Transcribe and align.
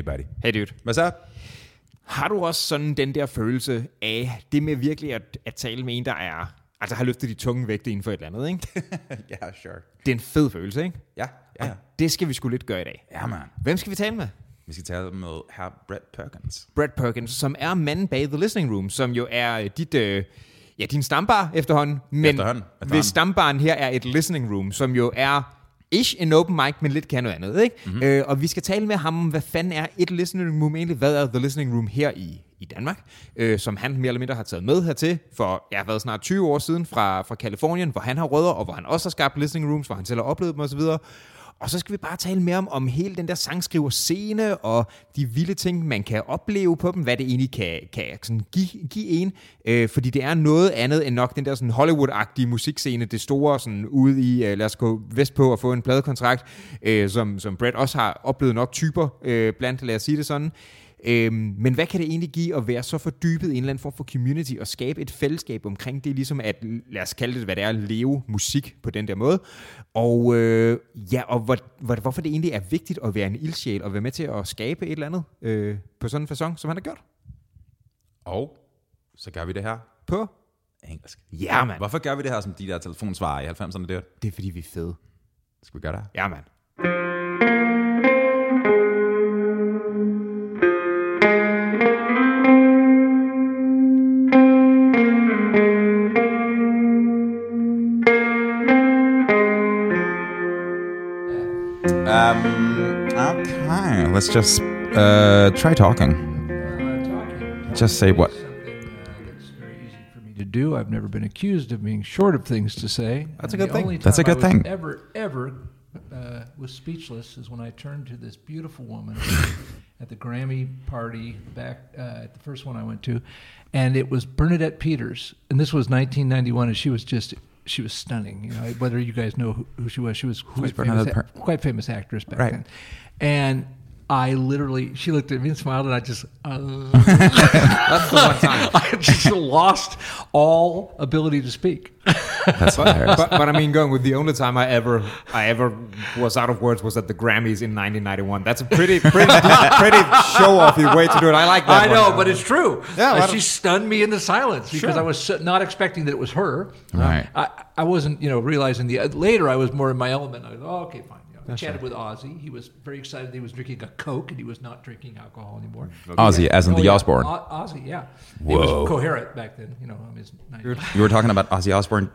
Hey 0.00 0.04
buddy. 0.04 0.26
Hey 0.44 0.52
dude. 0.54 0.72
Hvad 0.82 0.94
så? 0.94 1.10
Har 2.04 2.28
du 2.28 2.44
også 2.44 2.62
sådan 2.62 2.94
den 2.94 3.14
der 3.14 3.26
følelse 3.26 3.86
af 4.02 4.42
det 4.52 4.62
med 4.62 4.76
virkelig 4.76 5.14
at, 5.14 5.38
at 5.46 5.54
tale 5.54 5.82
med 5.84 5.96
en, 5.96 6.04
der 6.04 6.14
er, 6.14 6.54
altså 6.80 6.96
har 6.96 7.04
løftet 7.04 7.28
de 7.28 7.34
tunge 7.34 7.68
vægte 7.68 7.90
inden 7.90 8.02
for 8.02 8.10
et 8.12 8.14
eller 8.22 8.26
andet, 8.26 8.48
ikke? 8.48 8.68
Ja, 9.30 9.44
yeah, 9.44 9.54
sure. 9.62 9.74
Det 10.06 10.08
er 10.08 10.14
en 10.14 10.20
fed 10.20 10.50
følelse, 10.50 10.84
ikke? 10.84 10.98
Ja, 11.16 11.26
ja. 11.60 11.70
Og 11.70 11.76
det 11.98 12.12
skal 12.12 12.28
vi 12.28 12.32
sgu 12.32 12.48
lidt 12.48 12.66
gøre 12.66 12.80
i 12.80 12.84
dag. 12.84 13.06
Ja, 13.12 13.26
man. 13.26 13.38
Hvem 13.62 13.76
skal 13.76 13.90
vi 13.90 13.96
tale 13.96 14.16
med? 14.16 14.28
Vi 14.66 14.72
skal 14.72 14.84
tale 14.84 15.10
med 15.10 15.40
herr 15.52 15.84
Brett 15.88 16.12
Perkins. 16.12 16.68
Brett 16.74 16.94
Perkins, 16.94 17.30
som 17.30 17.54
er 17.58 17.74
manden 17.74 18.08
bag 18.08 18.28
The 18.28 18.38
Listening 18.38 18.72
Room, 18.74 18.90
som 18.90 19.10
jo 19.10 19.26
er 19.30 19.58
øh, 19.60 19.70
dit, 19.76 19.94
øh, 19.94 20.24
ja, 20.78 20.86
din 20.86 21.02
stambar 21.02 21.50
efterhånden. 21.54 22.00
Men 22.10 22.24
Efterhånden, 22.24 22.62
efterhånden. 22.64 22.96
hvis 22.96 23.06
stambaren 23.06 23.60
her 23.60 23.74
er 23.74 23.88
et 23.88 24.04
Listening 24.04 24.52
Room, 24.54 24.72
som 24.72 24.94
jo 24.94 25.12
er 25.16 25.59
ish 25.92 26.14
en 26.18 26.32
open 26.32 26.56
mic, 26.56 26.74
men 26.80 26.92
lidt 26.92 27.08
kan 27.08 27.22
noget 27.24 27.36
andet, 27.36 27.62
ikke? 27.62 27.76
Mhm. 27.84 27.94
Mm-hmm. 27.94 28.08
Øh, 28.08 28.24
og 28.26 28.42
vi 28.42 28.46
skal 28.46 28.62
tale 28.62 28.86
med 28.86 28.96
ham 28.96 29.18
om, 29.18 29.28
hvad 29.28 29.40
fanden 29.40 29.72
er 29.72 29.86
et 29.98 30.10
Listening 30.10 30.62
Room 30.62 30.76
egentlig? 30.76 30.96
Hvad 30.96 31.16
er 31.16 31.26
The 31.26 31.38
Listening 31.38 31.74
Room 31.74 31.86
her 31.86 32.10
i, 32.16 32.40
i 32.60 32.64
Danmark? 32.64 33.04
Øh, 33.36 33.58
som 33.58 33.76
han 33.76 33.96
mere 33.96 34.08
eller 34.08 34.18
mindre 34.18 34.34
har 34.34 34.42
taget 34.42 34.64
med 34.64 34.82
hertil 34.82 35.18
for, 35.36 35.66
ja, 35.72 35.84
hvad, 35.84 36.00
snart 36.00 36.20
20 36.20 36.48
år 36.48 36.58
siden 36.58 36.86
fra, 36.86 37.22
fra 37.22 37.34
Kalifornien, 37.34 37.90
hvor 37.90 38.00
han 38.00 38.16
har 38.16 38.24
rødder, 38.24 38.50
og 38.50 38.64
hvor 38.64 38.74
han 38.74 38.86
også 38.86 39.08
har 39.08 39.10
skabt 39.10 39.38
Listening 39.38 39.70
Rooms, 39.72 39.86
hvor 39.86 39.96
han 39.96 40.04
selv 40.04 40.18
har 40.18 40.24
oplevet 40.24 40.54
dem 40.54 40.60
osv., 40.60 40.80
og 41.60 41.70
så 41.70 41.78
skal 41.78 41.92
vi 41.92 41.96
bare 41.96 42.16
tale 42.16 42.40
mere 42.40 42.56
om, 42.56 42.68
om 42.68 42.86
hele 42.86 43.14
den 43.14 43.28
der 43.28 43.34
sangskriver 43.34 43.90
scene, 43.90 44.56
og 44.56 44.90
de 45.16 45.26
vilde 45.26 45.54
ting, 45.54 45.86
man 45.86 46.02
kan 46.02 46.22
opleve 46.26 46.76
på 46.76 46.92
dem, 46.94 47.02
hvad 47.02 47.16
det 47.16 47.26
egentlig 47.26 47.50
kan, 47.50 47.80
kan 47.92 48.04
sådan 48.22 48.40
give, 48.52 48.88
give 48.90 49.08
en. 49.08 49.32
Øh, 49.64 49.88
fordi 49.88 50.10
det 50.10 50.24
er 50.24 50.34
noget 50.34 50.70
andet 50.70 51.06
end 51.06 51.14
nok 51.14 51.36
den 51.36 51.44
der 51.44 51.54
sådan 51.54 51.70
Hollywood-agtige 51.70 52.46
musikscene, 52.46 53.04
det 53.04 53.20
store 53.20 53.60
sådan 53.60 53.86
ude 53.86 54.20
i, 54.20 54.44
øh, 54.44 54.58
lad 54.58 54.66
os 54.66 54.76
gå 54.76 55.00
vestpå 55.14 55.52
og 55.52 55.58
få 55.58 55.72
en 55.72 55.82
pladekontrakt, 55.82 56.44
øh, 56.82 57.10
som, 57.10 57.38
som 57.38 57.56
Brad 57.56 57.74
også 57.74 57.98
har 57.98 58.20
oplevet 58.24 58.54
nok 58.54 58.72
typer 58.72 59.08
øh, 59.24 59.52
blandt, 59.58 59.82
lad 59.82 59.96
os 59.96 60.02
sige 60.02 60.16
det 60.16 60.26
sådan. 60.26 60.52
Øhm, 61.04 61.54
men 61.58 61.74
hvad 61.74 61.86
kan 61.86 62.00
det 62.00 62.08
egentlig 62.08 62.30
give 62.30 62.56
at 62.56 62.66
være 62.66 62.82
så 62.82 62.98
fordybet 62.98 63.46
i 63.48 63.50
en 63.50 63.56
eller 63.56 63.70
anden 63.70 63.82
form 63.82 63.92
for 63.92 64.04
community 64.04 64.54
og 64.60 64.66
skabe 64.66 65.00
et 65.00 65.10
fællesskab 65.10 65.66
omkring 65.66 66.04
det, 66.04 66.14
ligesom 66.14 66.40
at, 66.40 66.64
lad 66.86 67.02
os 67.02 67.14
kalde 67.14 67.34
det, 67.34 67.44
hvad 67.44 67.56
det 67.56 67.64
er, 67.64 67.68
at 67.68 67.74
leve 67.74 68.22
musik 68.26 68.76
på 68.82 68.90
den 68.90 69.08
der 69.08 69.14
måde. 69.14 69.42
Og 69.94 70.36
øh, 70.36 70.78
ja, 70.94 71.22
og 71.22 71.40
hvor, 71.40 71.56
hvor, 71.80 71.94
hvorfor 71.94 72.22
det 72.22 72.30
egentlig 72.30 72.50
er 72.50 72.60
vigtigt 72.60 72.98
at 73.04 73.14
være 73.14 73.26
en 73.26 73.36
ildsjæl 73.36 73.82
og 73.82 73.92
være 73.92 74.02
med 74.02 74.10
til 74.10 74.22
at 74.22 74.48
skabe 74.48 74.86
et 74.86 74.92
eller 74.92 75.06
andet 75.06 75.22
øh, 75.42 75.78
på 76.00 76.08
sådan 76.08 76.22
en 76.22 76.28
façon, 76.32 76.56
som 76.56 76.68
han 76.68 76.76
har 76.76 76.80
gjort. 76.80 77.02
Og 78.24 78.56
så 79.16 79.30
gør 79.30 79.44
vi 79.44 79.52
det 79.52 79.62
her 79.62 79.78
På? 80.06 80.26
engelsk. 80.88 81.18
Ja, 81.32 81.64
mand. 81.64 81.78
Hvorfor 81.78 81.98
gør 81.98 82.14
vi 82.14 82.22
det 82.22 82.30
her 82.30 82.40
som 82.40 82.54
de 82.54 82.66
der 82.66 82.78
telefonsvarer 82.78 83.40
i 83.40 83.48
90'erne 83.48 83.86
der? 83.86 84.00
Det 84.22 84.28
er 84.28 84.32
fordi, 84.32 84.50
vi 84.50 84.58
er 84.58 84.68
fede. 84.74 84.94
Skal 85.62 85.78
vi 85.78 85.82
gøre 85.82 85.92
det? 85.92 86.04
Ja, 86.14 86.28
mand. 86.28 86.44
Um, 102.30 103.08
okay, 103.16 104.06
let's 104.06 104.28
just 104.28 104.60
uh, 104.62 105.50
try 105.56 105.74
talking. 105.74 106.46
Just 107.74 107.98
say 107.98 108.12
what? 108.12 108.30
Something 108.30 108.94
very 109.58 109.74
easy 109.84 109.96
for 110.14 110.20
me 110.20 110.34
to 110.34 110.44
do. 110.44 110.76
I've 110.76 110.92
never 110.92 111.08
been 111.08 111.24
accused 111.24 111.72
of 111.72 111.82
being 111.82 112.02
short 112.02 112.36
of 112.36 112.44
things 112.44 112.76
to 112.76 112.88
say. 112.88 113.26
That's 113.40 113.54
a 113.54 113.56
good 113.56 113.72
thing. 113.72 113.98
That's 113.98 114.20
a 114.20 114.22
time 114.22 114.30
I 114.30 114.34
good 114.34 114.40
thing. 114.40 114.62
Ever, 114.64 115.10
ever 115.16 115.54
uh, 116.14 116.44
was 116.56 116.72
speechless 116.72 117.36
is 117.36 117.50
when 117.50 117.58
I 117.58 117.70
turned 117.70 118.06
to 118.06 118.16
this 118.16 118.36
beautiful 118.36 118.84
woman 118.84 119.16
at 120.00 120.08
the 120.08 120.14
Grammy 120.14 120.68
party 120.86 121.32
back 121.56 121.78
uh, 121.98 122.22
at 122.22 122.34
the 122.34 122.40
first 122.40 122.64
one 122.64 122.76
I 122.76 122.84
went 122.84 123.02
to, 123.04 123.20
and 123.72 123.96
it 123.96 124.08
was 124.08 124.24
Bernadette 124.24 124.78
Peters, 124.78 125.34
and 125.50 125.58
this 125.58 125.72
was 125.72 125.88
1991, 125.88 126.68
and 126.68 126.76
she 126.76 126.90
was 126.90 127.02
just. 127.02 127.34
She 127.70 127.82
was 127.82 127.92
stunning. 127.92 128.44
You 128.44 128.50
know, 128.50 128.72
whether 128.80 128.98
you 128.98 129.12
guys 129.12 129.38
know 129.38 129.52
who, 129.52 129.66
who 129.76 129.88
she 129.88 130.00
was, 130.00 130.16
she 130.16 130.26
was 130.26 130.42
quite 130.42 130.74
famous, 130.76 131.12
Per- 131.12 131.22
quite 131.38 131.60
famous 131.60 131.88
actress 131.88 132.24
back 132.24 132.38
Right. 132.38 132.52
then. 132.52 132.64
And 133.20 133.66
I 134.08 134.34
literally, 134.34 134.96
she 134.96 135.12
looked 135.12 135.30
at 135.30 135.40
me 135.40 135.50
and 135.50 135.56
smiled, 135.58 135.86
and 135.86 135.94
I 135.94 136.00
just, 136.00 136.24
uh, 136.44 136.58
That's 136.92 138.10
the 138.10 138.16
one 138.16 138.38
time. 138.38 138.70
I 138.74 138.96
just 138.98 139.30
lost 139.30 139.98
all 140.32 140.96
ability 140.98 141.42
to 141.42 141.50
speak. 141.52 141.92
That's 142.46 142.76
hilarious. 142.76 143.16
but, 143.16 143.30
but 143.30 143.48
I 143.48 143.52
mean, 143.52 143.72
going 143.72 143.90
with 143.90 144.02
the 144.02 144.14
only 144.14 144.32
time 144.32 144.56
I 144.56 144.68
ever 144.68 145.02
I 145.32 145.46
ever 145.48 145.76
was 146.18 146.36
out 146.36 146.50
of 146.50 146.60
words 146.62 146.82
was 146.82 146.96
at 146.96 147.08
the 147.08 147.14
Grammys 147.14 147.62
in 147.62 147.74
1991. 147.74 148.42
That's 148.44 148.60
a 148.60 148.64
pretty 148.64 149.00
pretty 149.00 149.32
pretty 149.32 149.98
show 150.36 150.58
offy 150.58 150.94
way 150.94 151.06
to 151.06 151.20
do 151.20 151.28
it. 151.28 151.34
I 151.34 151.46
like 151.46 151.66
that. 151.66 151.88
I 151.88 151.92
know, 151.92 152.08
one. 152.08 152.16
but 152.16 152.28
it's 152.28 152.42
true. 152.42 152.82
Yeah, 152.96 153.18
why 153.18 153.26
she 153.26 153.40
stunned 153.40 153.88
me 153.88 154.02
into 154.02 154.20
silence 154.20 154.70
because 154.70 154.94
Sure. 154.94 154.98
I 154.98 155.02
was 155.02 155.18
so, 155.18 155.38
not 155.38 155.62
expecting 155.62 156.04
that 156.06 156.12
it 156.12 156.18
was 156.18 156.32
her. 156.32 156.72
Right. 156.92 157.28
I, 157.34 157.48
I 157.76 157.84
wasn't, 157.84 158.20
you 158.22 158.28
know, 158.28 158.40
realizing 158.40 158.86
the 158.86 158.98
later. 159.08 159.48
I 159.48 159.56
was 159.56 159.72
more 159.72 159.90
in 159.90 159.96
my 159.96 160.10
element. 160.10 160.44
I 160.44 160.50
was, 160.52 160.60
oh, 160.62 160.76
okay, 160.86 161.02
fine. 161.02 161.19
You 161.50 161.66
know, 161.66 161.70
I 161.70 161.72
chatted 161.72 161.82
with 161.82 161.92
Ozzy. 161.92 162.40
He 162.40 162.50
was 162.50 162.68
very 162.68 162.98
excited. 162.98 163.32
He 163.34 163.40
was 163.40 163.52
drinking 163.52 163.82
a 163.82 163.86
Coke 163.88 164.30
and 164.30 164.38
he 164.38 164.44
was 164.44 164.60
not 164.62 164.84
drinking 164.84 165.18
alcohol 165.18 165.58
anymore. 165.58 165.90
Ozzy, 166.08 166.46
as 166.46 166.68
in 166.68 166.74
Oh, 166.74 166.76
the 166.76 166.84
yeah. 166.84 166.92
Osbourne. 166.92 167.26
O- 167.26 167.46
Ozzy, 167.50 167.86
yeah. 167.86 168.06
He 168.38 168.44
Whoa. 168.54 168.80
was 168.82 168.88
coherent 168.88 169.34
back 169.34 169.56
then. 169.56 169.74
You 169.80 169.86
know, 169.88 169.96
I 170.02 170.08
mean, 170.08 170.16
his 170.18 170.32
90s. 170.52 170.94
You 170.94 171.02
were 171.02 171.08
talking 171.08 171.30
about 171.30 171.50
Ozzy 171.50 171.76
Osbourne 171.76 172.10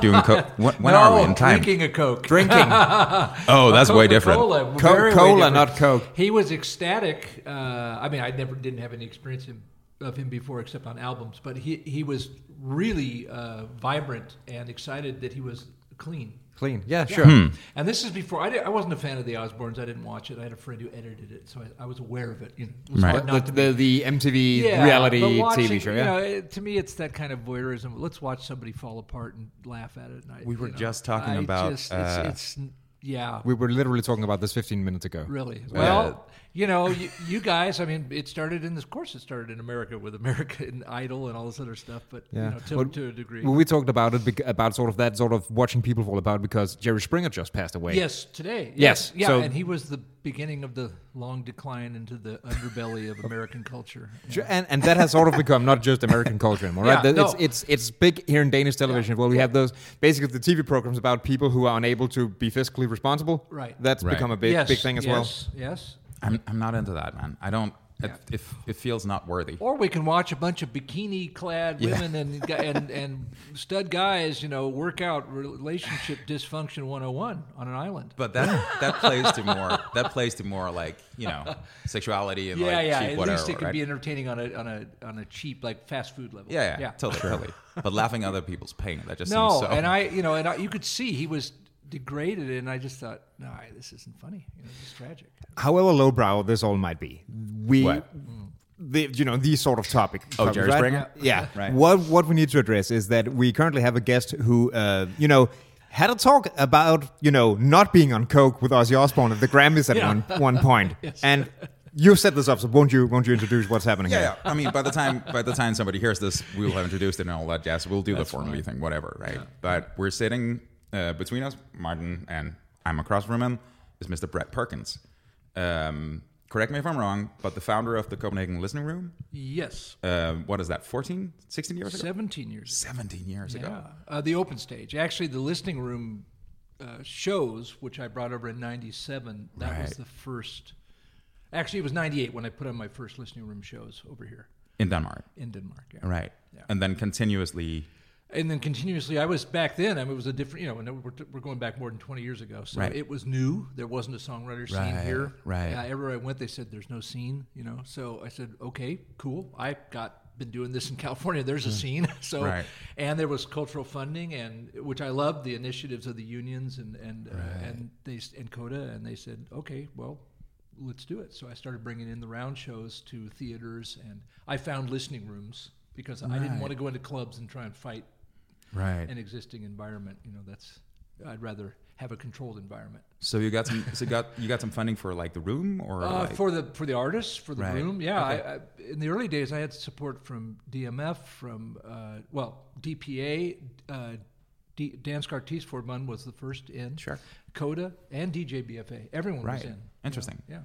doing 0.00 0.20
coke. 0.22 0.46
When, 0.58 0.74
when 0.74 0.94
no, 0.94 1.00
are 1.00 1.16
we 1.16 1.22
in 1.22 1.34
time? 1.34 1.60
drinking 1.60 1.82
a 1.82 1.88
Coke. 1.88 2.26
drinking. 2.26 2.58
Oh, 3.48 3.70
that's 3.72 3.90
way 3.90 4.06
different. 4.08 4.38
Coca-Cola, 4.40 4.78
Co- 4.78 4.88
cola, 5.14 5.34
different. 5.36 5.54
not 5.54 5.76
Coke. 5.76 6.08
He 6.14 6.30
was 6.30 6.50
ecstatic. 6.52 7.42
Uh, 7.46 7.50
I 7.50 8.08
mean, 8.08 8.20
I 8.20 8.30
never 8.30 8.54
didn't 8.54 8.80
have 8.80 8.92
any 8.92 9.04
experience 9.04 9.44
him, 9.44 9.62
of 10.00 10.16
him 10.16 10.28
before, 10.28 10.60
except 10.60 10.86
on 10.86 10.98
albums. 10.98 11.40
But 11.42 11.56
he 11.56 11.76
he 11.84 12.02
was 12.04 12.30
really 12.60 13.28
uh, 13.28 13.64
vibrant 13.80 14.36
and 14.48 14.68
excited 14.68 15.20
that 15.22 15.32
he 15.32 15.40
was 15.40 15.66
clean. 15.98 16.32
Clean. 16.62 16.80
Yeah, 16.86 17.06
sure. 17.06 17.24
Hmm. 17.24 17.46
And 17.74 17.88
this 17.88 18.04
is 18.04 18.12
before 18.12 18.40
I, 18.40 18.48
did, 18.50 18.62
I 18.62 18.68
wasn't 18.68 18.92
a 18.92 18.96
fan 18.96 19.18
of 19.18 19.24
the 19.24 19.34
Osbournes. 19.34 19.80
I 19.80 19.84
didn't 19.84 20.04
watch 20.04 20.30
it. 20.30 20.38
I 20.38 20.44
had 20.44 20.52
a 20.52 20.56
friend 20.56 20.80
who 20.80 20.88
edited 20.96 21.32
it, 21.32 21.48
so 21.48 21.60
I, 21.60 21.82
I 21.82 21.86
was 21.86 21.98
aware 21.98 22.30
of 22.30 22.40
it. 22.40 22.52
You 22.56 22.66
know, 22.66 22.72
it 22.88 22.92
was 22.92 23.02
Right. 23.02 23.24
not 23.26 23.46
The, 23.46 23.52
to 23.52 23.72
the, 23.72 23.72
the 23.72 24.00
MTV 24.02 24.58
yeah, 24.60 24.84
reality 24.84 25.40
watching, 25.40 25.64
TV 25.66 25.80
show. 25.80 25.90
You 25.90 25.96
Yeah. 25.96 26.04
know, 26.04 26.18
it, 26.18 26.52
to 26.52 26.60
me, 26.60 26.76
it's 26.78 26.94
that 26.94 27.14
kind 27.14 27.32
of 27.32 27.40
voyeurism. 27.40 27.94
Let's 27.96 28.22
watch 28.22 28.46
somebody 28.46 28.70
fall 28.70 29.00
apart 29.00 29.34
and 29.34 29.50
laugh 29.64 29.96
at 29.98 30.10
it. 30.12 30.22
And 30.22 30.30
I, 30.32 30.42
We 30.44 30.54
were 30.54 30.66
you 30.68 30.72
know, 30.72 30.78
just 30.78 31.04
talking 31.04 31.34
I 31.34 31.38
about, 31.38 31.72
Just, 31.72 31.92
uh, 31.92 32.22
it's, 32.28 32.56
it's 32.56 32.58
yeah. 33.00 33.40
we 33.44 33.54
were 33.54 33.68
literally 33.68 34.02
talking 34.02 34.22
about 34.22 34.40
this 34.40 34.52
15 34.52 34.84
minutes 34.84 35.04
ago. 35.04 35.24
Really? 35.26 35.64
Well, 35.68 36.26
you 36.54 36.66
know, 36.66 36.88
you, 36.88 37.08
you 37.26 37.40
guys. 37.40 37.80
I 37.80 37.84
mean, 37.86 38.06
it 38.10 38.28
started 38.28 38.64
in 38.64 38.74
this 38.74 38.84
course. 38.84 39.14
It 39.14 39.20
started 39.20 39.50
in 39.50 39.58
America 39.60 39.98
with 39.98 40.14
American 40.14 40.84
Idol 40.86 41.28
and 41.28 41.36
all 41.36 41.46
this 41.46 41.60
other 41.60 41.74
stuff. 41.76 42.02
But 42.10 42.24
Yeah. 42.32 42.44
you 42.44 42.50
know, 42.50 42.58
to, 42.68 42.76
Well, 42.76 42.84
to 42.86 43.08
a 43.08 43.12
degree. 43.12 43.42
Well, 43.42 43.54
we 43.54 43.64
talked 43.64 43.88
about 43.88 44.14
it 44.14 44.40
about 44.44 44.74
sort 44.74 44.90
of 44.90 44.96
that 44.98 45.16
sort 45.16 45.32
of 45.32 45.50
watching 45.50 45.80
people 45.82 46.04
fall 46.04 46.18
apart 46.18 46.42
because 46.42 46.76
Jerry 46.76 47.00
Springer 47.00 47.28
just 47.30 47.52
passed 47.52 47.74
away. 47.74 47.94
yes, 47.96 48.24
today. 48.24 48.72
Yes, 48.76 49.12
Yeah, 49.14 49.28
so- 49.28 49.40
and 49.40 49.52
he 49.54 49.64
was 49.64 49.84
the 49.84 49.98
beginning 50.22 50.62
of 50.62 50.74
the 50.76 50.92
long 51.16 51.42
decline 51.42 51.96
into 51.96 52.16
the 52.16 52.38
underbelly 52.44 53.10
of 53.10 53.24
American 53.24 53.64
culture. 53.64 54.08
Sure, 54.30 54.44
And, 54.48 54.66
and 54.70 54.80
that 54.84 54.96
has 54.96 55.10
sort 55.10 55.26
of 55.26 55.36
become 55.36 55.64
not 55.64 55.82
just 55.82 56.04
American 56.04 56.38
culture 56.38 56.66
anymore, 56.66 56.84
right? 56.84 57.02
Yeah, 57.04 57.12
That- 57.12 57.18
It's, 57.24 57.32
no. 57.34 57.38
it's, 57.40 57.64
it's 57.66 57.90
big 57.90 58.28
here 58.28 58.40
in 58.42 58.50
Danish 58.50 58.76
television. 58.76 59.16
Well, 59.16 59.28
we 59.28 59.38
have 59.38 59.52
those 59.52 59.72
basically 60.00 60.28
the 60.32 60.38
TV 60.38 60.64
programs 60.64 60.96
about 60.96 61.24
people 61.24 61.50
who 61.50 61.66
are 61.66 61.76
unable 61.76 62.06
to 62.10 62.28
be 62.28 62.50
fiscally 62.52 62.88
responsible. 62.88 63.46
Right. 63.50 63.74
That's 63.82 64.04
Right. 64.04 64.12
become 64.12 64.30
a 64.30 64.36
big 64.36 64.52
yes, 64.52 64.68
big 64.68 64.78
thing 64.78 64.96
as 64.98 65.06
well. 65.06 65.22
yes, 65.22 65.48
Yes. 65.56 65.96
I'm, 66.22 66.40
I'm 66.46 66.58
not 66.58 66.74
into 66.74 66.92
that, 66.92 67.14
man. 67.16 67.36
I 67.40 67.50
don't. 67.50 67.74
It, 68.02 68.08
Yeah. 68.10 68.16
it, 68.32 68.40
it 68.66 68.76
feels 68.76 69.06
not 69.06 69.28
worthy. 69.28 69.56
Or 69.60 69.76
we 69.76 69.88
can 69.88 70.04
watch 70.04 70.32
a 70.32 70.36
bunch 70.36 70.62
of 70.62 70.72
bikini-clad 70.72 71.80
Yeah. 71.80 72.00
women 72.00 72.16
and 72.16 72.50
and 72.50 72.90
and 72.90 73.26
stud 73.54 73.90
guys, 73.90 74.42
you 74.42 74.48
know, 74.48 74.66
work 74.68 75.00
out 75.00 75.32
relationship 75.32 76.18
dysfunction 76.26 76.84
101 76.86 77.44
on 77.56 77.68
an 77.68 77.74
island. 77.74 78.12
But 78.16 78.32
that 78.32 78.48
that 78.80 78.94
plays 78.96 79.30
to 79.32 79.44
more 79.44 79.78
that 79.94 80.10
plays 80.10 80.34
to 80.36 80.44
more 80.44 80.68
like 80.72 80.96
you 81.16 81.28
know 81.28 81.54
sexuality 81.86 82.50
and 82.50 82.60
yeah, 82.60 82.66
like 82.76 82.86
yeah. 82.88 83.00
At 83.02 83.16
whatever. 83.18 83.36
least 83.38 83.48
it 83.50 83.56
can 83.58 83.66
right? 83.66 83.72
be 83.72 83.82
entertaining 83.82 84.28
on 84.28 84.40
a 84.40 84.52
on 84.54 84.66
a 84.66 84.86
on 85.06 85.18
a 85.18 85.24
cheap 85.26 85.62
like 85.62 85.86
fast 85.86 86.16
food 86.16 86.34
level. 86.34 86.52
yeah, 86.52 86.78
yeah, 86.80 86.90
totally, 86.92 87.20
totally. 87.20 87.50
But 87.82 87.92
laughing 87.94 88.24
at 88.24 88.28
other 88.28 88.42
people's 88.42 88.72
pain 88.74 89.00
that 89.06 89.16
just 89.16 89.30
No, 89.32 89.48
seems 89.48 89.60
so. 89.62 89.66
and 89.68 89.86
I, 89.86 90.00
you 90.00 90.22
know, 90.22 90.34
and 90.34 90.46
I, 90.46 90.56
you 90.56 90.68
could 90.68 90.84
see 90.84 91.12
he 91.12 91.26
was 91.26 91.52
degraded, 91.92 92.50
it, 92.50 92.58
and 92.58 92.68
I 92.68 92.78
just 92.78 92.98
thought, 92.98 93.20
no, 93.38 93.50
this 93.76 93.92
isn't 93.92 94.18
funny. 94.18 94.46
You 94.56 94.64
know, 94.64 94.70
this 94.80 94.88
is 94.88 94.94
tragic. 94.94 95.28
However 95.56 95.92
lowbrow 95.92 96.42
this 96.42 96.62
all 96.62 96.76
might 96.76 96.98
be, 96.98 97.22
we. 97.66 97.84
What? 97.84 98.08
The, 98.84 99.08
you 99.14 99.24
know 99.24 99.36
these 99.36 99.60
sort 99.60 99.78
of 99.78 99.86
topic. 99.86 100.22
Oh, 100.32 100.46
topics, 100.46 100.54
Jerry 100.56 100.68
right? 100.68 100.78
Springer? 100.78 101.10
Yeah. 101.20 101.46
Right. 101.54 101.72
What 101.72 102.00
what 102.00 102.26
we 102.26 102.34
need 102.34 102.48
to 102.48 102.58
address 102.58 102.90
is 102.90 103.06
that 103.08 103.28
we 103.32 103.52
currently 103.52 103.80
have 103.80 103.94
a 103.94 104.00
guest 104.00 104.32
who, 104.32 104.72
uh, 104.72 105.06
you 105.18 105.28
know, 105.28 105.50
had 105.90 106.10
a 106.10 106.16
talk 106.16 106.48
about 106.58 107.04
you 107.20 107.30
know 107.30 107.54
not 107.54 107.92
being 107.92 108.12
on 108.12 108.26
coke 108.26 108.60
with 108.60 108.72
Ozzy 108.72 108.98
Osbourne 108.98 109.30
at 109.30 109.38
the 109.38 109.46
Grammys 109.46 109.88
at 109.88 109.96
Yeah. 110.00 110.08
one 110.08 110.22
one 110.40 110.58
point, 110.58 110.96
and 111.22 111.48
you 111.94 112.16
set 112.16 112.34
this 112.34 112.48
up. 112.48 112.58
So 112.58 112.66
won't 112.68 112.92
you 112.92 113.06
won't 113.06 113.26
you 113.28 113.34
introduce 113.34 113.70
what's 113.70 113.84
happening 113.84 114.10
yeah, 114.10 114.18
here? 114.18 114.36
yeah. 114.44 114.50
I 114.50 114.54
mean, 114.54 114.70
by 114.72 114.82
the 114.82 114.90
time 114.90 115.22
by 115.32 115.42
the 115.42 115.52
time 115.52 115.74
somebody 115.74 116.00
hears 116.00 116.18
this, 116.18 116.42
we 116.56 116.64
will 116.64 116.72
have 116.72 116.84
introduced 116.84 117.20
it 117.20 117.28
and 117.28 117.30
all 117.30 117.46
that 117.48 117.62
jazz. 117.62 117.86
We'll 117.86 118.02
do 118.02 118.16
the 118.16 118.24
formally 118.24 118.62
thing, 118.62 118.80
whatever, 118.80 119.16
right? 119.20 119.38
But 119.60 119.92
we're 119.96 120.10
sitting 120.10 120.60
uh, 120.92 121.12
between 121.14 121.42
us, 121.42 121.56
Martin, 121.72 122.24
and 122.28 122.54
I'm 122.86 122.98
across 123.00 123.24
from 123.24 123.42
him 123.42 123.58
is 124.00 124.08
Mr. 124.08 124.30
Brett 124.30 124.50
Perkins, 124.52 124.98
um, 125.56 126.22
correct 126.50 126.72
me 126.72 126.78
if 126.78 126.86
I'm 126.86 126.96
wrong, 126.98 127.30
but 127.42 127.54
the 127.54 127.60
founder 127.60 127.96
of 127.96 128.08
the 128.08 128.16
Copenhagen 128.16 128.60
Listening 128.60 128.84
Room, 128.84 129.12
Yes, 129.30 129.96
uh, 130.02 130.34
what 130.46 130.60
is 130.60 130.68
that, 130.68 130.84
14, 130.84 131.32
16 131.48 131.76
years 131.76 131.94
ago? 131.94 132.02
17 132.02 132.50
years. 132.50 132.76
17 132.76 133.24
years 133.28 133.54
ago. 133.54 133.68
Yeah, 133.68 133.86
uh, 134.16 134.20
the 134.20 134.34
open 134.34 134.58
stage. 134.58 134.94
Actually, 134.94 135.28
the 135.28 135.38
listening 135.38 135.80
room 135.80 136.24
uh, 136.80 136.98
shows, 137.02 137.76
which 137.80 138.00
I 138.00 138.08
brought 138.08 138.32
over 138.32 138.48
in 138.48 138.58
'97, 138.58 139.48
that 139.58 139.80
was 139.82 139.90
the 139.96 140.04
first. 140.04 140.74
Actually, 141.52 141.78
it 141.80 141.82
was 141.84 141.92
'98 141.92 142.34
when 142.34 142.44
I 142.44 142.50
put 142.50 142.66
on 142.66 142.74
my 142.76 142.88
first 142.88 143.18
listening 143.18 143.46
room 143.46 143.62
shows 143.62 144.02
over 144.10 144.24
here 144.24 144.48
In 144.78 144.88
Denmark. 144.88 145.24
in 145.36 145.50
Denmark. 145.52 145.84
Yeah. 145.94 146.00
Right. 146.08 146.32
Yeah. 146.54 146.62
And 146.68 146.82
then 146.82 146.96
continuously. 146.96 147.86
And 148.32 148.50
then 148.50 148.60
continuously, 148.60 149.18
I 149.18 149.26
was 149.26 149.44
back 149.44 149.76
then. 149.76 149.98
I 149.98 150.04
mean, 150.04 150.12
it 150.12 150.16
was 150.16 150.26
a 150.26 150.32
different, 150.32 150.62
you 150.62 150.68
know, 150.68 150.78
and 150.78 151.04
we're, 151.04 151.12
we're 151.30 151.40
going 151.40 151.58
back 151.58 151.78
more 151.78 151.90
than 151.90 151.98
20 151.98 152.22
years 152.22 152.40
ago. 152.40 152.62
So 152.64 152.80
Right. 152.80 152.94
it 152.94 153.08
was 153.08 153.26
new. 153.26 153.68
There 153.76 153.86
wasn't 153.86 154.16
a 154.16 154.18
songwriter 154.18 154.68
scene 154.68 154.78
Right, 154.78 155.04
here. 155.04 155.32
right. 155.44 155.74
Uh, 155.74 155.82
everywhere 155.84 156.14
I 156.14 156.16
went, 156.16 156.38
they 156.38 156.46
said 156.46 156.70
there's 156.70 156.88
no 156.88 157.00
scene, 157.00 157.46
you 157.54 157.62
know. 157.62 157.80
So 157.84 158.22
I 158.24 158.28
said, 158.28 158.54
okay, 158.60 159.00
cool. 159.18 159.52
I 159.58 159.76
got 159.90 160.18
been 160.38 160.50
doing 160.50 160.72
this 160.72 160.88
in 160.88 160.96
California. 161.06 161.42
There's 161.42 161.66
a 161.66 161.72
scene. 161.72 162.06
So. 162.22 162.42
Right. 162.44 162.64
and 162.96 163.20
there 163.20 163.28
was 163.28 163.44
cultural 163.44 163.84
funding, 163.84 164.32
and 164.34 164.72
which 164.76 165.02
I 165.02 165.10
loved 165.10 165.44
the 165.44 165.54
initiatives 165.54 166.06
of 166.06 166.16
the 166.16 166.22
unions 166.24 166.78
and 166.78 166.96
and 166.96 167.28
uh, 167.28 167.66
and 167.66 167.90
they 168.04 168.18
and 168.38 168.50
Koda, 168.50 168.80
and 168.94 169.04
they 169.04 169.14
said, 169.14 169.44
okay, 169.52 169.88
well. 169.96 170.18
Let's 170.80 171.04
do 171.04 171.20
it. 171.20 171.34
So 171.34 171.48
I 171.48 171.54
started 171.54 171.84
bringing 171.84 172.08
in 172.08 172.18
the 172.18 172.26
round 172.26 172.56
shows 172.56 173.02
to 173.02 173.28
theaters, 173.28 173.98
and 174.08 174.22
I 174.48 174.56
found 174.56 174.88
listening 174.88 175.26
rooms 175.26 175.68
because 175.94 176.22
I 176.22 176.38
didn't 176.38 176.60
want 176.60 176.70
to 176.70 176.74
go 176.76 176.86
into 176.86 176.98
clubs 176.98 177.36
and 177.38 177.46
try 177.48 177.66
and 177.66 177.76
fight 177.76 178.04
Right. 178.74 179.08
an 179.08 179.18
existing 179.18 179.62
environment. 179.64 180.18
You 180.24 180.32
know, 180.32 180.40
that's 180.46 180.80
I'd 181.26 181.42
rather 181.42 181.76
have 181.96 182.10
a 182.10 182.16
controlled 182.16 182.58
environment. 182.58 183.04
So 183.20 183.38
you 183.38 183.50
got 183.50 183.66
some. 183.66 183.84
so 183.92 184.04
you 184.04 184.10
got 184.10 184.26
you 184.38 184.48
got 184.48 184.60
some 184.60 184.70
funding 184.70 184.96
for 184.96 185.14
like 185.14 185.32
the 185.34 185.40
room 185.40 185.80
or 185.84 186.02
Uh, 186.02 186.20
like, 186.24 186.34
for 186.36 186.50
the 186.50 186.64
for 186.72 186.86
the 186.86 186.94
artists 186.94 187.36
for 187.36 187.54
the 187.54 187.62
Right. 187.62 187.74
room, 187.74 188.00
yeah. 188.00 188.24
Okay. 188.32 188.42
I, 188.42 188.54
I, 188.54 188.58
in 188.92 188.98
the 188.98 189.08
early 189.08 189.28
days, 189.28 189.52
I 189.52 189.58
had 189.58 189.72
support 189.72 190.24
from 190.24 190.56
DMF, 190.70 191.18
from 191.26 191.78
uh, 191.84 192.18
well 192.32 192.64
DPA. 192.80 193.58
Uh, 193.88 194.12
D, 194.74 194.98
Dansk 195.02 195.28
Artistforbund 195.28 196.06
was 196.06 196.24
the 196.24 196.32
first 196.32 196.70
in. 196.70 196.96
Sure. 196.96 197.18
Koda 197.52 197.92
and 198.10 198.32
DJBFA. 198.32 199.10
Everyone 199.12 199.42
was 199.42 199.46
Right. 199.46 199.64
in. 199.64 199.68
you 199.70 199.74
know, 199.76 199.82
Interesting. 200.04 200.42
Yeah. 200.48 200.60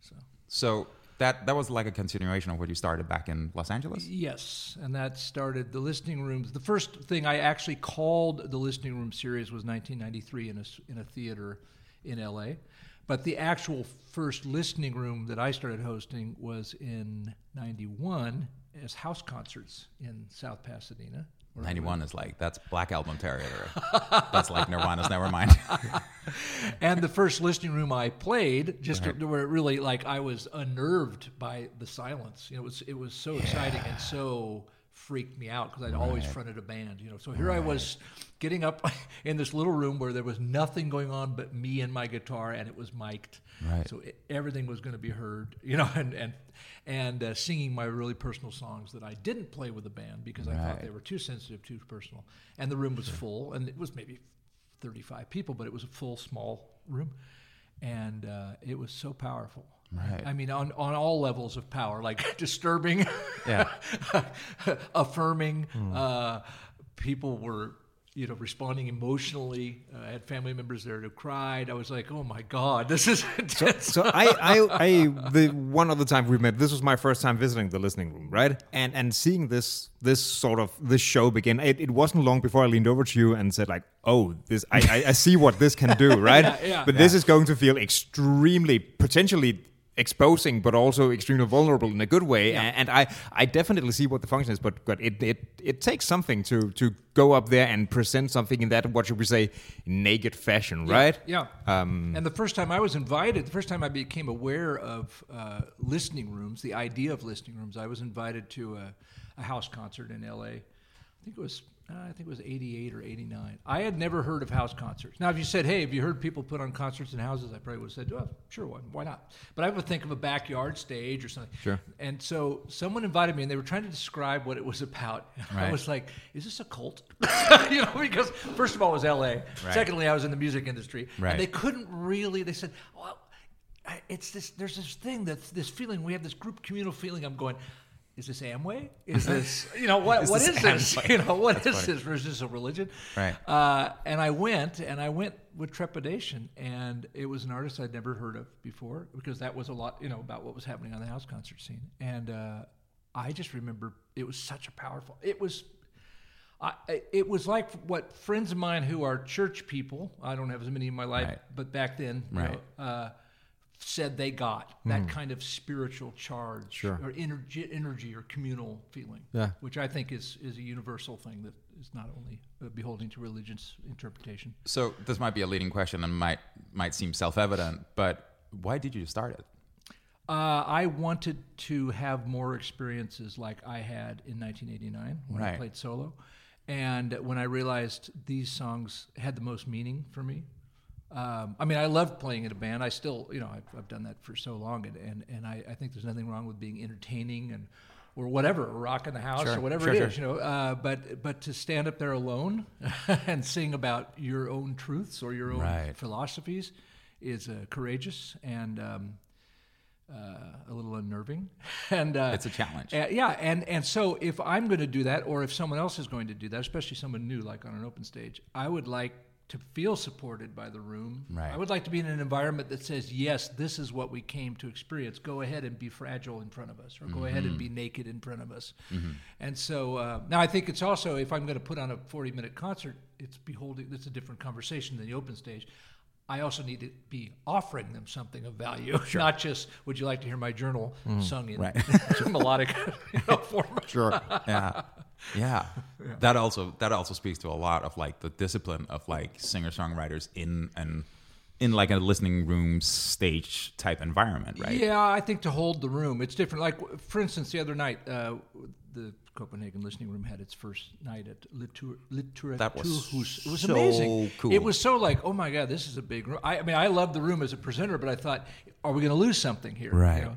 So 0.00 0.16
So 0.48 0.86
that 1.18 1.46
that 1.46 1.54
was 1.56 1.70
like 1.70 1.86
a 1.86 1.90
continuation 1.92 2.50
of 2.52 2.58
what 2.58 2.68
you 2.68 2.74
started 2.74 3.08
back 3.08 3.28
in 3.28 3.50
Los 3.54 3.70
Angeles. 3.70 4.06
Yes, 4.06 4.76
and 4.82 4.94
that 4.94 5.16
started 5.18 5.72
the 5.72 5.80
listening 5.80 6.22
rooms. 6.22 6.52
The 6.52 6.60
first 6.60 7.02
thing 7.04 7.24
I 7.26 7.38
actually 7.38 7.76
called 7.76 8.50
the 8.50 8.56
listening 8.58 8.98
room 8.98 9.12
series 9.12 9.50
was 9.52 9.64
1993 9.64 10.48
in 10.50 10.58
a 10.58 10.64
in 10.92 10.98
a 10.98 11.04
theater 11.04 11.58
in 12.04 12.18
LA, 12.24 12.54
but 13.06 13.24
the 13.24 13.38
actual 13.38 13.84
first 14.12 14.44
listening 14.44 14.94
room 14.94 15.26
that 15.26 15.38
I 15.38 15.50
started 15.52 15.80
hosting 15.80 16.36
was 16.38 16.74
in 16.80 17.32
'91 17.54 18.46
as 18.82 18.92
house 18.94 19.22
concerts 19.22 19.86
in 20.00 20.26
South 20.28 20.62
Pasadena. 20.64 21.24
where 21.54 21.64
I 21.64 21.68
Ninety 21.68 21.80
lived. 21.80 21.86
one 21.86 22.02
is 22.02 22.12
like 22.14 22.38
that's 22.38 22.58
Black 22.70 22.90
Album 22.92 23.16
territory. 23.18 23.68
that's 24.32 24.50
like 24.50 24.68
Nirvana's 24.68 25.06
Nevermind. 25.06 25.56
and 26.80 27.00
the 27.00 27.08
first 27.08 27.40
listening 27.40 27.72
room 27.72 27.92
I 27.92 28.10
played, 28.10 28.82
just 28.82 29.04
to, 29.04 29.12
where 29.26 29.42
it 29.42 29.48
really 29.48 29.78
like 29.78 30.06
I 30.06 30.20
was 30.20 30.48
unnerved 30.52 31.30
by 31.38 31.68
the 31.78 31.86
silence. 31.86 32.48
You 32.50 32.56
know, 32.56 32.62
it 32.62 32.64
was 32.64 32.82
it 32.82 32.98
was 32.98 33.14
so 33.14 33.36
exciting 33.38 33.80
and 33.86 34.00
so 34.00 34.64
freaked 34.94 35.38
me 35.38 35.50
out 35.50 35.70
because 35.70 35.92
I'd 35.92 35.94
always 35.94 36.24
fronted 36.24 36.56
a 36.56 36.62
band. 36.62 37.00
You 37.00 37.10
know, 37.10 37.18
so 37.18 37.32
here 37.32 37.50
I 37.50 37.58
was 37.58 37.98
getting 38.38 38.64
up 38.64 38.90
in 39.24 39.36
this 39.36 39.52
little 39.52 39.72
room 39.72 39.98
where 39.98 40.12
there 40.12 40.22
was 40.22 40.40
nothing 40.40 40.88
going 40.88 41.10
on 41.10 41.34
but 41.34 41.54
me 41.54 41.80
and 41.80 41.92
my 41.92 42.06
guitar, 42.06 42.52
and 42.52 42.68
it 42.68 42.76
was 42.76 42.92
mic'd. 42.92 43.38
Right. 43.64 43.88
So 43.88 44.00
it, 44.00 44.18
everything 44.30 44.66
was 44.66 44.80
going 44.80 44.92
to 44.92 44.98
be 44.98 45.10
heard. 45.10 45.56
You 45.64 45.78
know, 45.78 45.88
and 45.94 46.14
and 46.14 46.32
and 46.86 47.22
uh, 47.22 47.34
singing 47.34 47.74
my 47.74 47.84
really 47.84 48.14
personal 48.14 48.52
songs 48.52 48.92
that 48.92 49.02
I 49.02 49.14
didn't 49.14 49.50
play 49.50 49.70
with 49.70 49.84
the 49.84 49.90
band 49.90 50.24
because 50.24 50.46
I 50.46 50.54
thought 50.54 50.82
they 50.82 50.90
were 50.90 51.00
too 51.00 51.18
sensitive, 51.18 51.62
too 51.62 51.80
personal. 51.88 52.24
And 52.58 52.70
the 52.70 52.76
room 52.76 52.94
was 52.94 53.08
full, 53.08 53.54
and 53.54 53.68
it 53.68 53.76
was 53.76 53.96
maybe 53.96 54.20
35 54.80 55.30
people, 55.30 55.54
but 55.54 55.66
it 55.66 55.72
was 55.72 55.84
a 55.84 55.88
full, 55.88 56.16
small 56.16 56.68
room. 56.88 57.10
And 57.82 58.24
uh, 58.24 58.52
it 58.62 58.78
was 58.78 58.92
so 58.92 59.12
powerful. 59.12 59.64
Right. 59.92 60.22
I 60.26 60.32
mean, 60.32 60.50
on, 60.50 60.72
on 60.72 60.94
all 60.94 61.20
levels 61.20 61.56
of 61.56 61.68
power, 61.70 62.02
like 62.02 62.36
disturbing, 62.38 63.06
Yeah. 63.46 63.68
affirming. 64.94 65.66
Uh, 65.94 66.40
people 66.96 67.36
were, 67.38 67.72
you 68.16 68.28
know, 68.28 68.34
responding 68.34 68.86
emotionally. 68.86 69.82
Uh, 69.92 70.06
I 70.06 70.12
had 70.12 70.24
family 70.24 70.52
members 70.52 70.84
there 70.84 71.00
who 71.00 71.10
cried. 71.10 71.68
I 71.68 71.74
was 71.74 71.90
like, 71.90 72.12
oh 72.12 72.22
my 72.22 72.42
God, 72.42 72.88
this 72.92 73.08
is 73.08 73.24
intense. 73.38 73.86
so 73.86 74.02
I, 74.04 74.26
I, 74.40 74.68
I, 74.70 75.06
the 75.30 75.48
one 75.48 75.90
other 75.90 76.04
time 76.04 76.28
we 76.28 76.38
met, 76.38 76.56
this 76.56 76.70
was 76.70 76.80
my 76.80 76.94
first 76.94 77.22
time 77.22 77.36
visiting 77.36 77.70
the 77.70 77.80
listening 77.80 78.12
room, 78.12 78.28
right? 78.30 78.62
And 78.72 78.94
and 78.94 79.14
seeing 79.14 79.48
this, 79.48 79.90
this 80.00 80.20
sort 80.20 80.60
of 80.60 80.70
this 80.80 81.00
show 81.00 81.30
begin. 81.30 81.58
It, 81.58 81.80
it 81.80 81.90
wasn't 81.90 82.24
long 82.24 82.40
before 82.40 82.62
I 82.62 82.66
leaned 82.66 82.86
over 82.86 83.02
to 83.02 83.18
you 83.18 83.34
and 83.34 83.52
said 83.52 83.68
like, 83.68 83.82
"Oh, 84.04 84.34
this, 84.46 84.64
I, 84.70 84.78
I, 84.78 85.08
I 85.08 85.12
see 85.12 85.34
what 85.34 85.58
this 85.58 85.74
can 85.74 85.96
do, 85.96 86.14
right? 86.20 86.44
Yeah, 86.44 86.58
yeah. 86.64 86.84
But 86.84 86.96
this 86.96 87.14
is 87.14 87.24
going 87.24 87.46
to 87.46 87.56
feel 87.56 87.76
extremely, 87.76 88.78
potentially 88.78 89.64
exposing, 89.96 90.60
but 90.60 90.74
also 90.74 91.10
extremely 91.10 91.46
vulnerable 91.46 91.88
in 91.88 92.00
a 92.00 92.06
good 92.06 92.22
way. 92.22 92.52
Yeah. 92.52 92.62
And, 92.62 92.76
and 92.76 92.90
I, 92.90 93.06
I 93.32 93.44
definitely 93.44 93.92
see 93.92 94.06
what 94.06 94.22
the 94.22 94.26
function 94.26 94.52
is, 94.52 94.58
but 94.58 94.84
but 94.84 95.00
it, 95.00 95.22
it, 95.22 95.60
it 95.62 95.80
takes 95.80 96.04
something 96.04 96.42
to 96.44 96.70
to 96.72 96.94
go 97.14 97.32
up 97.32 97.48
there 97.48 97.66
and 97.66 97.88
present 97.88 98.30
something 98.30 98.60
in 98.60 98.68
that 98.70 98.86
what 98.90 99.06
should 99.06 99.18
we 99.18 99.24
say 99.24 99.50
naked 99.86 100.34
fashion, 100.34 100.86
right? 100.86 101.18
Yeah. 101.26 101.46
Um, 101.66 102.14
and 102.16 102.26
the 102.26 102.30
first 102.30 102.56
time 102.56 102.72
I 102.72 102.80
was 102.80 102.96
invited, 102.96 103.46
the 103.46 103.52
first 103.52 103.68
time 103.68 103.84
I 103.84 103.88
became 103.88 104.28
aware 104.28 104.76
of 104.78 105.24
uh, 105.32 105.60
listening 105.78 106.30
rooms, 106.30 106.60
the 106.60 106.74
idea 106.74 107.12
of 107.12 107.22
listening 107.22 107.56
rooms, 107.56 107.76
I 107.76 107.86
was 107.86 108.00
invited 108.00 108.50
to 108.50 108.76
a, 108.76 108.94
a 109.38 109.42
house 109.42 109.68
concert 109.68 110.10
in 110.10 110.26
LA. 110.28 110.44
I 110.44 110.60
think 111.24 111.38
it 111.38 111.40
was. 111.40 111.62
Uh, 111.90 111.94
I 112.08 112.12
think 112.12 112.20
it 112.20 112.28
was 112.28 112.40
88 112.40 112.94
or 112.94 113.02
89. 113.02 113.58
I 113.66 113.82
had 113.82 113.98
never 113.98 114.22
heard 114.22 114.42
of 114.42 114.48
house 114.48 114.72
concerts. 114.72 115.20
Now, 115.20 115.28
if 115.28 115.36
you 115.36 115.44
said, 115.44 115.66
hey, 115.66 115.82
have 115.82 115.92
you 115.92 116.00
heard 116.00 116.18
people 116.18 116.42
put 116.42 116.62
on 116.62 116.72
concerts 116.72 117.12
in 117.12 117.18
houses? 117.18 117.52
I 117.54 117.58
probably 117.58 117.78
would 117.82 117.90
have 117.90 117.92
said, 117.92 118.10
well, 118.10 118.30
sure, 118.48 118.66
why, 118.66 118.78
why 118.90 119.04
not? 119.04 119.30
But 119.54 119.66
I 119.66 119.68
would 119.70 119.84
think 119.84 120.02
of 120.02 120.10
a 120.10 120.16
backyard 120.16 120.78
stage 120.78 121.26
or 121.26 121.28
something. 121.28 121.52
Sure. 121.60 121.78
And 121.98 122.22
so 122.22 122.62
someone 122.68 123.04
invited 123.04 123.36
me, 123.36 123.42
and 123.42 123.50
they 123.50 123.56
were 123.56 123.62
trying 123.62 123.82
to 123.82 123.90
describe 123.90 124.46
what 124.46 124.56
it 124.56 124.64
was 124.64 124.80
about. 124.80 125.32
I 125.52 125.64
Right. 125.64 125.72
was 125.72 125.86
like, 125.86 126.08
is 126.32 126.44
this 126.44 126.58
a 126.60 126.64
cult? 126.64 127.02
you 127.70 127.82
know, 127.82 127.90
because 128.00 128.30
first 128.30 128.74
of 128.74 128.80
all, 128.80 128.90
it 128.90 128.94
was 128.94 129.04
LA. 129.04 129.42
Secondly, 129.72 130.08
I 130.08 130.14
was 130.14 130.24
in 130.24 130.30
the 130.30 130.38
music 130.38 130.66
industry. 130.66 131.08
Right. 131.18 131.32
And 131.32 131.40
they 131.40 131.46
couldn't 131.46 131.86
really, 131.90 132.42
they 132.44 132.54
said, 132.54 132.70
well, 132.96 133.18
it's 134.08 134.30
this, 134.30 134.50
there's 134.50 134.76
this 134.76 134.94
thing 134.94 135.26
that's 135.26 135.50
this 135.50 135.68
feeling, 135.68 136.02
we 136.02 136.14
have 136.14 136.22
this 136.22 136.32
group 136.32 136.62
communal 136.62 136.92
feeling. 136.92 137.24
I'm 137.26 137.36
going, 137.36 137.56
is 138.16 138.26
this 138.28 138.40
Amway? 138.42 138.88
Is 139.06 139.26
this, 139.26 139.66
you 139.78 139.86
know, 139.88 139.98
what, 139.98 140.22
Is 140.24 140.30
what 140.30 140.40
this 140.40 140.48
is 140.56 140.62
this? 140.62 140.94
Amway? 140.94 141.08
You 141.10 141.18
know, 141.18 141.34
what 141.34 141.56
is 141.58 141.64
That's 141.64 141.80
funny. 141.86 141.98
this? 141.98 142.06
Is 142.06 142.24
this 142.24 142.40
a 142.42 142.46
religion? 142.46 142.88
Right. 143.16 143.34
Uh, 143.48 143.90
and 144.06 144.20
I 144.20 144.30
went, 144.30 144.78
and 144.80 145.00
I 145.00 145.08
went 145.08 145.34
with 145.56 145.72
trepidation, 145.72 146.48
and 146.56 147.06
it 147.14 147.26
was 147.26 147.44
an 147.44 147.50
artist 147.50 147.80
I'd 147.80 147.92
never 147.92 148.14
heard 148.14 148.36
of 148.36 148.46
before 148.62 149.08
because 149.14 149.40
that 149.40 149.54
was 149.54 149.68
a 149.68 149.72
lot, 149.72 149.98
you 150.00 150.08
know, 150.08 150.20
about 150.20 150.44
what 150.44 150.54
was 150.54 150.64
happening 150.64 150.94
on 150.94 151.00
the 151.00 151.06
house 151.06 151.24
concert 151.24 151.60
scene. 151.60 151.82
And 152.00 152.30
uh, 152.30 152.58
I 153.14 153.32
just 153.32 153.52
remember 153.52 153.92
it 154.16 154.26
was 154.26 154.36
such 154.36 154.68
a 154.68 154.72
powerful. 154.72 155.16
It 155.22 155.40
was. 155.40 155.64
I, 156.60 157.02
it 157.12 157.28
was 157.28 157.46
like 157.46 157.70
what 157.88 158.12
friends 158.12 158.50
of 158.52 158.56
mine 158.56 158.84
who 158.84 159.02
are 159.02 159.18
church 159.18 159.66
people. 159.66 160.12
I 160.22 160.34
don't 160.34 160.48
have 160.50 160.62
as 160.62 160.70
many 160.70 160.86
in 160.86 160.94
my 160.94 161.04
life, 161.04 161.28
Right. 161.28 161.38
but 161.54 161.72
back 161.72 161.98
then, 161.98 162.22
you 162.32 162.38
Right. 162.38 162.58
know, 162.78 162.84
uh, 162.84 163.10
said 163.78 164.16
they 164.16 164.30
got 164.30 164.78
that 164.86 165.08
kind 165.08 165.30
of 165.30 165.42
spiritual 165.42 166.12
charge 166.16 166.66
Sure. 166.72 166.98
or 167.02 167.12
energy, 167.16 167.68
energy 167.72 168.14
or 168.14 168.22
communal 168.22 168.80
feeling. 168.90 169.22
Yeah. 169.32 169.50
which 169.60 169.76
I 169.78 169.88
think 169.88 170.12
is 170.12 170.38
is 170.42 170.56
a 170.58 170.62
universal 170.62 171.16
thing 171.16 171.42
that 171.42 171.54
is 171.80 171.90
not 171.94 172.08
only 172.16 172.40
beholden 172.74 173.08
to 173.10 173.20
religion's 173.20 173.74
interpretation. 173.88 174.54
so 174.64 174.94
this 175.06 175.18
might 175.20 175.34
be 175.34 175.42
a 175.42 175.46
leading 175.46 175.70
question 175.70 176.02
and 176.04 176.12
might 176.16 176.38
might 176.72 176.94
seem 176.94 177.12
self 177.12 177.36
evident, 177.38 177.84
but 177.94 178.30
why 178.62 178.78
did 178.78 178.94
you 178.94 179.04
start 179.06 179.32
it? 179.38 179.44
Uh, 180.28 180.64
I 180.66 180.86
wanted 180.86 181.36
to 181.68 181.90
have 181.90 182.26
more 182.26 182.54
experiences 182.54 183.36
like 183.36 183.58
I 183.66 183.78
had 183.80 184.22
in 184.26 184.40
1989 184.40 185.20
when 185.28 185.42
I 185.42 185.56
played 185.56 185.76
solo. 185.76 186.14
And 186.66 187.12
when 187.20 187.36
I 187.36 187.42
realized 187.42 188.10
these 188.24 188.50
songs 188.50 189.08
had 189.18 189.34
the 189.36 189.42
most 189.42 189.66
meaning 189.68 190.06
for 190.12 190.22
me, 190.22 190.44
um, 191.14 191.56
I 191.60 191.64
mean, 191.64 191.78
I 191.78 191.86
loved 191.86 192.18
playing 192.18 192.44
in 192.44 192.52
a 192.52 192.54
band. 192.56 192.82
I 192.82 192.88
still, 192.88 193.28
you 193.32 193.40
know, 193.40 193.48
I've, 193.54 193.78
I've 193.78 193.88
done 193.88 194.02
that 194.04 194.16
for 194.22 194.34
so 194.36 194.56
long, 194.56 194.86
and 194.86 194.96
and, 194.96 195.24
and 195.28 195.46
I, 195.46 195.62
I 195.70 195.74
think 195.74 195.92
there's 195.94 196.04
nothing 196.04 196.28
wrong 196.28 196.46
with 196.46 196.58
being 196.58 196.82
entertaining 196.82 197.52
and 197.52 197.68
or 198.16 198.28
whatever, 198.28 198.64
or 198.64 198.72
rocking 198.78 199.12
the 199.12 199.20
house 199.20 199.42
Sure, 199.44 199.56
or 199.56 199.60
whatever 199.60 199.86
sure, 199.86 199.94
it 199.94 199.96
sure. 199.98 200.06
is, 200.08 200.16
you 200.18 200.22
know. 200.24 200.36
Uh, 200.36 200.74
but 200.74 201.22
but 201.22 201.40
to 201.42 201.52
stand 201.52 201.86
up 201.88 201.98
there 201.98 202.12
alone 202.12 202.66
and 203.26 203.44
sing 203.44 203.74
about 203.74 204.12
your 204.16 204.50
own 204.50 204.74
truths 204.76 205.22
or 205.22 205.32
your 205.32 205.52
own 205.52 205.60
Right. 205.60 205.96
philosophies 205.96 206.72
is 207.20 207.48
uh, 207.48 207.64
courageous 207.70 208.36
and. 208.42 208.78
Um, 208.80 209.14
uh, 210.12 210.16
a 210.68 210.72
little 210.74 210.96
unnerving, 210.96 211.48
and 211.90 212.14
uh, 212.16 212.32
It's 212.34 212.44
a 212.44 212.50
challenge. 212.50 212.92
yeah, 212.92 213.28
and 213.40 213.66
and 213.66 213.82
so 213.84 214.18
if 214.20 214.38
I'm 214.38 214.68
going 214.68 214.80
to 214.80 214.86
do 214.86 215.04
that, 215.04 215.22
or 215.26 215.42
if 215.42 215.50
someone 215.52 215.78
else 215.78 215.98
is 215.98 216.06
going 216.08 216.28
to 216.28 216.34
do 216.34 216.50
that, 216.50 216.60
especially 216.60 216.96
someone 216.98 217.26
new, 217.26 217.40
like 217.40 217.64
on 217.64 217.74
an 217.74 217.84
open 217.86 218.04
stage, 218.04 218.42
I 218.54 218.68
would 218.68 218.86
like 218.86 219.12
to 219.54 219.60
feel 219.72 219.94
supported 219.94 220.52
by 220.52 220.68
the 220.68 220.80
room. 220.80 221.24
Right. 221.30 221.52
I 221.52 221.56
would 221.56 221.70
like 221.70 221.84
to 221.84 221.90
be 221.90 222.00
in 222.00 222.06
an 222.06 222.18
environment 222.18 222.68
that 222.70 222.82
says, 222.82 223.12
yes, 223.12 223.48
this 223.50 223.78
is 223.78 223.92
what 223.92 224.10
we 224.10 224.20
came 224.20 224.56
to 224.56 224.66
experience. 224.66 225.20
Go 225.20 225.42
ahead 225.42 225.62
and 225.62 225.78
be 225.78 225.88
fragile 225.88 226.40
in 226.40 226.50
front 226.50 226.72
of 226.72 226.80
us, 226.80 226.98
or 227.00 227.06
go 227.06 227.26
ahead 227.26 227.44
and 227.44 227.56
be 227.56 227.68
naked 227.68 228.08
in 228.08 228.18
front 228.18 228.42
of 228.42 228.50
us. 228.50 228.72
And 229.38 229.56
so 229.56 229.96
uh, 229.96 230.20
now 230.28 230.40
I 230.40 230.48
think 230.48 230.68
it's 230.68 230.82
also, 230.82 231.14
if 231.14 231.32
I'm 231.32 231.46
going 231.46 231.58
to 231.58 231.64
put 231.64 231.78
on 231.78 231.92
a 231.92 231.96
40 232.08 232.32
minute 232.32 232.56
concert, 232.56 232.96
it's 233.20 233.36
beholding, 233.36 233.86
it's 233.92 234.06
a 234.06 234.10
different 234.10 234.40
conversation 234.40 234.96
than 234.96 235.06
the 235.06 235.14
open 235.14 235.36
stage. 235.36 235.68
I 236.28 236.40
also 236.40 236.62
need 236.62 236.80
to 236.80 236.90
be 237.10 237.32
offering 237.46 237.92
them 237.92 238.06
something 238.06 238.46
of 238.46 238.54
value, 238.54 238.98
not 239.14 239.38
just 239.38 239.68
would 239.84 239.98
you 239.98 240.06
like 240.06 240.22
to 240.22 240.26
hear 240.26 240.36
my 240.36 240.52
journal 240.52 240.94
mm. 241.06 241.22
sung 241.22 241.48
in 241.50 241.60
Right. 241.60 241.76
melodic 242.28 242.74
you 243.12 243.20
know, 243.28 243.36
form. 243.50 243.66
Sure. 243.86 244.20
yeah. 244.48 244.82
yeah 245.34 245.66
that 246.20 246.36
also 246.36 246.74
that 246.78 246.92
also 246.92 247.14
speaks 247.14 247.38
to 247.40 247.48
a 247.48 247.54
lot 247.54 247.82
of 247.82 247.96
like 247.96 248.20
the 248.20 248.30
discipline 248.30 248.86
of 248.88 249.06
like 249.08 249.38
singer 249.38 249.70
songwriters 249.70 250.28
in 250.34 250.70
an 250.76 251.04
in 251.60 251.72
like 251.72 251.90
a 251.90 251.96
listening 251.96 252.46
room 252.46 252.80
stage 252.80 253.76
type 253.76 254.02
environment 254.02 254.58
right 254.58 254.76
Yeah, 254.78 255.00
I 255.00 255.20
think 255.20 255.42
to 255.42 255.50
hold 255.50 255.80
the 255.80 255.88
room, 255.88 256.20
it's 256.20 256.34
different. 256.34 256.62
Like, 256.62 256.98
for 256.98 257.20
instance, 257.20 257.50
the 257.52 257.60
other 257.60 257.74
night, 257.74 258.00
uh, 258.08 258.34
the 258.92 259.12
Copenhagen 259.34 259.80
Listening 259.80 260.08
Room 260.10 260.22
had 260.22 260.40
its 260.40 260.54
first 260.54 260.90
night 261.04 261.26
at 261.28 261.40
Litur- 261.52 261.98
Literaturhaus. 262.12 262.58
That 262.58 262.76
was 262.76 263.08
It 263.44 263.50
was 263.50 263.60
so 263.62 263.72
amazing. 263.72 264.30
cool. 264.38 264.52
It 264.52 264.62
was 264.62 264.80
so 264.80 264.96
like, 264.96 265.24
oh 265.24 265.32
my 265.32 265.50
God, 265.50 265.68
this 265.68 265.88
is 265.88 265.96
a 265.96 266.02
big 266.02 266.28
room. 266.28 266.38
I, 266.44 266.58
I 266.58 266.62
mean, 266.62 266.76
I 266.76 266.86
love 266.86 267.12
the 267.12 267.20
room 267.20 267.42
as 267.42 267.52
a 267.52 267.56
presenter, 267.56 267.98
but 267.98 268.08
I 268.08 268.14
thought, 268.14 268.46
are 268.84 268.92
we 268.92 269.00
going 269.00 269.10
to 269.10 269.16
lose 269.26 269.38
something 269.38 269.74
here? 269.74 269.92
you 269.92 269.98
Right. 269.98 270.22
know? 270.22 270.36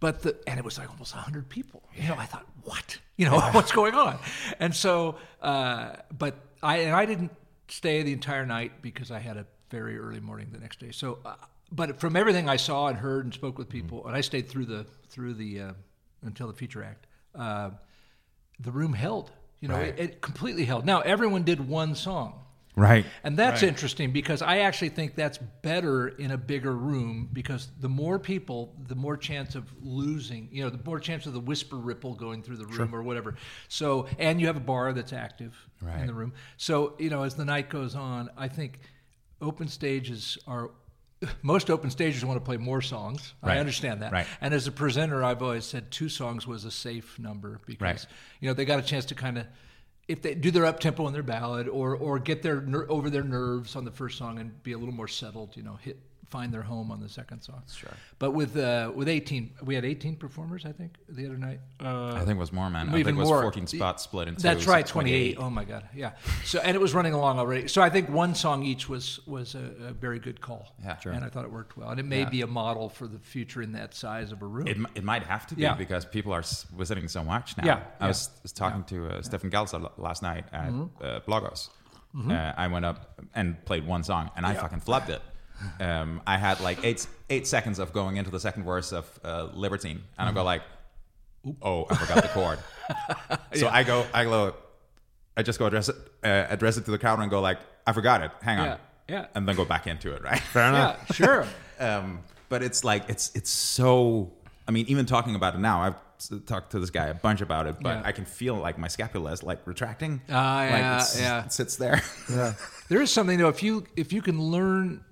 But 0.00 0.22
the 0.22 0.36
and 0.46 0.58
it 0.58 0.64
was 0.64 0.78
like 0.78 0.88
almost 0.90 1.12
hundred 1.12 1.48
people. 1.50 1.82
You 1.96 2.08
know, 2.08 2.14
I 2.16 2.24
thought, 2.26 2.46
what? 2.62 2.98
You 3.16 3.26
know, 3.26 3.38
what's 3.52 3.72
going 3.72 3.94
on? 3.94 4.18
And 4.60 4.74
so, 4.74 5.16
uh, 5.42 5.96
but 6.16 6.36
I 6.62 6.78
and 6.78 6.94
I 6.96 7.04
didn't 7.04 7.32
stay 7.68 8.02
the 8.02 8.12
entire 8.14 8.46
night 8.46 8.80
because 8.80 9.10
I 9.10 9.18
had 9.18 9.36
a 9.36 9.46
very 9.70 9.98
early 9.98 10.20
morning 10.20 10.48
the 10.52 10.58
next 10.58 10.78
day. 10.80 10.90
So, 10.92 11.18
uh, 11.24 11.34
but 11.70 12.00
from 12.00 12.16
everything 12.16 12.48
I 12.48 12.56
saw 12.56 12.86
and 12.88 12.96
heard 12.98 13.24
and 13.24 13.34
spoke 13.34 13.58
with 13.58 13.68
people, 13.68 14.06
and 14.06 14.16
I 14.16 14.20
stayed 14.22 14.48
through 14.48 14.66
the 14.66 14.86
through 15.08 15.34
the 15.34 15.60
uh, 15.60 15.72
until 16.22 16.46
the 16.48 16.54
feature 16.54 16.82
act. 16.82 17.06
Uh, 17.34 17.70
the 18.60 18.70
room 18.72 18.92
held. 18.92 19.30
You 19.60 19.68
know, 19.68 19.74
Right. 19.74 19.88
it, 19.88 20.00
it 20.00 20.20
completely 20.20 20.64
held. 20.64 20.84
Now 20.86 21.00
everyone 21.00 21.42
did 21.42 21.68
one 21.68 21.94
song. 21.96 22.44
right 22.76 23.04
And 23.24 23.36
that's 23.36 23.62
interesting 23.64 24.12
because 24.12 24.40
I 24.40 24.58
actually 24.58 24.90
think 24.90 25.16
that's 25.16 25.38
better 25.38 26.08
in 26.08 26.30
a 26.30 26.36
bigger 26.38 26.72
room 26.76 27.28
because 27.32 27.68
the 27.80 27.88
more 27.88 28.20
people, 28.20 28.72
the 28.86 28.94
more 28.94 29.16
chance 29.16 29.56
of 29.56 29.64
losing, 29.82 30.48
you 30.52 30.62
know, 30.62 30.70
the 30.70 30.82
more 30.84 31.00
chance 31.00 31.26
of 31.26 31.32
the 31.32 31.40
whisper 31.40 31.76
ripple 31.76 32.14
going 32.14 32.42
through 32.44 32.58
the 32.58 32.66
room 32.66 32.94
or 32.94 33.02
whatever. 33.02 33.34
So, 33.68 34.06
and 34.18 34.40
you 34.40 34.46
have 34.46 34.56
a 34.56 34.60
bar 34.60 34.92
that's 34.92 35.12
active 35.12 35.56
in 36.00 36.06
the 36.06 36.14
room. 36.14 36.32
So, 36.56 36.94
you 37.00 37.10
know, 37.10 37.24
as 37.24 37.34
the 37.34 37.44
night 37.44 37.68
goes 37.68 37.96
on, 37.96 38.30
I 38.36 38.46
think 38.48 38.78
open 39.40 39.68
stages 39.68 40.38
are. 40.46 40.70
Most 41.42 41.68
open 41.68 41.90
stages 41.90 42.24
want 42.24 42.36
to 42.38 42.44
play 42.44 42.58
more 42.58 42.80
songs. 42.80 43.34
I 43.42 43.58
understand 43.58 44.02
that. 44.02 44.12
Right. 44.12 44.26
And 44.40 44.54
as 44.54 44.68
a 44.68 44.72
presenter, 44.72 45.24
I've 45.24 45.42
always 45.42 45.64
said 45.64 45.90
two 45.90 46.08
songs 46.08 46.46
was 46.46 46.64
a 46.64 46.70
safe 46.70 47.18
number 47.18 47.58
because 47.66 47.80
Right. 47.80 48.06
you 48.40 48.46
know 48.48 48.54
they 48.54 48.64
got 48.64 48.78
a 48.78 48.82
chance 48.82 49.04
to 49.06 49.16
kind 49.16 49.36
of 49.38 49.46
if 50.06 50.22
they 50.22 50.34
do 50.36 50.52
their 50.52 50.64
up 50.64 50.78
tempo 50.78 51.06
in 51.08 51.12
their 51.12 51.24
ballad 51.24 51.66
or 51.68 51.96
or 51.96 52.20
get 52.20 52.42
their 52.42 52.60
ner- 52.60 52.86
over 52.88 53.10
their 53.10 53.24
nerves 53.24 53.74
on 53.74 53.84
the 53.84 53.90
first 53.90 54.16
song 54.16 54.38
and 54.38 54.62
be 54.62 54.70
a 54.72 54.78
little 54.78 54.94
more 54.94 55.08
settled, 55.08 55.56
you 55.56 55.62
know, 55.64 55.74
hit 55.82 55.98
find 56.28 56.52
their 56.52 56.62
home 56.62 56.90
on 56.90 57.00
the 57.00 57.08
second 57.08 57.42
song. 57.42 57.62
Sure. 57.72 57.90
But 58.18 58.32
with 58.32 58.56
uh, 58.56 58.92
with 58.94 59.08
18, 59.08 59.50
we 59.64 59.74
had 59.74 59.84
18 59.84 60.16
performers, 60.16 60.64
I 60.64 60.72
think, 60.72 60.94
the 61.08 61.26
other 61.26 61.36
night. 61.38 61.60
Uh, 61.80 62.12
i 62.14 62.18
think 62.18 62.30
it 62.30 62.36
was 62.36 62.52
more 62.52 62.68
man 62.70 62.88
i 62.88 62.92
think 62.92 63.08
it 63.08 63.14
was 63.14 63.28
more. 63.28 63.42
14 63.42 63.66
spots 63.66 64.02
split 64.02 64.28
into 64.28 64.42
That's 64.42 64.66
right, 64.66 64.86
28. 64.86 65.36
Oh 65.38 65.48
my 65.50 65.64
God, 65.64 65.88
yeah. 65.94 66.12
So 66.44 66.58
and 66.60 66.74
it 66.74 66.80
was 66.80 66.94
running 66.94 67.14
along 67.14 67.38
already. 67.38 67.68
So 67.68 67.82
I 67.82 67.90
think 67.90 68.08
one 68.08 68.34
song 68.34 68.62
each 68.64 68.88
was 68.88 69.20
was 69.26 69.54
a, 69.54 69.88
a 69.88 69.92
very 69.92 70.18
good 70.18 70.40
call. 70.40 70.74
Yeah. 70.82 70.98
Sure. 70.98 71.12
And 71.12 71.24
I 71.24 71.28
thought 71.28 71.44
it 71.44 71.52
worked 71.52 71.76
well, 71.76 71.90
and 71.90 72.00
it 72.00 72.06
may 72.06 72.20
Yeah. 72.20 72.28
be 72.30 72.42
a 72.42 72.46
model 72.46 72.88
for 72.88 73.06
the 73.06 73.18
future 73.18 73.62
in 73.62 73.72
that 73.72 73.94
size 73.94 74.32
of 74.32 74.42
a 74.42 74.46
room. 74.46 74.66
It, 74.66 74.76
it 74.94 75.04
might 75.04 75.22
have 75.22 75.46
to 75.48 75.54
be 75.54 75.62
Yeah. 75.62 75.74
because 75.74 76.04
people 76.04 76.32
are 76.32 76.44
visiting 76.76 77.08
so 77.08 77.22
much 77.24 77.56
now. 77.56 77.64
Yeah, 77.64 77.74
I 78.00 78.04
yeah. 78.04 78.08
was, 78.08 78.30
was 78.42 78.52
talking 78.52 78.84
to 78.84 79.06
uh, 79.08 79.22
Stefan 79.22 79.50
Gelser 79.50 79.90
last 79.96 80.22
night 80.22 80.44
at 80.52 80.68
uh, 80.68 81.20
Blågårds. 81.26 81.70
Uh, 82.18 82.52
I 82.56 82.66
went 82.68 82.84
up 82.84 83.20
and 83.34 83.62
played 83.64 83.86
one 83.86 84.02
song, 84.02 84.30
and 84.36 84.44
I 84.44 84.54
fucking 84.54 84.80
flubbed 84.80 85.10
it. 85.10 85.22
Um, 85.80 86.20
I 86.26 86.36
had 86.38 86.60
like 86.60 86.84
eight 86.84 87.06
eight 87.30 87.46
seconds 87.46 87.78
of 87.78 87.92
going 87.92 88.16
into 88.16 88.30
the 88.30 88.40
second 88.40 88.64
verse 88.64 88.92
of 88.92 89.06
uh, 89.24 89.48
Libertine, 89.54 90.02
and 90.18 90.28
I 90.28 90.32
go 90.32 90.42
like, 90.44 90.62
"Oh, 91.62 91.86
I 91.90 91.94
forgot 91.96 92.22
the 92.22 92.28
chord." 92.28 92.58
so 93.54 93.68
I 93.68 93.82
go, 93.84 94.06
I 94.14 94.24
go, 94.24 94.54
I 95.36 95.42
just 95.42 95.58
go 95.58 95.66
address 95.66 95.88
it, 95.88 95.96
uh, 96.24 96.46
address 96.48 96.76
it 96.76 96.84
to 96.86 96.90
the 96.90 96.98
counter, 96.98 97.22
and 97.22 97.30
go 97.30 97.40
like, 97.40 97.58
"I 97.86 97.92
forgot 97.92 98.22
it. 98.22 98.30
Hang 98.42 98.58
on," 98.58 98.66
Yeah, 98.66 98.76
yeah. 99.08 99.26
and 99.34 99.48
then 99.48 99.56
go 99.56 99.64
back 99.64 99.86
into 99.86 100.12
it. 100.14 100.22
Right. 100.22 100.40
Fair 100.40 100.68
enough. 100.68 101.04
yeah, 101.10 101.14
sure. 101.14 101.46
Um, 101.80 102.20
but 102.48 102.62
it's 102.62 102.84
like 102.84 103.08
it's 103.08 103.30
it's 103.34 103.50
so. 103.50 104.32
I 104.66 104.70
mean, 104.70 104.84
even 104.88 105.06
talking 105.06 105.34
about 105.34 105.54
it 105.54 105.58
now, 105.58 105.80
I've 105.82 105.94
talked 106.46 106.72
to 106.72 106.78
this 106.80 106.90
guy 106.90 107.06
a 107.06 107.14
bunch 107.14 107.40
about 107.40 107.66
it, 107.66 107.76
but 107.80 107.98
Yeah. 107.98 108.02
I 108.04 108.12
can 108.12 108.24
feel 108.26 108.54
like 108.56 108.76
my 108.78 108.88
scapula 108.88 109.32
is 109.32 109.42
like 109.42 109.66
retracting. 109.66 110.20
Ah, 110.28 110.56
like 110.58 110.70
yeah, 110.70 110.94
it's- 110.96 111.20
yeah. 111.20 111.44
It 111.44 111.52
sits 111.52 111.76
there. 111.76 112.02
yeah. 112.30 112.54
There 112.88 113.00
is 113.00 113.10
something 113.10 113.38
though. 113.38 113.48
If 113.48 113.62
you 113.62 113.84
if 113.96 114.12
you 114.12 114.20
can 114.22 114.40
learn 114.40 115.04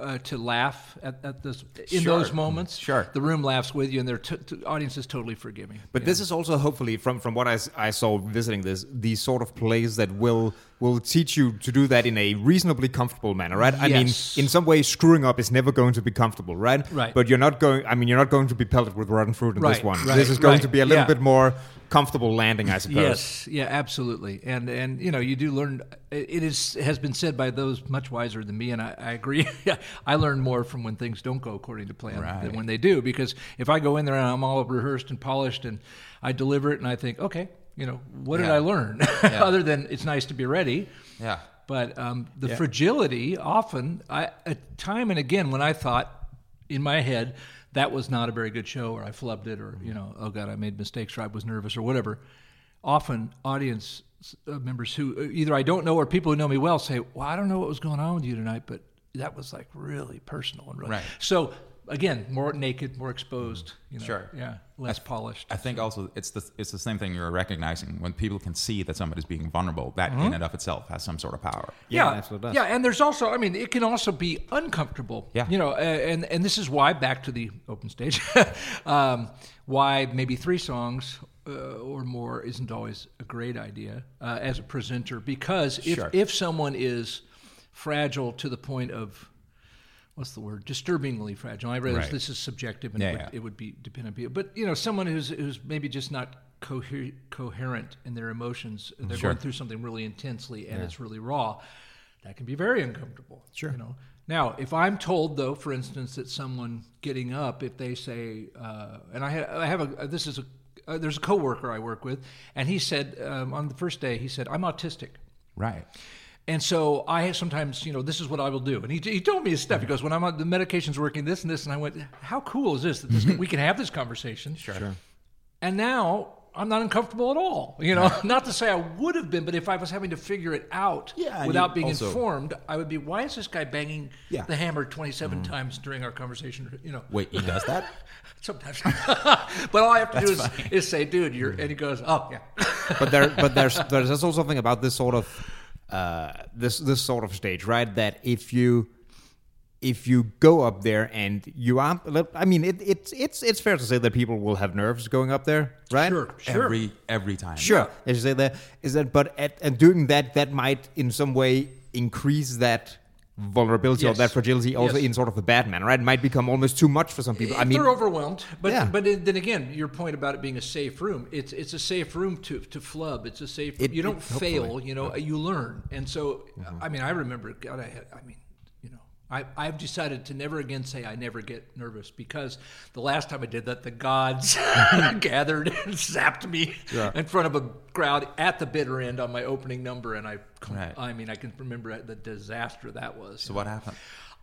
uh, 0.00 0.18
to 0.18 0.38
laugh 0.38 0.96
at, 1.02 1.18
at 1.24 1.42
this 1.42 1.64
in 1.90 2.02
Sure. 2.02 2.18
those 2.18 2.32
moments, 2.32 2.76
Sure. 2.76 3.08
the 3.12 3.20
room 3.20 3.42
laughs 3.42 3.74
with 3.74 3.90
you, 3.92 3.98
and 4.00 4.08
their 4.08 4.18
t- 4.18 4.36
t- 4.36 4.62
audience 4.64 4.96
is 4.96 5.06
totally 5.06 5.34
forgiving. 5.34 5.80
But 5.92 6.04
this 6.04 6.20
is 6.20 6.30
also 6.30 6.56
hopefully 6.58 6.96
from 6.96 7.18
from 7.20 7.34
what 7.34 7.48
I 7.76 7.90
saw 7.90 8.18
visiting 8.18 8.62
this 8.62 8.86
the 8.92 9.16
sort 9.16 9.42
of 9.42 9.54
plays 9.54 9.96
that 9.96 10.10
will 10.12 10.54
will 10.80 11.00
teach 11.00 11.36
you 11.36 11.52
to 11.58 11.72
do 11.72 11.86
that 11.88 12.06
in 12.06 12.16
a 12.16 12.34
reasonably 12.34 12.88
comfortable 12.88 13.34
manner, 13.34 13.56
right? 13.56 13.74
I 13.74 13.88
mean, 13.88 14.06
in 14.06 14.48
some 14.48 14.64
way, 14.64 14.82
screwing 14.82 15.24
up 15.24 15.40
is 15.40 15.50
never 15.50 15.72
going 15.72 15.92
to 15.94 16.02
be 16.02 16.10
comfortable, 16.10 16.56
right? 16.56 16.90
Right. 16.92 17.12
But 17.12 17.28
you're 17.28 17.38
not 17.38 17.60
going. 17.60 17.84
I 17.86 17.94
mean, 17.94 18.08
you're 18.08 18.18
not 18.18 18.30
going 18.30 18.48
to 18.48 18.54
be 18.54 18.64
pelted 18.64 18.94
with 18.94 19.08
rotten 19.08 19.34
fruit 19.34 19.56
in 19.56 19.62
this 19.62 19.82
one. 19.82 19.98
right, 20.06 20.16
this 20.16 20.30
is 20.30 20.38
going 20.38 20.54
right, 20.54 20.62
to 20.62 20.68
be 20.68 20.80
a 20.80 20.86
little 20.86 21.02
yeah. 21.02 21.06
bit 21.06 21.20
more 21.20 21.54
comfortable 21.90 22.34
landing, 22.34 22.70
I 22.70 22.78
suppose. 22.78 22.96
Yes, 22.96 23.48
yeah, 23.48 23.64
absolutely, 23.64 24.40
and 24.44 24.68
and 24.68 25.00
you 25.00 25.10
know 25.10 25.18
you 25.18 25.36
do 25.36 25.50
learn. 25.50 25.82
It 26.10 26.42
is 26.42 26.74
has 26.74 26.98
been 26.98 27.14
said 27.14 27.36
by 27.36 27.50
those 27.50 27.86
much 27.88 28.10
wiser 28.10 28.44
than 28.44 28.56
me, 28.56 28.70
and 28.70 28.80
I, 28.80 28.94
I 28.98 29.12
agree. 29.12 29.48
I 30.06 30.14
learn 30.14 30.40
more 30.40 30.64
from 30.64 30.84
when 30.84 30.96
things 30.96 31.22
don't 31.22 31.42
go 31.42 31.54
according 31.54 31.88
to 31.88 31.94
plan 31.94 32.20
Right. 32.20 32.42
than 32.42 32.52
when 32.52 32.66
they 32.66 32.78
do, 32.78 33.02
because 33.02 33.34
if 33.58 33.68
I 33.68 33.78
go 33.80 33.96
in 33.96 34.04
there 34.04 34.14
and 34.14 34.26
I'm 34.26 34.44
all 34.44 34.64
rehearsed 34.64 35.10
and 35.10 35.20
polished, 35.20 35.64
and 35.64 35.80
I 36.22 36.32
deliver 36.32 36.72
it, 36.72 36.78
and 36.78 36.88
I 36.88 36.96
think, 36.96 37.18
okay, 37.18 37.48
you 37.78 37.86
know, 37.86 38.00
what 38.24 38.38
did 38.38 38.50
I 38.50 38.58
learn? 38.58 39.00
Other 39.22 39.62
than 39.62 39.86
it's 39.90 40.04
nice 40.04 40.26
to 40.26 40.34
be 40.34 40.46
ready. 40.46 40.88
yeah. 41.20 41.38
But 41.66 41.98
um, 41.98 42.28
the 42.38 42.56
fragility, 42.56 43.36
often, 43.36 44.02
I, 44.08 44.30
at 44.46 44.78
time 44.78 45.10
and 45.10 45.18
again, 45.18 45.50
when 45.50 45.60
I 45.60 45.74
thought 45.74 46.10
in 46.70 46.82
my 46.82 47.02
head 47.02 47.34
that 47.74 47.92
was 47.92 48.08
not 48.10 48.28
a 48.28 48.32
very 48.32 48.50
good 48.50 48.66
show, 48.66 48.92
or 48.94 49.04
I 49.04 49.10
flubbed 49.10 49.46
it, 49.46 49.60
or 49.60 49.78
you 49.82 49.94
know, 49.94 50.14
oh 50.18 50.30
god, 50.30 50.48
I 50.48 50.56
made 50.56 50.78
mistakes, 50.78 51.16
or 51.18 51.22
I 51.22 51.26
was 51.26 51.44
nervous, 51.44 51.76
or 51.76 51.82
whatever. 51.82 52.18
Often, 52.82 53.34
audience 53.44 54.02
uh, 54.46 54.52
members 54.52 54.94
who 54.94 55.14
uh, 55.18 55.28
either 55.30 55.54
I 55.54 55.62
don't 55.62 55.84
know 55.84 55.96
or 55.96 56.06
people 56.06 56.32
who 56.32 56.36
know 56.36 56.48
me 56.48 56.58
well 56.58 56.78
say, 56.78 57.00
"Well, 57.00 57.28
I 57.28 57.36
don't 57.36 57.48
know 57.48 57.58
what 57.58 57.68
was 57.68 57.80
going 57.80 58.00
on 58.00 58.14
with 58.14 58.24
you 58.24 58.34
tonight, 58.34 58.62
but 58.66 58.80
that 59.14 59.36
was 59.36 59.52
like 59.52 59.68
really 59.74 60.20
personal 60.20 60.70
and 60.70 60.78
really." 60.78 60.92
Right. 60.92 61.04
So 61.18 61.52
again, 61.88 62.26
more 62.30 62.52
naked, 62.52 62.96
more 62.98 63.10
exposed. 63.10 63.72
You 63.90 63.98
know, 63.98 64.04
Sure. 64.04 64.30
Yeah. 64.34 64.54
Less 64.76 64.98
polished. 64.98 65.46
I 65.50 65.56
think 65.56 65.78
also 65.80 66.10
it's 66.14 66.30
the 66.30 66.42
it's 66.56 66.70
the 66.70 66.78
same 66.78 66.98
thing 66.98 67.14
you're 67.14 67.30
recognizing 67.32 67.98
when 68.00 68.12
people 68.12 68.38
can 68.38 68.54
see 68.54 68.84
that 68.84 68.96
somebody's 68.96 69.24
being 69.24 69.50
vulnerable. 69.50 69.92
That 69.96 70.12
in 70.12 70.32
and 70.34 70.44
of 70.44 70.54
itself 70.54 70.88
has 70.88 71.02
some 71.02 71.18
sort 71.18 71.34
of 71.34 71.42
power. 71.42 71.72
Yeah, 71.88 72.08
absolutely 72.10 72.48
does. 72.48 72.54
Yeah, 72.54 72.74
and 72.74 72.84
there's 72.84 73.00
also, 73.00 73.30
I 73.30 73.38
mean, 73.38 73.56
it 73.56 73.70
can 73.72 73.82
also 73.82 74.12
be 74.12 74.38
uncomfortable. 74.52 75.30
Yeah. 75.34 75.48
You 75.48 75.58
know, 75.58 75.70
uh, 75.70 76.10
and 76.12 76.24
and 76.26 76.44
this 76.44 76.58
is 76.58 76.70
why 76.70 76.92
back 76.92 77.24
to 77.24 77.32
the 77.32 77.50
open 77.68 77.88
stage, 77.88 78.20
um, 78.86 79.30
why 79.66 80.06
maybe 80.12 80.36
three 80.36 80.58
songs 80.58 81.18
uh, 81.48 81.78
or 81.90 82.04
more 82.04 82.42
isn't 82.42 82.70
always 82.70 83.08
a 83.18 83.24
great 83.24 83.56
idea 83.56 84.04
uh, 84.20 84.38
as 84.40 84.58
a 84.60 84.62
presenter 84.62 85.18
because 85.18 85.78
if 85.78 85.96
Sure. 85.96 86.10
if 86.12 86.32
someone 86.32 86.76
is 86.76 87.22
fragile 87.72 88.32
to 88.32 88.48
the 88.48 88.56
point 88.56 88.90
of 88.92 89.28
what's 90.18 90.32
the 90.32 90.40
word 90.40 90.64
disturbingly 90.64 91.34
fragile 91.34 91.70
i 91.70 91.76
realize 91.76 92.04
Right. 92.04 92.12
this 92.12 92.28
is 92.28 92.38
subjective 92.38 92.92
and 92.94 93.02
Yeah, 93.02 93.08
it, 93.08 93.12
would, 93.12 93.20
yeah. 93.20 93.28
it 93.32 93.38
would 93.42 93.56
be 93.56 93.74
dependent 93.82 94.12
on 94.14 94.16
people 94.16 94.32
but 94.32 94.56
you 94.56 94.66
know 94.66 94.74
someone 94.74 95.06
who's 95.06 95.28
who's 95.28 95.60
maybe 95.64 95.88
just 95.88 96.10
not 96.10 96.34
coher- 96.60 97.12
coherent 97.30 97.96
in 98.04 98.14
their 98.14 98.28
emotions 98.30 98.92
they're 98.98 99.16
Sure. 99.16 99.30
going 99.30 99.38
through 99.40 99.52
something 99.52 99.80
really 99.80 100.04
intensely 100.04 100.68
and 100.68 100.82
it's 100.82 100.98
really 100.98 101.18
raw 101.20 101.60
that 102.24 102.36
can 102.36 102.46
be 102.46 102.56
very 102.56 102.82
uncomfortable 102.82 103.44
sure 103.52 103.70
you 103.70 103.78
know 103.78 103.94
now 104.26 104.54
if 104.58 104.72
i'm 104.72 104.98
told 104.98 105.36
though 105.36 105.54
for 105.54 105.72
instance 105.72 106.16
that 106.16 106.28
someone 106.28 106.82
getting 107.00 107.32
up 107.32 107.62
if 107.62 107.76
they 107.76 107.94
say 107.94 108.46
uh, 108.60 108.98
and 109.14 109.24
i, 109.24 109.30
ha- 109.30 109.60
I 109.60 109.66
have 109.66 109.80
a 110.00 110.06
this 110.08 110.26
is 110.26 110.38
a 110.40 110.44
uh, 110.88 110.98
there's 110.98 111.18
a 111.18 111.20
coworker 111.20 111.70
i 111.70 111.78
work 111.78 112.04
with 112.04 112.24
and 112.56 112.68
he 112.68 112.78
said 112.80 113.16
um, 113.24 113.54
on 113.54 113.68
the 113.68 113.74
first 113.74 114.00
day 114.00 114.18
he 114.18 114.26
said 114.28 114.48
i'm 114.48 114.62
autistic 114.62 115.10
Right. 115.56 115.86
And 116.48 116.62
so 116.62 117.04
I 117.06 117.30
sometimes, 117.32 117.84
you 117.84 117.92
know, 117.92 118.00
this 118.00 118.22
is 118.22 118.26
what 118.26 118.40
I 118.40 118.48
will 118.48 118.58
do. 118.58 118.82
And 118.82 118.90
he, 118.90 118.98
he 118.98 119.20
told 119.20 119.44
me 119.44 119.50
his 119.50 119.60
stuff. 119.60 119.82
He 119.82 119.86
goes, 119.86 120.02
when 120.02 120.14
I'm 120.14 120.24
on 120.24 120.38
the 120.38 120.46
medication's 120.46 120.98
working 120.98 121.26
this 121.26 121.42
and 121.42 121.50
this. 121.50 121.64
And 121.64 121.74
I 121.74 121.76
went, 121.76 121.96
how 122.22 122.40
cool 122.40 122.74
is 122.74 122.82
this 122.82 123.02
that 123.02 123.10
this, 123.10 123.26
mm-hmm. 123.26 123.36
we 123.36 123.46
can 123.46 123.58
have 123.58 123.76
this 123.76 123.90
conversation? 123.90 124.56
Sure. 124.56 124.74
sure. 124.74 124.94
And 125.60 125.76
now 125.76 126.38
I'm 126.54 126.70
not 126.70 126.80
uncomfortable 126.80 127.30
at 127.30 127.36
all. 127.36 127.76
You 127.78 127.94
know, 127.94 128.10
not 128.24 128.46
to 128.46 128.54
say 128.54 128.70
I 128.70 128.76
would 128.76 129.14
have 129.14 129.30
been, 129.30 129.44
but 129.44 129.54
if 129.54 129.68
I 129.68 129.76
was 129.76 129.90
having 129.90 130.08
to 130.08 130.16
figure 130.16 130.54
it 130.54 130.66
out 130.72 131.12
Yeah, 131.16 131.46
without 131.46 131.74
being 131.74 131.88
also- 131.88 132.06
informed, 132.06 132.54
I 132.66 132.78
would 132.78 132.88
be, 132.88 132.96
why 132.96 133.24
is 133.24 133.34
this 133.34 133.46
guy 133.46 133.64
banging 133.64 134.08
Yeah. 134.30 134.46
the 134.46 134.56
hammer 134.56 134.86
27 134.86 135.42
mm-hmm. 135.42 135.52
times 135.52 135.76
during 135.76 136.02
our 136.02 136.12
conversation? 136.12 136.80
You 136.82 136.92
know, 136.92 137.02
Wait, 137.10 137.28
he 137.30 137.42
does 137.42 137.64
that? 137.64 137.84
sometimes. 138.40 138.80
but 139.06 139.82
all 139.82 139.90
I 139.90 139.98
have 139.98 140.12
to 140.12 140.20
do 140.20 140.32
is, 140.32 140.48
is 140.70 140.88
say, 140.88 141.04
dude, 141.04 141.34
you're, 141.34 141.52
mm-hmm. 141.52 141.60
and 141.60 141.68
he 141.68 141.76
goes, 141.76 142.02
oh, 142.06 142.30
yeah. 142.32 142.38
but 142.98 143.10
there, 143.10 143.28
but 143.28 143.54
there's 143.54 143.78
there's 143.90 144.10
also 144.10 144.32
something 144.32 144.56
about 144.56 144.80
this 144.80 144.94
sort 144.94 145.14
of 145.14 145.26
uh, 145.90 146.32
this 146.54 146.78
this 146.78 147.00
sort 147.00 147.24
of 147.24 147.34
stage, 147.34 147.64
right? 147.64 147.92
That 147.94 148.18
if 148.22 148.52
you 148.52 148.88
if 149.80 150.08
you 150.08 150.24
go 150.40 150.62
up 150.62 150.82
there 150.82 151.10
and 151.12 151.42
you 151.54 151.78
are, 151.78 152.00
I 152.34 152.44
mean, 152.44 152.64
it, 152.64 152.76
it's 152.80 153.12
it's 153.12 153.42
it's 153.42 153.60
fair 153.60 153.76
to 153.76 153.84
say 153.84 153.98
that 153.98 154.12
people 154.12 154.38
will 154.38 154.56
have 154.56 154.74
nerves 154.74 155.08
going 155.08 155.30
up 155.30 155.44
there, 155.44 155.74
right? 155.92 156.08
Sure, 156.08 156.34
sure. 156.38 156.64
Every 156.64 156.92
every 157.08 157.36
time. 157.36 157.56
Sure, 157.56 157.88
as 158.06 158.16
you 158.16 158.22
say 158.22 158.32
that 158.34 158.56
is 158.82 158.94
that, 158.94 159.12
but 159.12 159.38
at, 159.38 159.58
and 159.62 159.78
doing 159.78 160.08
that, 160.08 160.34
that 160.34 160.52
might 160.52 160.88
in 160.96 161.10
some 161.10 161.34
way 161.34 161.68
increase 161.92 162.56
that 162.56 162.98
vulnerability 163.38 164.06
or 164.06 164.14
that 164.14 164.32
fragility 164.32 164.74
also 164.74 164.96
Yes. 164.96 165.04
in 165.04 165.14
sort 165.14 165.28
of 165.28 165.38
a 165.38 165.42
bad 165.42 165.68
manner, 165.68 165.86
right? 165.86 166.00
It 166.00 166.02
might 166.02 166.20
become 166.22 166.48
almost 166.48 166.76
too 166.78 166.88
much 166.88 167.12
for 167.12 167.22
some 167.22 167.36
people. 167.36 167.56
I 167.56 167.62
If 167.62 167.68
mean, 167.68 167.78
they're 167.80 167.90
overwhelmed, 167.90 168.44
but 168.60 168.72
Yeah. 168.72 168.84
but 168.86 169.04
then 169.04 169.36
again, 169.36 169.70
your 169.72 169.88
point 169.88 170.14
about 170.14 170.34
it 170.34 170.42
being 170.42 170.56
a 170.56 170.60
safe 170.60 171.00
room, 171.00 171.28
it's 171.30 171.52
it's 171.52 171.72
a 171.72 171.78
safe 171.78 172.16
room 172.16 172.36
to 172.38 172.58
to 172.60 172.80
flub. 172.80 173.26
It's 173.26 173.40
a 173.40 173.46
safe. 173.48 173.80
It- 173.80 173.92
you 173.92 174.02
don't 174.02 174.18
it- 174.18 174.22
fail. 174.22 174.80
You 174.80 174.94
know, 174.94 175.14
you 175.14 175.38
learn. 175.38 175.82
And 175.92 176.08
so, 176.08 176.44
Mm-hmm. 176.58 176.82
I 176.84 176.88
mean, 176.88 177.02
I 177.02 177.10
remember. 177.10 177.52
God, 177.52 177.78
I 177.80 177.84
had. 177.84 178.06
I 178.12 178.26
mean, 178.26 178.36
I 179.30 179.44
I've 179.56 179.76
decided 179.78 180.24
to 180.26 180.34
never 180.34 180.58
again 180.58 180.84
say 180.84 181.04
I 181.04 181.14
never 181.16 181.42
get 181.42 181.76
nervous 181.76 182.10
because 182.10 182.56
the 182.94 183.00
last 183.00 183.28
time 183.28 183.42
I 183.42 183.46
did 183.46 183.66
that, 183.66 183.82
the 183.82 183.90
gods 183.90 184.54
gathered 185.20 185.68
and 185.68 185.94
zapped 185.94 186.48
me 186.48 186.74
in 187.14 187.24
front 187.26 187.46
of 187.46 187.54
a 187.54 187.68
crowd 187.92 188.26
at 188.38 188.58
the 188.58 188.66
bitter 188.66 189.00
end 189.00 189.20
on 189.20 189.30
my 189.32 189.44
opening 189.44 189.82
number, 189.82 190.14
and 190.14 190.26
I. 190.26 190.38
Right. 190.70 190.94
I 190.96 191.12
mean, 191.12 191.28
I 191.30 191.34
can 191.34 191.52
remember 191.58 192.00
the 192.00 192.14
disaster 192.16 192.90
that 192.92 193.16
was. 193.18 193.42
So 193.42 193.54
what 193.54 193.66
happened? 193.66 193.96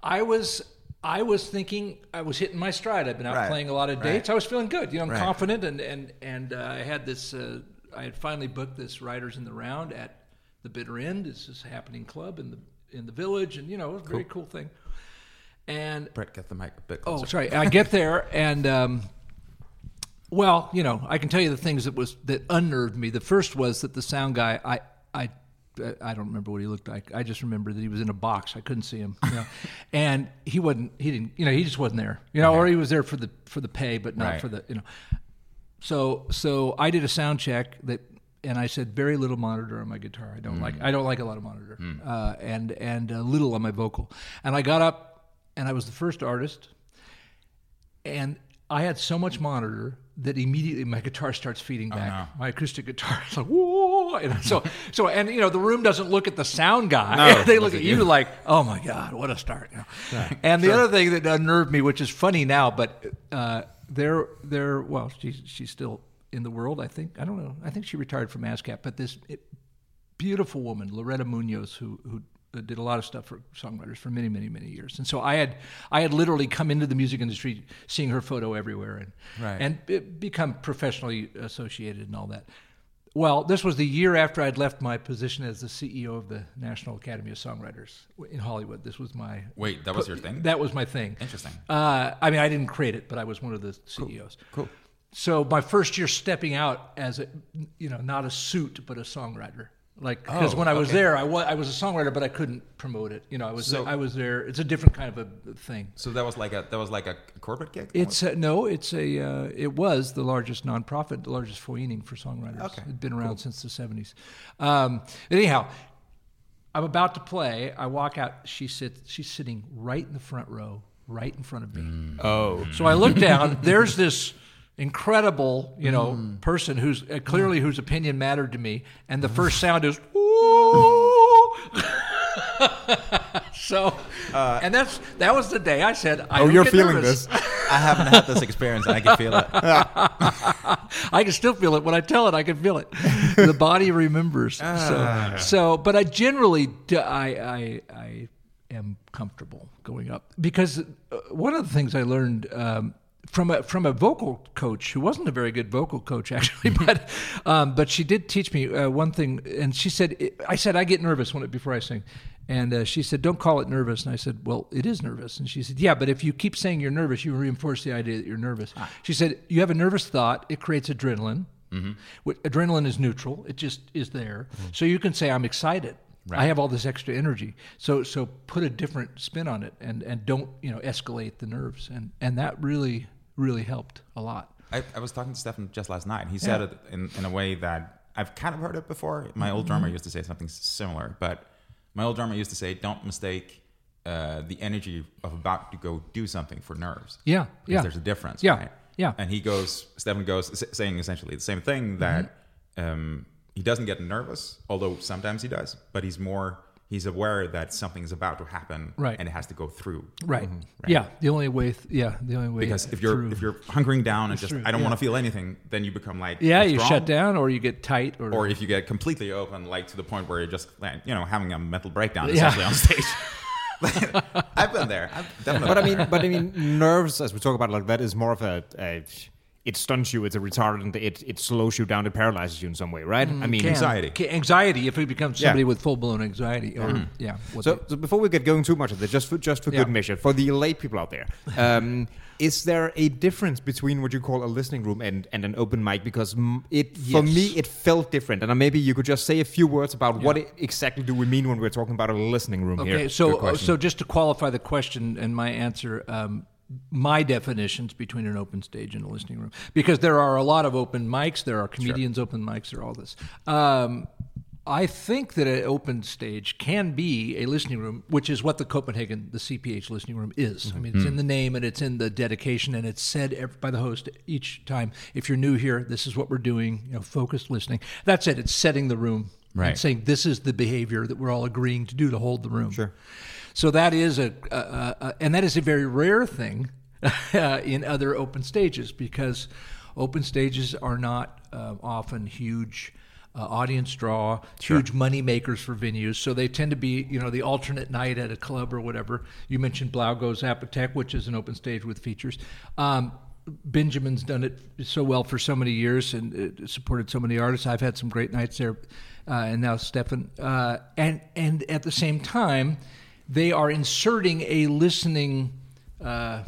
I 0.03 0.21
was 0.21 0.63
I 1.03 1.23
was 1.23 1.47
thinking 1.47 1.97
I 2.13 2.21
was 2.21 2.37
hitting 2.37 2.57
my 2.57 2.71
stride. 2.71 3.07
I've 3.09 3.17
been 3.17 3.27
out 3.27 3.35
Right, 3.35 3.49
playing 3.49 3.69
a 3.69 3.73
lot 3.73 3.89
of 3.89 3.97
right. 3.99 4.13
dates. 4.13 4.29
I 4.29 4.33
was 4.33 4.45
feeling 4.45 4.67
good. 4.67 4.91
You 4.93 4.99
know, 4.99 5.05
I'm 5.05 5.09
Right. 5.11 5.19
confident, 5.19 5.63
and 5.63 5.81
and 5.81 6.13
and 6.21 6.53
uh, 6.53 6.57
I 6.63 6.83
had 6.83 7.05
this. 7.05 7.33
Uh, 7.33 7.61
I 7.95 8.03
had 8.03 8.15
finally 8.15 8.47
booked 8.47 8.77
this 8.77 9.01
Writers 9.01 9.37
in 9.37 9.45
the 9.45 9.53
Round 9.53 9.93
at 9.93 10.19
the 10.63 10.69
Bitter 10.69 10.99
End. 10.99 11.25
It's 11.27 11.47
this 11.47 11.61
happening 11.63 12.05
club 12.05 12.39
in 12.39 12.51
the 12.51 12.57
in 12.95 13.05
the 13.05 13.11
village, 13.11 13.57
and 13.57 13.69
you 13.69 13.77
know, 13.77 13.91
it 13.91 13.93
was 13.93 14.01
a 14.05 14.09
very 14.09 14.23
cool 14.23 14.45
thing. 14.45 14.69
And 15.67 16.13
Brett, 16.13 16.33
get 16.33 16.47
the 16.49 16.55
mic 16.55 16.73
a 16.77 16.81
bit 16.81 17.01
Oh, 17.07 17.25
sorry. 17.25 17.51
I 17.51 17.65
get 17.65 17.89
there 17.91 18.27
and 18.31 18.67
um, 18.67 19.01
well, 20.29 20.69
you 20.73 20.83
know, 20.83 21.05
I 21.07 21.17
can 21.17 21.29
tell 21.29 21.41
you 21.41 21.49
the 21.49 21.57
things 21.57 21.85
that 21.85 21.95
was 21.95 22.15
that 22.25 22.43
unnerved 22.49 22.95
me. 22.95 23.09
The 23.09 23.19
first 23.19 23.55
was 23.55 23.81
that 23.81 23.93
the 23.93 24.01
sound 24.01 24.35
guy, 24.35 24.59
I, 24.63 24.79
I, 25.13 25.29
I 26.01 26.13
don't 26.13 26.27
remember 26.27 26.51
what 26.51 26.61
he 26.61 26.67
looked 26.67 26.87
like. 26.87 27.13
I 27.13 27.23
just 27.23 27.41
remember 27.41 27.73
that 27.73 27.79
he 27.79 27.87
was 27.87 27.99
in 27.99 28.09
a 28.09 28.13
box. 28.13 28.53
I 28.55 28.61
couldn't 28.61 28.83
see 28.83 28.97
him, 28.97 29.15
you 29.23 29.31
know? 29.31 29.45
and 29.93 30.27
he 30.45 30.59
wasn't. 30.59 30.91
He 30.99 31.11
didn't. 31.11 31.31
You 31.35 31.45
know, 31.45 31.51
he 31.51 31.63
just 31.63 31.77
wasn't 31.79 31.97
there. 31.99 32.19
You 32.31 32.41
know, 32.41 32.53
or 32.53 32.65
he 32.67 32.75
was 32.75 32.89
there 32.89 33.03
for 33.03 33.17
the 33.17 33.29
for 33.45 33.59
the 33.59 33.67
pay, 33.67 33.97
but 33.97 34.15
not 34.17 34.31
Right. 34.33 34.41
for 34.41 34.47
the 34.47 34.63
you 34.67 34.75
know. 34.75 34.83
So 35.81 36.27
so 36.31 36.75
I 36.79 36.91
did 36.91 37.03
a 37.03 37.07
sound 37.07 37.39
check 37.39 37.77
that, 37.83 38.01
and 38.45 38.57
I 38.57 38.67
said 38.67 38.95
very 38.95 39.17
little 39.17 39.37
monitor 39.37 39.81
on 39.81 39.87
my 39.89 39.97
guitar. 39.97 40.33
I 40.35 40.39
don't 40.39 40.61
like 40.61 40.75
I 40.81 40.91
don't 40.91 41.03
like 41.03 41.19
a 41.19 41.25
lot 41.25 41.37
of 41.37 41.43
monitor, 41.43 41.77
uh, 42.05 42.35
and 42.39 42.71
and 42.73 43.11
uh, 43.11 43.19
little 43.21 43.55
on 43.55 43.61
my 43.61 43.71
vocal. 43.71 44.11
And 44.43 44.55
I 44.55 44.61
got 44.61 44.81
up, 44.81 45.31
and 45.57 45.67
I 45.67 45.73
was 45.73 45.85
the 45.85 45.91
first 45.91 46.23
artist, 46.23 46.69
and 48.05 48.37
I 48.69 48.83
had 48.83 48.97
so 48.97 49.17
much 49.19 49.39
monitor 49.39 49.97
that 50.17 50.37
immediately 50.37 50.85
my 50.85 51.01
guitar 51.01 51.33
starts 51.33 51.59
feeding 51.59 51.89
back. 51.89 52.29
My 52.39 52.47
acoustic 52.49 52.85
guitar 52.85 53.21
is 53.29 53.37
like 53.37 53.47
whoa, 53.47 54.15
and 54.15 54.43
so 54.43 54.63
so 54.91 55.07
and 55.07 55.29
you 55.29 55.41
know 55.41 55.49
the 55.49 55.59
room 55.59 55.83
doesn't 55.83 56.09
look 56.09 56.27
at 56.27 56.35
the 56.35 56.45
sound 56.45 56.89
guy; 56.89 57.15
No, 57.15 57.43
they 57.45 57.59
look 57.59 57.73
at 57.73 57.81
you 57.81 57.97
you. 57.97 58.03
like, 58.03 58.27
oh 58.45 58.63
my 58.63 58.79
god, 58.79 59.13
what 59.13 59.29
a 59.29 59.37
start! 59.37 59.69
You 59.71 59.77
know? 59.79 60.27
and 60.43 60.61
the 60.61 60.71
other 60.71 60.87
thing 60.87 61.11
that 61.11 61.25
unnerved 61.25 61.71
me, 61.71 61.81
which 61.81 61.99
is 62.01 62.09
funny 62.09 62.45
now, 62.45 62.71
but 62.71 63.05
uh, 63.31 63.63
they're 63.89 64.27
they're 64.43 64.81
well, 64.81 65.11
she's 65.19 65.41
she's 65.45 65.69
still 65.69 66.01
in 66.35 66.43
the 66.43 66.51
world. 66.51 66.79
I 66.81 66.87
think 66.87 67.17
I 67.19 67.25
don't 67.25 67.37
know. 67.37 67.55
I 67.63 67.69
think 67.69 67.85
she 67.85 67.97
retired 67.97 68.29
from 68.31 68.41
ASCAP, 68.43 68.79
but 68.83 68.97
this 68.97 69.17
it, 69.29 69.41
beautiful 70.17 70.61
woman, 70.61 70.89
Loretta 70.93 71.25
Munoz, 71.25 71.73
who 71.73 71.99
who 72.09 72.21
did 72.61 72.77
a 72.77 72.81
lot 72.81 72.97
of 72.99 73.05
stuff 73.05 73.25
for 73.25 73.41
songwriters 73.53 73.97
for 73.97 74.09
many, 74.09 74.29
many, 74.29 74.47
many 74.47 74.67
years. 74.67 74.97
And 74.97 75.05
so 75.05 75.19
I 75.19 75.35
had 75.35 75.57
I 75.91 76.01
had 76.01 76.13
literally 76.13 76.47
come 76.47 76.71
into 76.71 76.87
the 76.87 76.95
music 76.95 77.19
industry 77.21 77.63
seeing 77.87 78.09
her 78.09 78.21
photo 78.21 78.53
everywhere 78.53 78.97
and 78.97 79.11
Right. 79.41 79.57
and 79.61 80.19
become 80.19 80.53
professionally 80.61 81.29
associated 81.39 82.07
and 82.07 82.15
all 82.15 82.27
that. 82.27 82.45
Well, 83.13 83.45
this 83.45 83.63
was 83.63 83.77
the 83.77 83.85
year 83.85 84.15
after 84.17 84.41
I'd 84.41 84.57
left 84.57 84.81
my 84.81 84.97
position 84.97 85.45
as 85.45 85.61
the 85.61 85.67
CEO 85.67 86.17
of 86.17 86.27
the 86.27 86.43
National 86.57 86.97
Academy 86.97 87.31
of 87.31 87.37
Songwriters 87.37 87.93
in 88.29 88.39
Hollywood. 88.39 88.83
This 88.83 88.99
was 88.99 89.15
my 89.15 89.43
Wait, 89.55 89.85
that 89.85 89.95
was 89.95 90.07
your 90.09 90.17
thing? 90.17 90.41
That 90.41 90.59
was 90.59 90.73
my 90.73 90.83
thing. 90.83 91.15
Interesting. 91.21 91.53
Uh, 91.69 92.11
I 92.21 92.29
mean, 92.29 92.41
I 92.41 92.49
didn't 92.49 92.67
create 92.67 92.93
it, 92.93 93.07
but 93.07 93.17
I 93.17 93.23
was 93.23 93.41
one 93.41 93.53
of 93.53 93.61
the 93.61 93.73
CEOs. 93.85 94.35
Cool. 94.51 94.67
So 95.17 95.45
my 95.45 95.61
first 95.61 95.97
year 95.97 96.07
stepping 96.09 96.55
out 96.55 96.91
as 96.97 97.19
a, 97.19 97.27
you 97.77 97.87
know, 97.87 97.99
not 98.01 98.25
a 98.25 98.29
suit 98.29 98.81
but 98.85 98.97
a 98.97 99.01
songwriter. 99.01 99.67
Like 100.01 100.23
because 100.23 100.53
Oh, 100.53 100.57
when 100.57 100.67
I 100.67 100.73
was 100.73 100.89
okay. 100.89 100.97
there, 100.97 101.15
I 101.17 101.23
was 101.23 101.45
I 101.45 101.53
was 101.53 101.69
a 101.69 101.85
songwriter, 101.85 102.13
but 102.13 102.21
I 102.21 102.27
couldn't 102.27 102.63
promote 102.77 103.13
it. 103.13 103.23
You 103.29 103.37
know, 103.37 103.47
I 103.47 103.53
was 103.53 103.65
So- 103.65 103.85
I 103.85 103.95
was 103.95 104.13
there. 104.13 104.41
It's 104.41 104.59
a 104.59 104.63
different 104.65 104.93
kind 104.93 105.07
of 105.17 105.17
a 105.47 105.53
thing. 105.53 105.87
So 105.95 106.09
that 106.11 106.25
was 106.25 106.35
like 106.35 106.51
a 106.51 106.67
that 106.69 106.77
was 106.77 106.91
like 106.91 107.07
a 107.07 107.15
corporate 107.39 107.71
gig. 107.71 107.91
It's 107.93 108.21
a, 108.23 108.35
no, 108.35 108.65
it's 108.65 108.91
a 108.93 109.19
uh, 109.21 109.49
it 109.55 109.71
was 109.73 110.11
the 110.11 110.21
largest 110.23 110.65
nonprofit, 110.65 111.23
the 111.23 111.31
largest 111.31 111.61
foyening 111.65 112.03
for 112.03 112.17
songwriters. 112.17 112.59
Okay, 112.59 112.81
It'd 112.81 112.99
been 112.99 113.13
around 113.13 113.37
since 113.37 113.61
the 113.61 113.69
seventies. 113.69 114.15
Um, 114.59 115.01
anyhow, 115.31 115.65
I'm 116.73 116.83
about 116.83 117.13
to 117.13 117.21
play. 117.21 117.71
I 117.71 117.85
walk 117.85 118.17
out. 118.17 118.33
She 118.49 118.67
sits. 118.67 118.99
She's 119.09 119.31
sitting 119.31 119.63
right 119.73 120.05
in 120.05 120.11
the 120.11 120.19
front 120.19 120.49
row, 120.49 120.83
right 121.07 121.33
in 121.33 121.43
front 121.43 121.63
of 121.63 121.73
me. 121.73 122.17
oh, 122.21 122.67
So 122.73 122.85
I 122.85 122.95
look 122.95 123.15
down. 123.15 123.59
There's 123.61 123.95
this 123.95 124.33
incredible, 124.77 125.73
you 125.79 125.91
know, 125.91 126.13
Mm. 126.13 126.41
person 126.41 126.77
who's 126.77 127.03
uh, 127.09 127.19
clearly 127.23 127.59
whose 127.59 127.79
opinion 127.79 128.17
mattered 128.17 128.51
to 128.53 128.57
me, 128.57 128.83
and 129.09 129.21
the 129.21 129.29
first 129.29 129.59
sound 129.59 129.85
is 129.85 129.99
ooh. 130.15 131.55
so, 133.53 133.97
and 134.33 134.73
that's 134.73 134.99
that 135.19 135.33
was 135.33 135.49
the 135.49 135.59
day 135.59 135.81
I 135.81 135.93
said, 135.93 136.27
I 136.29 136.41
oh, 136.41 136.49
you're 136.49 136.65
feeling 136.65 136.95
nervous. 136.95 137.25
this. 137.27 137.41
I 137.71 137.77
haven't 137.77 138.07
had 138.07 138.27
this 138.27 138.41
experience, 138.41 138.85
and 138.85 138.95
I 138.95 138.99
can 139.01 139.17
feel 139.17 139.33
it. 139.35 139.47
I 139.53 141.23
can 141.23 141.31
still 141.31 141.53
feel 141.53 141.75
it 141.75 141.83
when 141.83 141.95
I 141.95 142.01
tell 142.01 142.27
it. 142.27 142.33
I 142.33 142.43
can 142.43 142.57
feel 142.57 142.77
it. 142.77 142.87
the 143.35 143.55
body 143.57 143.91
remembers. 143.91 144.59
Ah. 144.61 145.35
So, 145.37 145.43
so, 145.43 145.77
but 145.77 145.95
I 145.95 146.03
generally, 146.03 146.67
I, 146.91 146.97
I, 146.97 147.81
I 147.93 148.27
am 148.71 148.97
comfortable 149.11 149.67
going 149.83 150.11
up 150.11 150.31
because 150.39 150.79
uh, 150.79 151.17
one 151.31 151.53
of 151.55 151.67
the 151.67 151.73
things 151.73 151.95
I 151.95 152.03
learned. 152.03 152.47
Um, 152.53 152.93
from 153.31 153.51
a 153.51 153.63
from 153.63 153.85
a 153.85 153.91
vocal 153.91 154.45
coach 154.55 154.93
who 154.93 154.99
wasn't 154.99 155.27
a 155.27 155.31
very 155.31 155.51
good 155.51 155.69
vocal 155.71 155.99
coach 155.99 156.31
actually, 156.39 156.71
but 156.71 157.09
um, 157.45 157.75
but 157.75 157.89
she 157.89 158.03
did 158.03 158.29
teach 158.29 158.53
me 158.53 158.73
uh, 158.73 158.89
one 158.89 159.11
thing, 159.11 159.41
and 159.57 159.75
she 159.75 159.89
said 159.89 160.15
I 160.47 160.55
said 160.55 160.75
I 160.75 160.83
get 160.83 161.01
nervous 161.01 161.33
when 161.33 161.43
it, 161.43 161.51
before 161.51 161.73
I 161.73 161.79
sing, 161.79 162.03
and 162.47 162.73
uh, 162.73 162.83
she 162.83 163.01
said 163.03 163.21
don't 163.21 163.39
call 163.39 163.59
it 163.59 163.67
nervous, 163.69 164.05
and 164.05 164.13
I 164.13 164.15
said 164.15 164.39
well 164.45 164.67
it 164.71 164.85
is 164.85 165.01
nervous, 165.01 165.39
and 165.39 165.49
she 165.49 165.63
said 165.63 165.79
yeah, 165.79 165.95
but 165.95 166.09
if 166.09 166.23
you 166.23 166.33
keep 166.33 166.55
saying 166.55 166.79
you're 166.81 166.91
nervous, 166.91 167.25
you 167.25 167.33
reinforce 167.33 167.83
the 167.83 167.93
idea 167.93 168.17
that 168.17 168.25
you're 168.25 168.37
nervous. 168.37 168.73
She 169.03 169.13
said 169.13 169.39
you 169.49 169.59
have 169.61 169.71
a 169.71 169.75
nervous 169.75 170.07
thought, 170.07 170.45
it 170.49 170.59
creates 170.59 170.89
adrenaline. 170.89 171.45
What- 172.23 172.41
Adrenaline 172.43 172.85
is 172.85 172.99
neutral; 172.99 173.45
it 173.49 173.57
just 173.57 173.81
is 173.93 174.11
there. 174.11 174.47
So 174.71 174.85
you 174.85 174.97
can 174.97 175.13
say 175.13 175.29
I'm 175.29 175.43
excited. 175.43 175.97
I 176.31 176.45
have 176.45 176.57
all 176.57 176.67
this 176.69 176.85
extra 176.85 177.13
energy. 177.13 177.53
So 177.77 178.01
so 178.01 178.27
put 178.47 178.63
a 178.63 178.69
different 178.69 179.19
spin 179.19 179.47
on 179.49 179.61
it, 179.61 179.73
and 179.81 180.01
and 180.03 180.25
don't 180.25 180.49
you 180.61 180.71
know 180.71 180.79
escalate 180.79 181.39
the 181.39 181.47
nerves, 181.47 181.89
and 181.93 182.11
and 182.21 182.37
that 182.37 182.63
really 182.63 183.07
really 183.37 183.63
helped 183.63 184.01
a 184.15 184.21
lot. 184.21 184.51
I, 184.71 184.83
I 184.95 184.99
was 184.99 185.11
talking 185.11 185.33
to 185.33 185.39
Stefan 185.39 185.69
just 185.71 185.89
last 185.89 186.07
night. 186.07 186.27
He 186.29 186.37
said 186.39 186.59
Yeah. 186.61 186.67
it 186.67 186.77
in, 186.91 187.09
in 187.17 187.25
a 187.25 187.29
way 187.29 187.55
that 187.55 188.01
I've 188.15 188.33
kind 188.35 188.55
of 188.55 188.61
heard 188.61 188.75
it 188.75 188.87
before. 188.87 189.29
My 189.35 189.51
old 189.51 189.61
Mm-hmm. 189.61 189.67
drummer 189.67 189.87
used 189.89 190.03
to 190.05 190.09
say 190.09 190.21
something 190.23 190.47
similar, 190.47 191.15
but 191.19 191.45
my 191.93 192.03
old 192.03 192.15
drummer 192.15 192.33
used 192.33 192.49
to 192.49 192.55
say, 192.55 192.73
"Don't 192.73 193.05
mistake 193.05 193.61
uh, 194.05 194.41
the 194.47 194.59
energy 194.61 195.05
of 195.23 195.33
about 195.33 195.71
to 195.71 195.77
go 195.77 196.03
do 196.13 196.27
something 196.27 196.59
for 196.61 196.75
nerves." 196.75 197.17
Yeah, 197.25 197.45
Because 197.65 197.73
yeah. 197.73 197.81
There's 197.81 197.95
a 197.97 197.99
difference. 198.11 198.43
Yeah, 198.43 198.57
right? 198.57 198.71
yeah. 198.97 199.13
And 199.17 199.29
he 199.29 199.39
goes, 199.39 199.87
Stefan 199.97 200.25
goes, 200.25 200.51
s- 200.51 200.69
saying 200.77 200.97
essentially 200.99 201.35
the 201.35 201.41
same 201.41 201.61
thing 201.61 201.97
that 201.99 202.31
Mm-hmm. 202.77 202.91
um, 202.91 203.25
he 203.53 203.61
doesn't 203.61 203.85
get 203.85 204.01
nervous, 204.01 204.57
although 204.69 204.97
sometimes 204.99 205.41
he 205.41 205.47
does, 205.47 205.77
but 205.93 206.03
he's 206.03 206.19
more. 206.19 206.59
He's 206.87 207.07
aware 207.07 207.47
that 207.47 207.73
something 207.73 208.03
is 208.03 208.11
about 208.11 208.37
to 208.37 208.45
happen, 208.45 208.93
Right. 208.95 209.15
and 209.17 209.27
it 209.27 209.31
has 209.31 209.47
to 209.47 209.55
go 209.55 209.67
through. 209.67 210.05
Right. 210.23 210.43
Mm-hmm. 210.47 210.59
Yeah. 210.87 211.07
The 211.19 211.29
only 211.29 211.47
way. 211.47 211.71
Th- 211.71 211.87
yeah. 211.89 212.17
The 212.21 212.35
only 212.35 212.49
way. 212.49 212.59
Because 212.59 212.85
if 212.93 213.01
you're 213.01 213.15
through. 213.15 213.31
if 213.31 213.41
you're 213.41 213.53
hunkering 213.53 214.03
down 214.03 214.29
and 214.29 214.39
just 214.39 214.51
through, 214.51 214.61
I 214.65 214.71
don't 214.71 214.81
yeah. 214.81 214.87
want 214.89 214.99
to 214.99 215.03
feel 215.03 215.15
anything, 215.15 215.57
then 215.71 215.83
you 215.83 215.91
become 215.91 216.19
like 216.19 216.37
yeah, 216.41 216.61
you 216.61 216.73
withdrawn. 216.73 216.89
shut 216.89 217.05
down 217.05 217.37
or 217.37 217.49
you 217.49 217.59
get 217.59 217.81
tight 217.81 218.15
or, 218.19 218.31
or 218.31 218.47
if 218.47 218.61
you 218.61 218.67
get 218.67 218.85
completely 218.85 219.31
open, 219.31 219.65
like 219.65 219.87
to 219.87 219.97
the 219.97 220.03
point 220.03 220.29
where 220.29 220.39
you're 220.39 220.47
just 220.51 220.69
like, 220.79 221.01
you 221.05 221.15
know 221.15 221.25
having 221.25 221.53
a 221.53 221.57
mental 221.59 221.89
breakdown 221.89 222.29
Yeah. 222.33 222.53
on 222.65 222.73
stage. 222.75 223.03
I've 224.55 224.71
been 224.71 224.87
there. 224.87 225.09
I've 225.13 225.27
definitely. 225.43 225.67
but 225.67 225.77
I 225.77 225.81
mean, 225.83 226.07
but 226.09 226.21
I 226.23 226.29
mean, 226.29 226.79
nerves, 226.79 227.19
as 227.19 227.33
we 227.33 227.39
talk 227.39 227.55
about 227.55 227.69
like 227.71 227.87
that, 227.87 227.99
is 227.99 228.15
more 228.15 228.31
of 228.31 228.41
a, 228.41 228.63
a 228.79 229.03
it 229.65 229.75
stuns 229.75 230.13
you, 230.13 230.25
it's 230.25 230.35
a 230.35 230.39
retardant, 230.39 230.95
it 230.95 231.23
it 231.27 231.39
slows 231.39 231.79
you 231.79 231.85
down, 231.85 232.05
it 232.05 232.13
paralyzes 232.13 232.61
you 232.61 232.67
in 232.69 232.75
some 232.75 232.91
way, 232.91 233.01
right? 233.03 233.27
I 233.27 233.47
mean, 233.47 233.61
Can. 233.61 233.69
Anxiety. 233.71 234.11
Ca- 234.15 234.29
Anxiety. 234.29 234.87
If 234.87 234.97
it 234.99 235.07
becomes 235.07 235.41
Yeah. 235.41 235.47
somebody 235.49 235.63
with 235.63 235.81
full 235.81 235.97
blown 235.97 236.21
anxiety, 236.21 236.77
or 236.77 237.07
yeah. 237.17 237.37
So, 237.61 237.73
they- 237.75 237.81
so 237.87 237.95
before 237.95 238.19
we 238.19 238.29
get 238.29 238.45
going 238.45 238.63
too 238.63 238.75
much 238.75 238.91
of 238.91 238.99
this, 238.99 239.11
just 239.11 239.27
for 239.27 239.37
just 239.39 239.63
for 239.63 239.71
good 239.71 239.89
measure, 239.89 240.15
for 240.15 240.33
the 240.33 240.51
lay 240.51 240.73
people 240.75 240.99
out 240.99 241.09
there, 241.09 241.25
um, 241.57 242.07
is 242.37 242.63
there 242.65 242.91
a 242.95 243.09
difference 243.09 243.59
between 243.59 244.01
what 244.03 244.13
you 244.13 244.19
call 244.19 244.43
a 244.43 244.45
listening 244.59 244.83
room 244.83 245.01
and, 245.01 245.27
and 245.31 245.43
an 245.45 245.55
open 245.57 245.83
mic? 245.83 246.03
Because 246.03 246.35
mm, 246.35 246.63
it 246.69 246.95
for 246.97 247.23
Yes. 247.23 247.35
me 247.35 247.45
it 247.57 247.65
felt 247.65 248.11
different, 248.11 248.43
and 248.43 248.59
maybe 248.59 248.77
you 248.77 248.93
could 248.93 249.05
just 249.07 249.25
say 249.25 249.39
a 249.39 249.45
few 249.45 249.65
words 249.65 249.95
about 249.95 250.21
what 250.21 250.37
it, 250.37 250.53
exactly 250.57 251.01
do 251.03 251.15
we 251.15 251.25
mean 251.25 251.47
when 251.49 251.59
we're 251.59 251.69
talking 251.79 251.95
about 251.95 252.09
a 252.11 252.13
listening 252.13 252.63
room 252.63 252.79
Okay, 252.81 252.89
here. 252.89 252.97
Good 252.99 253.11
so 253.11 253.55
so 253.55 253.77
just 253.77 253.97
to 253.97 254.05
qualify 254.05 254.51
the 254.51 254.59
question 254.59 255.17
and 255.17 255.35
my 255.35 255.49
answer, 255.49 256.03
um, 256.07 256.45
my 256.91 257.23
definitions 257.23 257.93
between 257.93 258.25
an 258.25 258.37
open 258.37 258.61
stage 258.61 258.95
and 258.95 259.03
a 259.03 259.07
listening 259.07 259.39
room, 259.39 259.51
because 259.73 259.99
there 259.99 260.19
are 260.19 260.35
a 260.35 260.43
lot 260.43 260.65
of 260.65 260.75
open 260.75 261.07
mics, 261.07 261.43
there 261.43 261.59
are 261.61 261.67
comedians 261.67 262.17
open 262.17 262.41
mics, 262.45 262.71
there 262.71 262.79
are 262.79 262.83
all 262.83 262.93
this. 262.93 263.15
Um, 263.47 264.07
I 264.67 264.87
think 264.87 265.35
that 265.35 265.45
an 265.45 265.63
open 265.65 266.01
stage 266.01 266.57
can 266.57 266.93
be 266.93 267.37
a 267.37 267.45
listening 267.45 267.77
room, 267.77 268.03
which 268.09 268.31
is 268.31 268.41
what 268.41 268.57
the 268.57 268.65
Copenhagen, 268.65 269.29
the 269.31 269.37
CPH 269.37 269.91
listening 269.91 270.17
room 270.17 270.33
is. 270.37 270.73
I 270.75 270.79
mean, 270.79 270.95
it's 270.95 271.05
in 271.05 271.17
the 271.17 271.23
name 271.23 271.55
and 271.55 271.63
it's 271.63 271.83
in 271.83 271.99
the 271.99 272.09
dedication, 272.09 272.73
and 272.73 272.83
it's 272.83 272.99
said 273.03 273.31
ev- 273.33 273.61
by 273.61 273.69
the 273.69 273.77
host 273.77 274.09
each 274.25 274.65
time. 274.65 274.91
If 275.13 275.29
you're 275.29 275.37
new 275.37 275.53
here, 275.53 275.85
this 275.87 276.07
is 276.07 276.17
what 276.17 276.31
we're 276.31 276.39
doing. 276.39 276.81
You 276.87 276.93
know, 276.93 277.01
focused 277.01 277.51
listening. 277.51 277.79
That's 278.05 278.25
it. 278.25 278.39
It's 278.39 278.51
setting 278.55 278.87
the 278.87 278.97
room, 278.97 279.29
and 279.53 279.61
Right. 279.61 279.77
saying 279.77 280.05
this 280.05 280.25
is 280.25 280.39
the 280.39 280.51
behavior 280.51 281.05
that 281.05 281.19
we're 281.19 281.29
all 281.31 281.45
agreeing 281.45 281.85
to 281.85 281.93
do 281.93 282.09
to 282.09 282.17
hold 282.17 282.41
the 282.41 282.49
room. 282.49 282.71
Sure. 282.71 282.91
So 283.55 283.71
that 283.71 283.93
is 283.93 284.19
a, 284.19 284.33
a, 284.51 284.55
a, 284.57 285.15
and 285.21 285.33
that 285.33 285.45
is 285.45 285.55
a 285.55 285.61
very 285.61 285.85
rare 285.85 286.27
thing 286.27 286.69
uh, 287.33 287.61
in 287.63 287.85
other 287.85 288.13
open 288.13 288.43
stages 288.43 288.91
because 288.91 289.47
open 289.95 290.23
stages 290.23 290.75
are 290.75 290.97
not 290.97 291.39
uh, 291.53 291.75
often 291.81 292.27
huge 292.27 292.93
uh, 293.33 293.39
audience 293.39 293.95
draw, 293.95 294.41
huge 294.61 294.91
money 294.91 295.21
makers 295.21 295.61
for 295.61 295.73
venues. 295.73 296.17
So 296.17 296.33
they 296.33 296.49
tend 296.49 296.71
to 296.71 296.75
be, 296.75 297.07
you 297.09 297.17
know, 297.17 297.29
the 297.29 297.43
alternate 297.43 297.89
night 297.89 298.17
at 298.17 298.29
a 298.29 298.35
club 298.35 298.73
or 298.73 298.81
whatever. 298.81 299.23
You 299.47 299.57
mentioned 299.57 299.93
Blågårds 299.93 300.43
Apotek, 300.43 300.93
which 300.93 301.15
is 301.15 301.29
an 301.29 301.33
open 301.33 301.55
stage 301.55 301.85
with 301.85 301.99
features. 301.99 302.37
Um, 302.77 303.13
Benjamin's 303.47 304.23
done 304.23 304.43
it 304.43 304.59
so 304.83 305.01
well 305.01 305.23
for 305.23 305.39
so 305.39 305.55
many 305.55 305.71
years 305.71 306.13
and 306.13 306.61
uh, 306.61 306.67
supported 306.67 307.09
so 307.09 307.21
many 307.21 307.37
artists. 307.37 307.65
I've 307.65 307.79
had 307.79 307.97
some 307.97 308.09
great 308.09 308.33
nights 308.33 308.57
there, 308.57 308.75
uh, 309.29 309.33
and 309.33 309.61
now 309.61 309.77
Stefan. 309.77 310.29
Uh, 310.37 310.79
and 310.97 311.21
and 311.37 311.63
at 311.69 311.83
the 311.83 311.91
same 311.91 312.19
time, 312.19 312.77
they 313.27 313.51
are 313.51 313.69
inserting 313.71 314.41
a 314.47 314.67
listening 314.67 315.53
uh, 316.03 316.43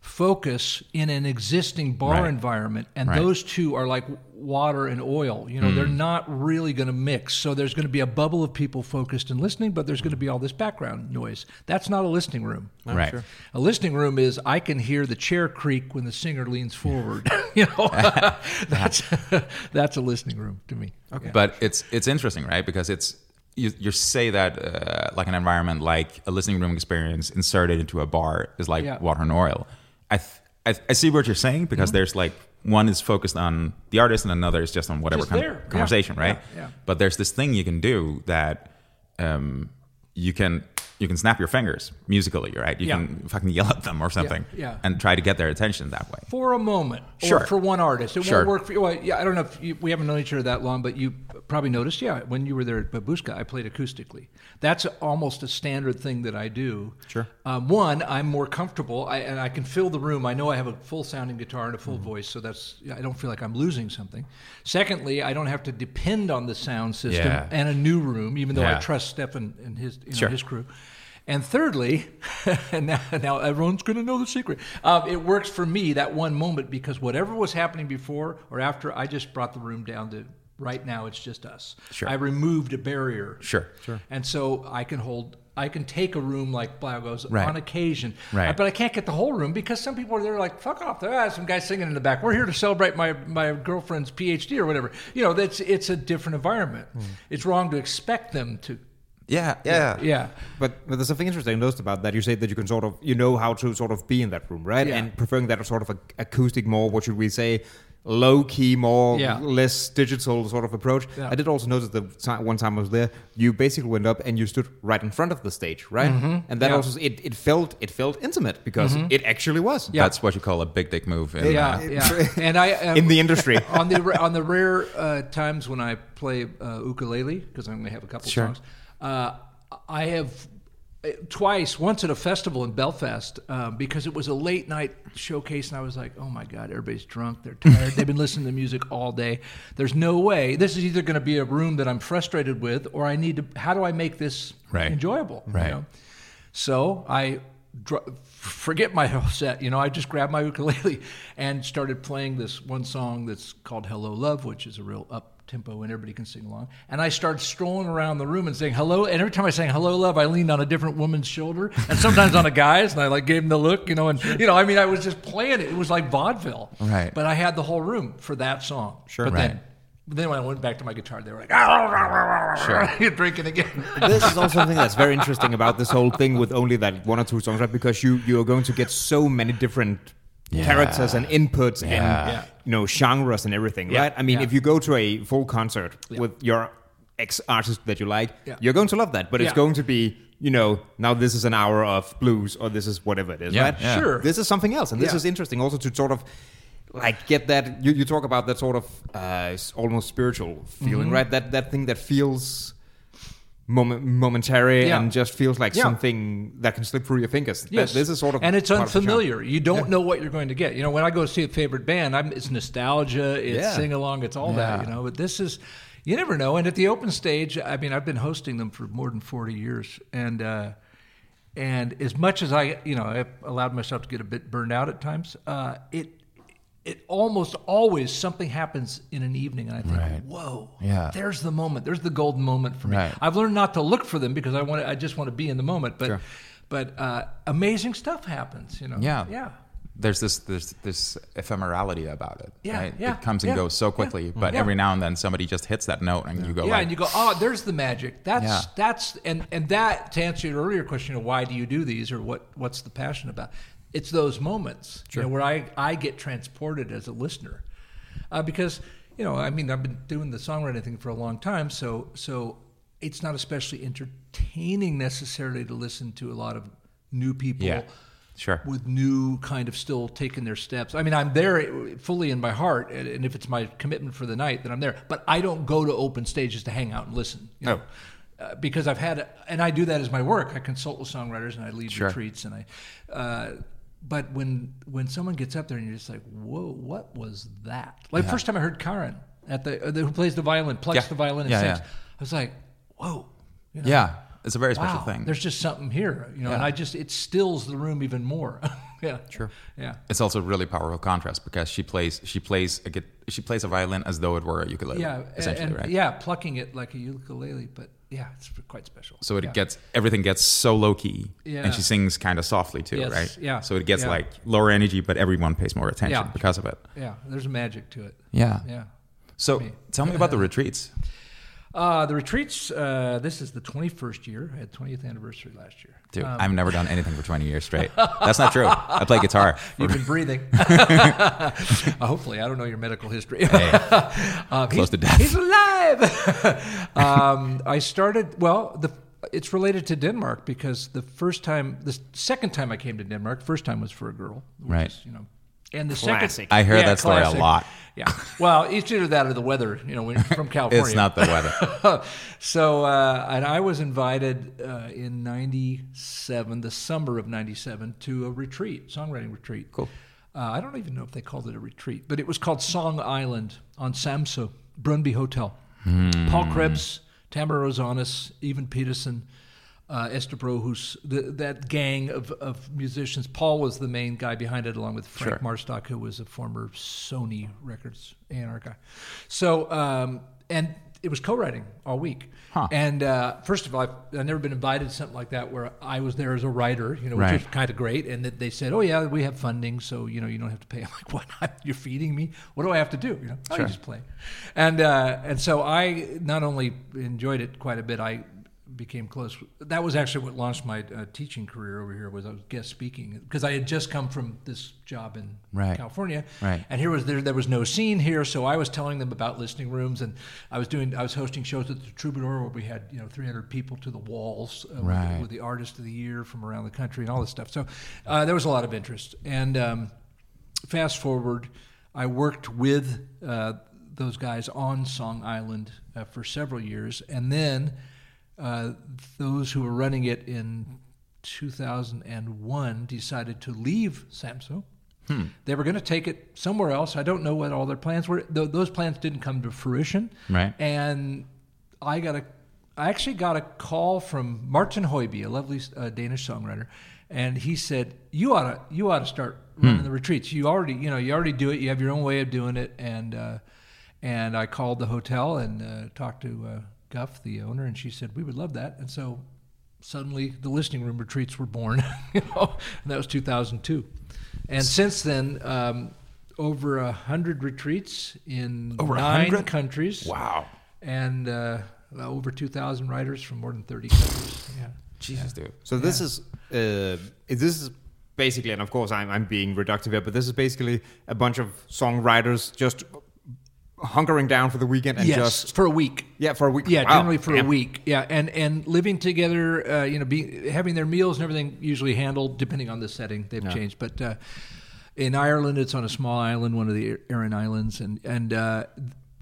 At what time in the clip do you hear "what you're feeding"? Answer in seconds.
391.12-392.14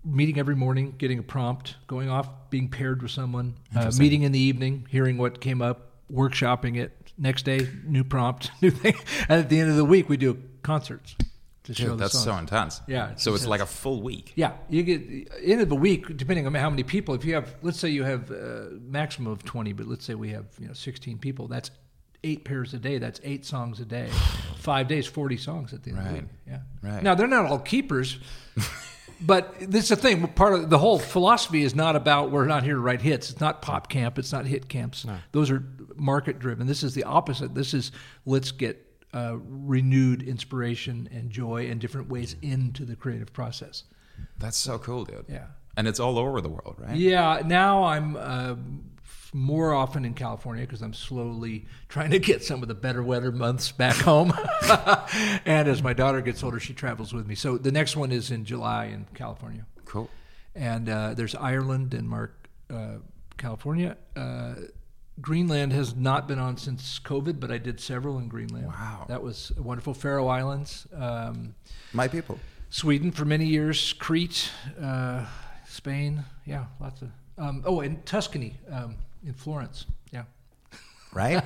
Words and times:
meeting 0.04 0.38
every 0.38 0.54
morning, 0.54 0.94
getting 0.98 1.18
a 1.18 1.22
prompt, 1.22 1.76
going 1.86 2.08
off, 2.08 2.28
being 2.50 2.68
paired 2.68 3.02
with 3.02 3.10
someone, 3.10 3.54
uh, 3.74 3.90
meeting 3.98 4.22
in 4.22 4.30
the 4.32 4.38
evening, 4.38 4.86
hearing 4.88 5.18
what 5.18 5.40
came 5.40 5.60
up, 5.62 5.90
workshopping 6.12 6.76
it. 6.76 6.92
Next 7.18 7.44
day, 7.44 7.66
new 7.84 8.04
prompt, 8.04 8.50
new 8.60 8.70
thing. 8.70 8.94
And 9.28 9.40
at 9.40 9.48
the 9.48 9.58
end 9.60 9.70
of 9.70 9.76
the 9.76 9.84
week, 9.84 10.08
we 10.08 10.16
do 10.16 10.40
concerts 10.62 11.16
to 11.64 11.74
show 11.74 11.85
Dude, 11.85 11.92
the 11.92 11.96
that's 11.96 12.12
songs. 12.12 12.24
so 12.24 12.37
intense. 12.37 12.81
Yeah, 12.87 13.11
it's 13.11 13.22
So 13.22 13.33
just- 13.33 13.44
it's 13.44 13.48
like 13.48 13.61
a 13.61 13.66
full 13.66 14.03
week. 14.03 14.33
Yeah, 14.37 14.53
you 14.68 14.83
get 14.83 15.31
end 15.42 15.61
of 15.61 15.68
the 15.68 15.77
week, 15.77 16.16
depending 16.16 16.46
on 16.46 16.55
how 16.55 16.70
many 16.70 16.83
people. 16.83 17.14
If 17.14 17.24
you 17.24 17.35
have, 17.35 17.55
let's 17.62 17.79
say 17.79 17.88
you 17.90 18.03
have 18.05 18.31
a 18.31 18.70
maximum 18.83 19.33
of 19.33 19.44
twenty, 19.44 19.72
but 19.72 19.87
let's 19.87 20.05
say 20.05 20.14
we 20.14 20.31
have 20.31 20.46
you 20.61 20.66
know 20.68 20.74
sixteen 20.74 21.18
people. 21.18 21.48
That's 21.48 21.70
eight 22.22 22.44
pairs 22.44 22.72
a 22.74 22.79
day. 22.79 22.98
That's 22.98 23.20
eight 23.24 23.44
songs 23.44 23.81
a 23.81 23.85
day. 23.85 24.09
Five 24.59 24.88
days, 24.88 25.07
forty 25.07 25.37
songs 25.37 25.72
at 25.74 25.83
the 25.83 25.90
end 25.90 25.98
of 25.98 26.05
the 26.05 26.11
Right. 26.11 26.20
week. 26.22 26.31
Yeah. 26.46 26.59
Right. 26.83 27.03
Now 27.03 27.14
they're 27.14 27.27
not 27.27 27.46
all 27.46 27.59
keepers. 27.59 28.18
But 29.20 29.55
this 29.61 29.85
is 29.85 29.88
the 29.90 29.96
thing. 29.96 30.27
Part 30.29 30.55
of 30.55 30.70
the 30.70 30.77
whole 30.77 30.98
philosophy 30.98 31.62
is 31.62 31.74
not 31.74 31.96
about 31.96 32.31
we're 32.31 32.46
not 32.46 32.62
here 32.62 32.74
to 32.74 32.81
write 32.81 33.00
hits. 33.00 33.31
It's 33.31 33.40
not 33.40 33.62
pop 33.62 33.88
camp. 33.88 34.18
It's 34.18 34.33
not 34.33 34.44
hit 34.44 34.68
camps. 34.68 35.07
Those 35.33 35.50
are 35.50 35.64
market 35.94 36.40
driven. 36.40 36.66
This 36.66 36.83
is 36.83 36.94
the 36.94 37.05
opposite. 37.05 37.55
This 37.55 37.72
is 37.74 37.92
let's 38.27 38.50
get 38.50 38.93
uh, 39.14 39.37
renewed 39.38 40.22
inspiration 40.22 41.09
and 41.12 41.31
joy 41.31 41.66
and 41.70 41.81
different 41.81 42.09
ways 42.09 42.37
into 42.42 42.85
the 42.85 42.96
creative 42.96 43.33
process. 43.33 43.85
That's 44.38 44.57
so 44.57 44.79
cool, 44.79 45.05
dude. 45.05 45.27
Yeah. 45.29 45.46
And 45.77 45.88
it's 45.88 46.00
all 46.00 46.18
over 46.18 46.40
the 46.40 46.48
world, 46.48 46.77
right? 46.79 46.96
Yeah, 46.96 47.42
now 47.44 47.85
I'm 47.85 48.16
uh, 48.16 48.55
more 49.33 49.72
often 49.72 50.05
in 50.05 50.14
California 50.14 50.64
because 50.64 50.83
I'm 50.83 50.94
slowly 50.94 51.66
trying 51.88 52.11
to 52.11 52.18
get 52.18 52.44
some 52.44 52.62
of 52.62 52.68
the 52.68 52.74
better 52.74 53.03
weather 53.03 53.33
months 53.33 53.72
back 53.72 53.96
home. 53.96 54.33
and 55.44 55.68
as 55.68 55.83
my 55.83 55.92
daughter 55.92 56.20
gets 56.20 56.42
older, 56.42 56.61
she 56.61 56.74
travels 56.74 57.12
with 57.12 57.27
me. 57.27 57.35
So 57.35 57.59
the 57.59 57.72
next 57.72 57.96
one 57.96 58.12
is 58.12 58.31
in 58.31 58.44
July 58.44 58.87
in 58.87 59.07
California. 59.14 59.66
Cool. 59.85 60.09
And 60.55 60.88
uh, 60.88 61.14
there's 61.14 61.35
Ireland, 61.35 61.90
Denmark, 61.90 62.48
uh, 62.70 62.96
California. 63.37 63.96
Greenland 65.20 65.72
has 65.72 65.94
not 65.94 66.27
been 66.27 66.38
on 66.38 66.57
since 66.57 66.98
COVID, 66.98 67.38
but 67.38 67.50
I 67.50 67.59
did 67.59 67.81
several 67.81 68.18
in 68.18 68.29
Greenland. 68.29 68.66
Wow. 68.66 69.07
That 69.09 69.22
was 69.22 69.53
wonderful. 69.57 69.94
Faroe 69.94 70.27
Islands. 70.27 70.87
Um, 70.94 71.55
My 71.92 72.09
people. 72.09 72.38
Sweden 72.70 73.12
for 73.12 73.24
many 73.24 73.46
years, 73.46 73.92
Crete, 73.92 74.50
uh, 74.83 75.24
Spain, 75.68 76.24
yeah, 76.44 76.64
lots 76.81 77.03
of. 77.03 77.11
Um, 77.38 77.62
oh, 77.64 77.81
and 77.81 78.05
Tuscany 78.05 78.57
in 79.24 79.33
Florence, 79.33 79.87
yeah. 80.12 80.24
Right? 81.12 81.42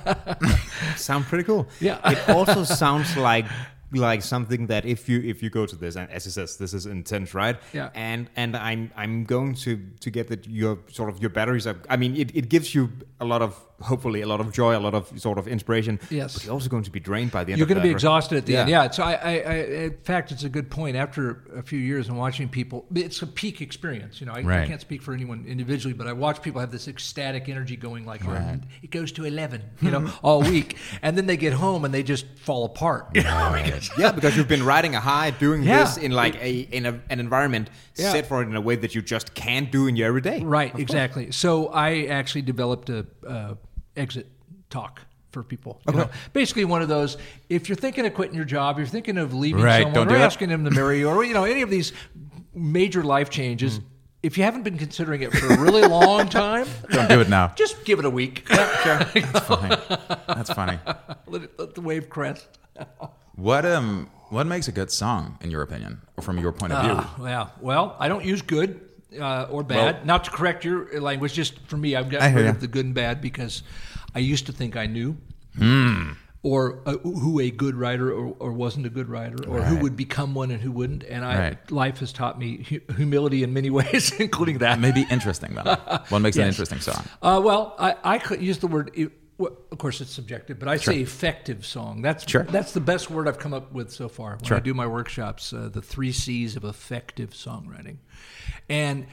Sound 0.96 1.26
pretty 1.26 1.44
cool. 1.44 1.68
Yeah. 1.80 1.98
it 2.10 2.28
also 2.30 2.64
sounds 2.64 3.16
like 3.16 3.44
like 3.92 4.22
something 4.22 4.66
that 4.66 4.84
if 4.84 5.08
you 5.08 5.20
if 5.20 5.42
you 5.42 5.48
go 5.50 5.64
to 5.66 5.74
this 5.76 5.96
and 5.96 6.10
as 6.10 6.26
it 6.26 6.32
says 6.32 6.56
this 6.58 6.74
is 6.74 6.84
intense 6.86 7.32
right 7.32 7.56
Yeah. 7.72 7.88
and 7.94 8.28
and 8.36 8.54
i'm 8.56 8.90
i'm 8.96 9.24
going 9.24 9.54
to 9.64 9.78
to 10.00 10.10
get 10.10 10.28
that 10.28 10.46
your 10.46 10.78
sort 10.92 11.08
of 11.08 11.20
your 11.20 11.30
batteries 11.30 11.66
are 11.66 11.76
i 11.88 11.96
mean 11.96 12.14
it, 12.14 12.36
it 12.36 12.48
gives 12.50 12.74
you 12.74 12.90
a 13.18 13.24
lot 13.24 13.40
of 13.40 13.58
hopefully 13.80 14.20
a 14.20 14.26
lot 14.26 14.40
of 14.40 14.52
joy 14.52 14.76
a 14.76 14.80
lot 14.80 14.94
of 14.94 15.08
sort 15.18 15.38
of 15.38 15.48
inspiration 15.48 15.98
Yes. 16.10 16.34
but 16.34 16.44
you're 16.44 16.52
also 16.52 16.68
going 16.68 16.82
to 16.82 16.90
be 16.90 17.00
drained 17.00 17.30
by 17.30 17.44
the 17.44 17.52
end 17.52 17.58
You're 17.58 17.66
going 17.68 17.78
to 17.78 17.82
be 17.82 17.90
exhausted 17.90 18.36
at 18.38 18.44
the 18.46 18.56
end. 18.56 18.68
Yeah. 18.68 18.84
Yeah. 18.84 18.90
So 18.90 19.02
I, 19.04 19.12
I, 19.12 19.32
I, 19.38 19.54
in 19.86 19.96
fact, 20.02 20.32
it's 20.32 20.42
a 20.42 20.48
good 20.48 20.68
point. 20.70 20.96
After 20.96 21.44
a 21.54 21.62
few 21.62 21.78
years 21.78 22.08
and 22.08 22.18
watching 22.18 22.48
people, 22.48 22.86
it's 22.94 23.22
a 23.22 23.26
peak 23.26 23.60
experience. 23.60 24.20
You 24.20 24.26
know, 24.26 24.32
I, 24.32 24.38
I 24.62 24.66
can't 24.66 24.80
speak 24.80 25.00
for 25.02 25.14
anyone 25.14 25.44
individually, 25.46 25.94
but 25.94 26.06
I 26.08 26.12
watch 26.12 26.42
people 26.42 26.60
have 26.60 26.72
this 26.72 26.88
ecstatic 26.88 27.48
energy 27.48 27.76
going 27.76 28.04
like, 28.04 28.26
oh, 28.26 28.58
it 28.82 28.90
goes 28.90 29.12
to 29.12 29.24
eleven, 29.24 29.62
you 29.80 29.90
know, 29.92 30.10
all 30.22 30.42
week, 30.42 30.76
and 31.02 31.16
then 31.16 31.26
they 31.26 31.36
get 31.36 31.52
home 31.52 31.84
and 31.84 31.94
they 31.94 32.02
just 32.02 32.26
fall 32.38 32.64
apart. 32.64 33.08
You 33.14 33.22
oh 33.26 33.54
know, 33.54 33.77
because- 33.80 33.98
yeah 33.98 34.12
because 34.12 34.36
you've 34.36 34.48
been 34.48 34.64
riding 34.64 34.94
a 34.94 35.00
high 35.00 35.30
doing 35.30 35.62
Yeah. 35.62 35.84
this 35.84 35.96
in 35.96 36.12
like 36.12 36.34
a 36.36 36.60
in 36.72 36.86
a, 36.86 37.00
an 37.10 37.20
environment 37.20 37.70
Yeah. 37.96 38.12
set 38.12 38.26
for 38.26 38.42
it 38.42 38.46
in 38.48 38.56
a 38.56 38.60
way 38.60 38.76
that 38.76 38.94
you 38.94 39.02
just 39.02 39.34
can't 39.34 39.70
do 39.72 39.86
in 39.86 39.96
your 39.96 40.06
everyday 40.08 40.42
Right, 40.42 40.76
exactly. 40.78 41.30
So 41.32 41.68
I 41.68 42.06
actually 42.06 42.42
developed 42.42 42.88
a 42.90 43.06
uh, 43.26 43.54
exit 43.96 44.26
talk 44.70 45.02
for 45.30 45.42
people. 45.42 45.80
You 45.88 45.94
know, 45.94 46.10
basically 46.32 46.64
one 46.64 46.80
of 46.82 46.88
those. 46.88 47.16
If 47.48 47.68
you're 47.68 47.76
thinking 47.76 48.06
of 48.06 48.14
quitting 48.14 48.34
your 48.34 48.46
job, 48.46 48.78
you're 48.78 48.86
thinking 48.86 49.18
of 49.18 49.34
leaving 49.34 49.62
Right, 49.62 49.82
someone, 49.82 49.94
don't 49.94 50.12
or 50.12 50.16
it. 50.16 50.20
asking 50.22 50.48
them 50.48 50.64
to 50.64 50.70
marry 50.70 51.00
you, 51.00 51.08
or 51.08 51.22
you 51.24 51.34
know 51.34 51.44
any 51.44 51.60
of 51.62 51.68
these 51.70 51.92
major 52.54 53.02
life 53.02 53.28
changes. 53.30 53.80
If 54.22 54.36
you 54.36 54.42
haven't 54.44 54.62
been 54.64 54.78
considering 54.78 55.22
it 55.22 55.32
for 55.32 55.46
a 55.52 55.60
really 55.60 55.82
long 55.82 56.28
time, 56.28 56.66
Don't 56.90 57.08
do 57.08 57.20
it 57.20 57.28
now. 57.28 57.52
just 57.54 57.84
give 57.84 57.98
it 58.00 58.04
a 58.04 58.10
week. 58.10 58.46
That's 58.50 59.46
funny. 59.46 59.76
That's 60.26 60.52
funny. 60.52 60.78
let, 61.28 61.42
it, 61.44 61.52
let 61.58 61.74
the 61.74 61.80
wave 61.82 62.08
crest. 62.10 62.57
What 63.38 63.64
um 63.64 64.10
what 64.30 64.46
makes 64.46 64.68
a 64.68 64.72
good 64.72 64.90
song 64.90 65.38
in 65.40 65.50
your 65.50 65.62
opinion, 65.62 66.02
or 66.16 66.22
from 66.22 66.38
your 66.38 66.52
point 66.52 66.72
of 66.72 66.82
view? 66.84 66.92
Ah, 66.94 67.16
yeah. 67.22 67.46
Well, 67.60 67.96
I 67.98 68.08
don't 68.08 68.24
use 68.24 68.42
good 68.42 68.80
uh, 69.18 69.46
or 69.48 69.62
bad. 69.62 69.94
Well- 69.96 70.04
Not 70.04 70.24
to 70.24 70.30
correct 70.30 70.64
your 70.64 71.00
language, 71.00 71.32
just 71.34 71.58
for 71.66 71.76
me, 71.76 71.96
I've 71.96 72.10
gotten 72.10 72.34
rid 72.34 72.46
of 72.46 72.60
the 72.60 72.66
good 72.66 72.84
and 72.84 72.94
bad 72.94 73.20
because 73.22 73.62
I 74.14 74.18
used 74.18 74.46
to 74.46 74.52
think 74.52 74.76
I 74.76 74.86
knew. 74.86 75.16
Hmm. 75.56 76.12
Or 76.44 76.80
uh, 76.86 76.92
who 76.98 77.40
a 77.40 77.50
good 77.50 77.74
writer 77.74 78.12
or, 78.12 78.34
or 78.38 78.52
wasn't 78.52 78.86
a 78.86 78.90
good 78.90 79.08
writer, 79.08 79.36
or 79.48 79.60
who 79.62 79.76
would 79.82 79.96
become 79.96 80.34
one 80.34 80.50
and 80.52 80.60
who 80.62 80.70
wouldn't. 80.70 81.02
And 81.04 81.24
I, 81.24 81.38
Right. 81.38 81.70
life 81.70 81.98
has 81.98 82.12
taught 82.12 82.38
me 82.38 82.62
hu- 82.68 82.80
humility 82.94 83.42
in 83.42 83.52
many 83.52 83.70
ways, 83.78 84.12
including 84.20 84.58
that. 84.58 84.78
Maybe 84.78 85.04
interesting 85.10 85.54
then. 85.54 85.66
What 86.10 86.20
makes 86.20 86.36
an 86.36 86.46
interesting 86.46 86.78
song? 86.80 87.04
Uh, 87.22 87.40
well, 87.42 87.74
I, 87.78 87.96
I 88.04 88.18
could 88.18 88.40
use 88.40 88.58
the 88.58 88.68
word. 88.68 88.92
Well, 89.38 89.56
Of 89.72 89.78
course, 89.78 90.00
it's 90.00 90.10
subjective, 90.12 90.58
but 90.58 90.68
I 90.68 90.76
say 90.76 91.00
effective 91.00 91.64
song. 91.64 92.02
That's 92.02 92.28
Sure. 92.28 92.42
that's 92.44 92.72
the 92.72 92.80
best 92.80 93.08
word 93.10 93.28
I've 93.28 93.38
come 93.38 93.54
up 93.54 93.72
with 93.72 93.90
so 93.92 94.08
far. 94.08 94.32
When 94.36 94.44
Sure. 94.44 94.56
I 94.56 94.60
do 94.60 94.74
my 94.74 94.86
workshops, 94.86 95.52
uh, 95.52 95.68
the 95.72 95.80
three 95.82 96.12
C's 96.12 96.56
of 96.56 96.64
effective 96.64 97.30
songwriting, 97.30 97.98
and 98.68 99.06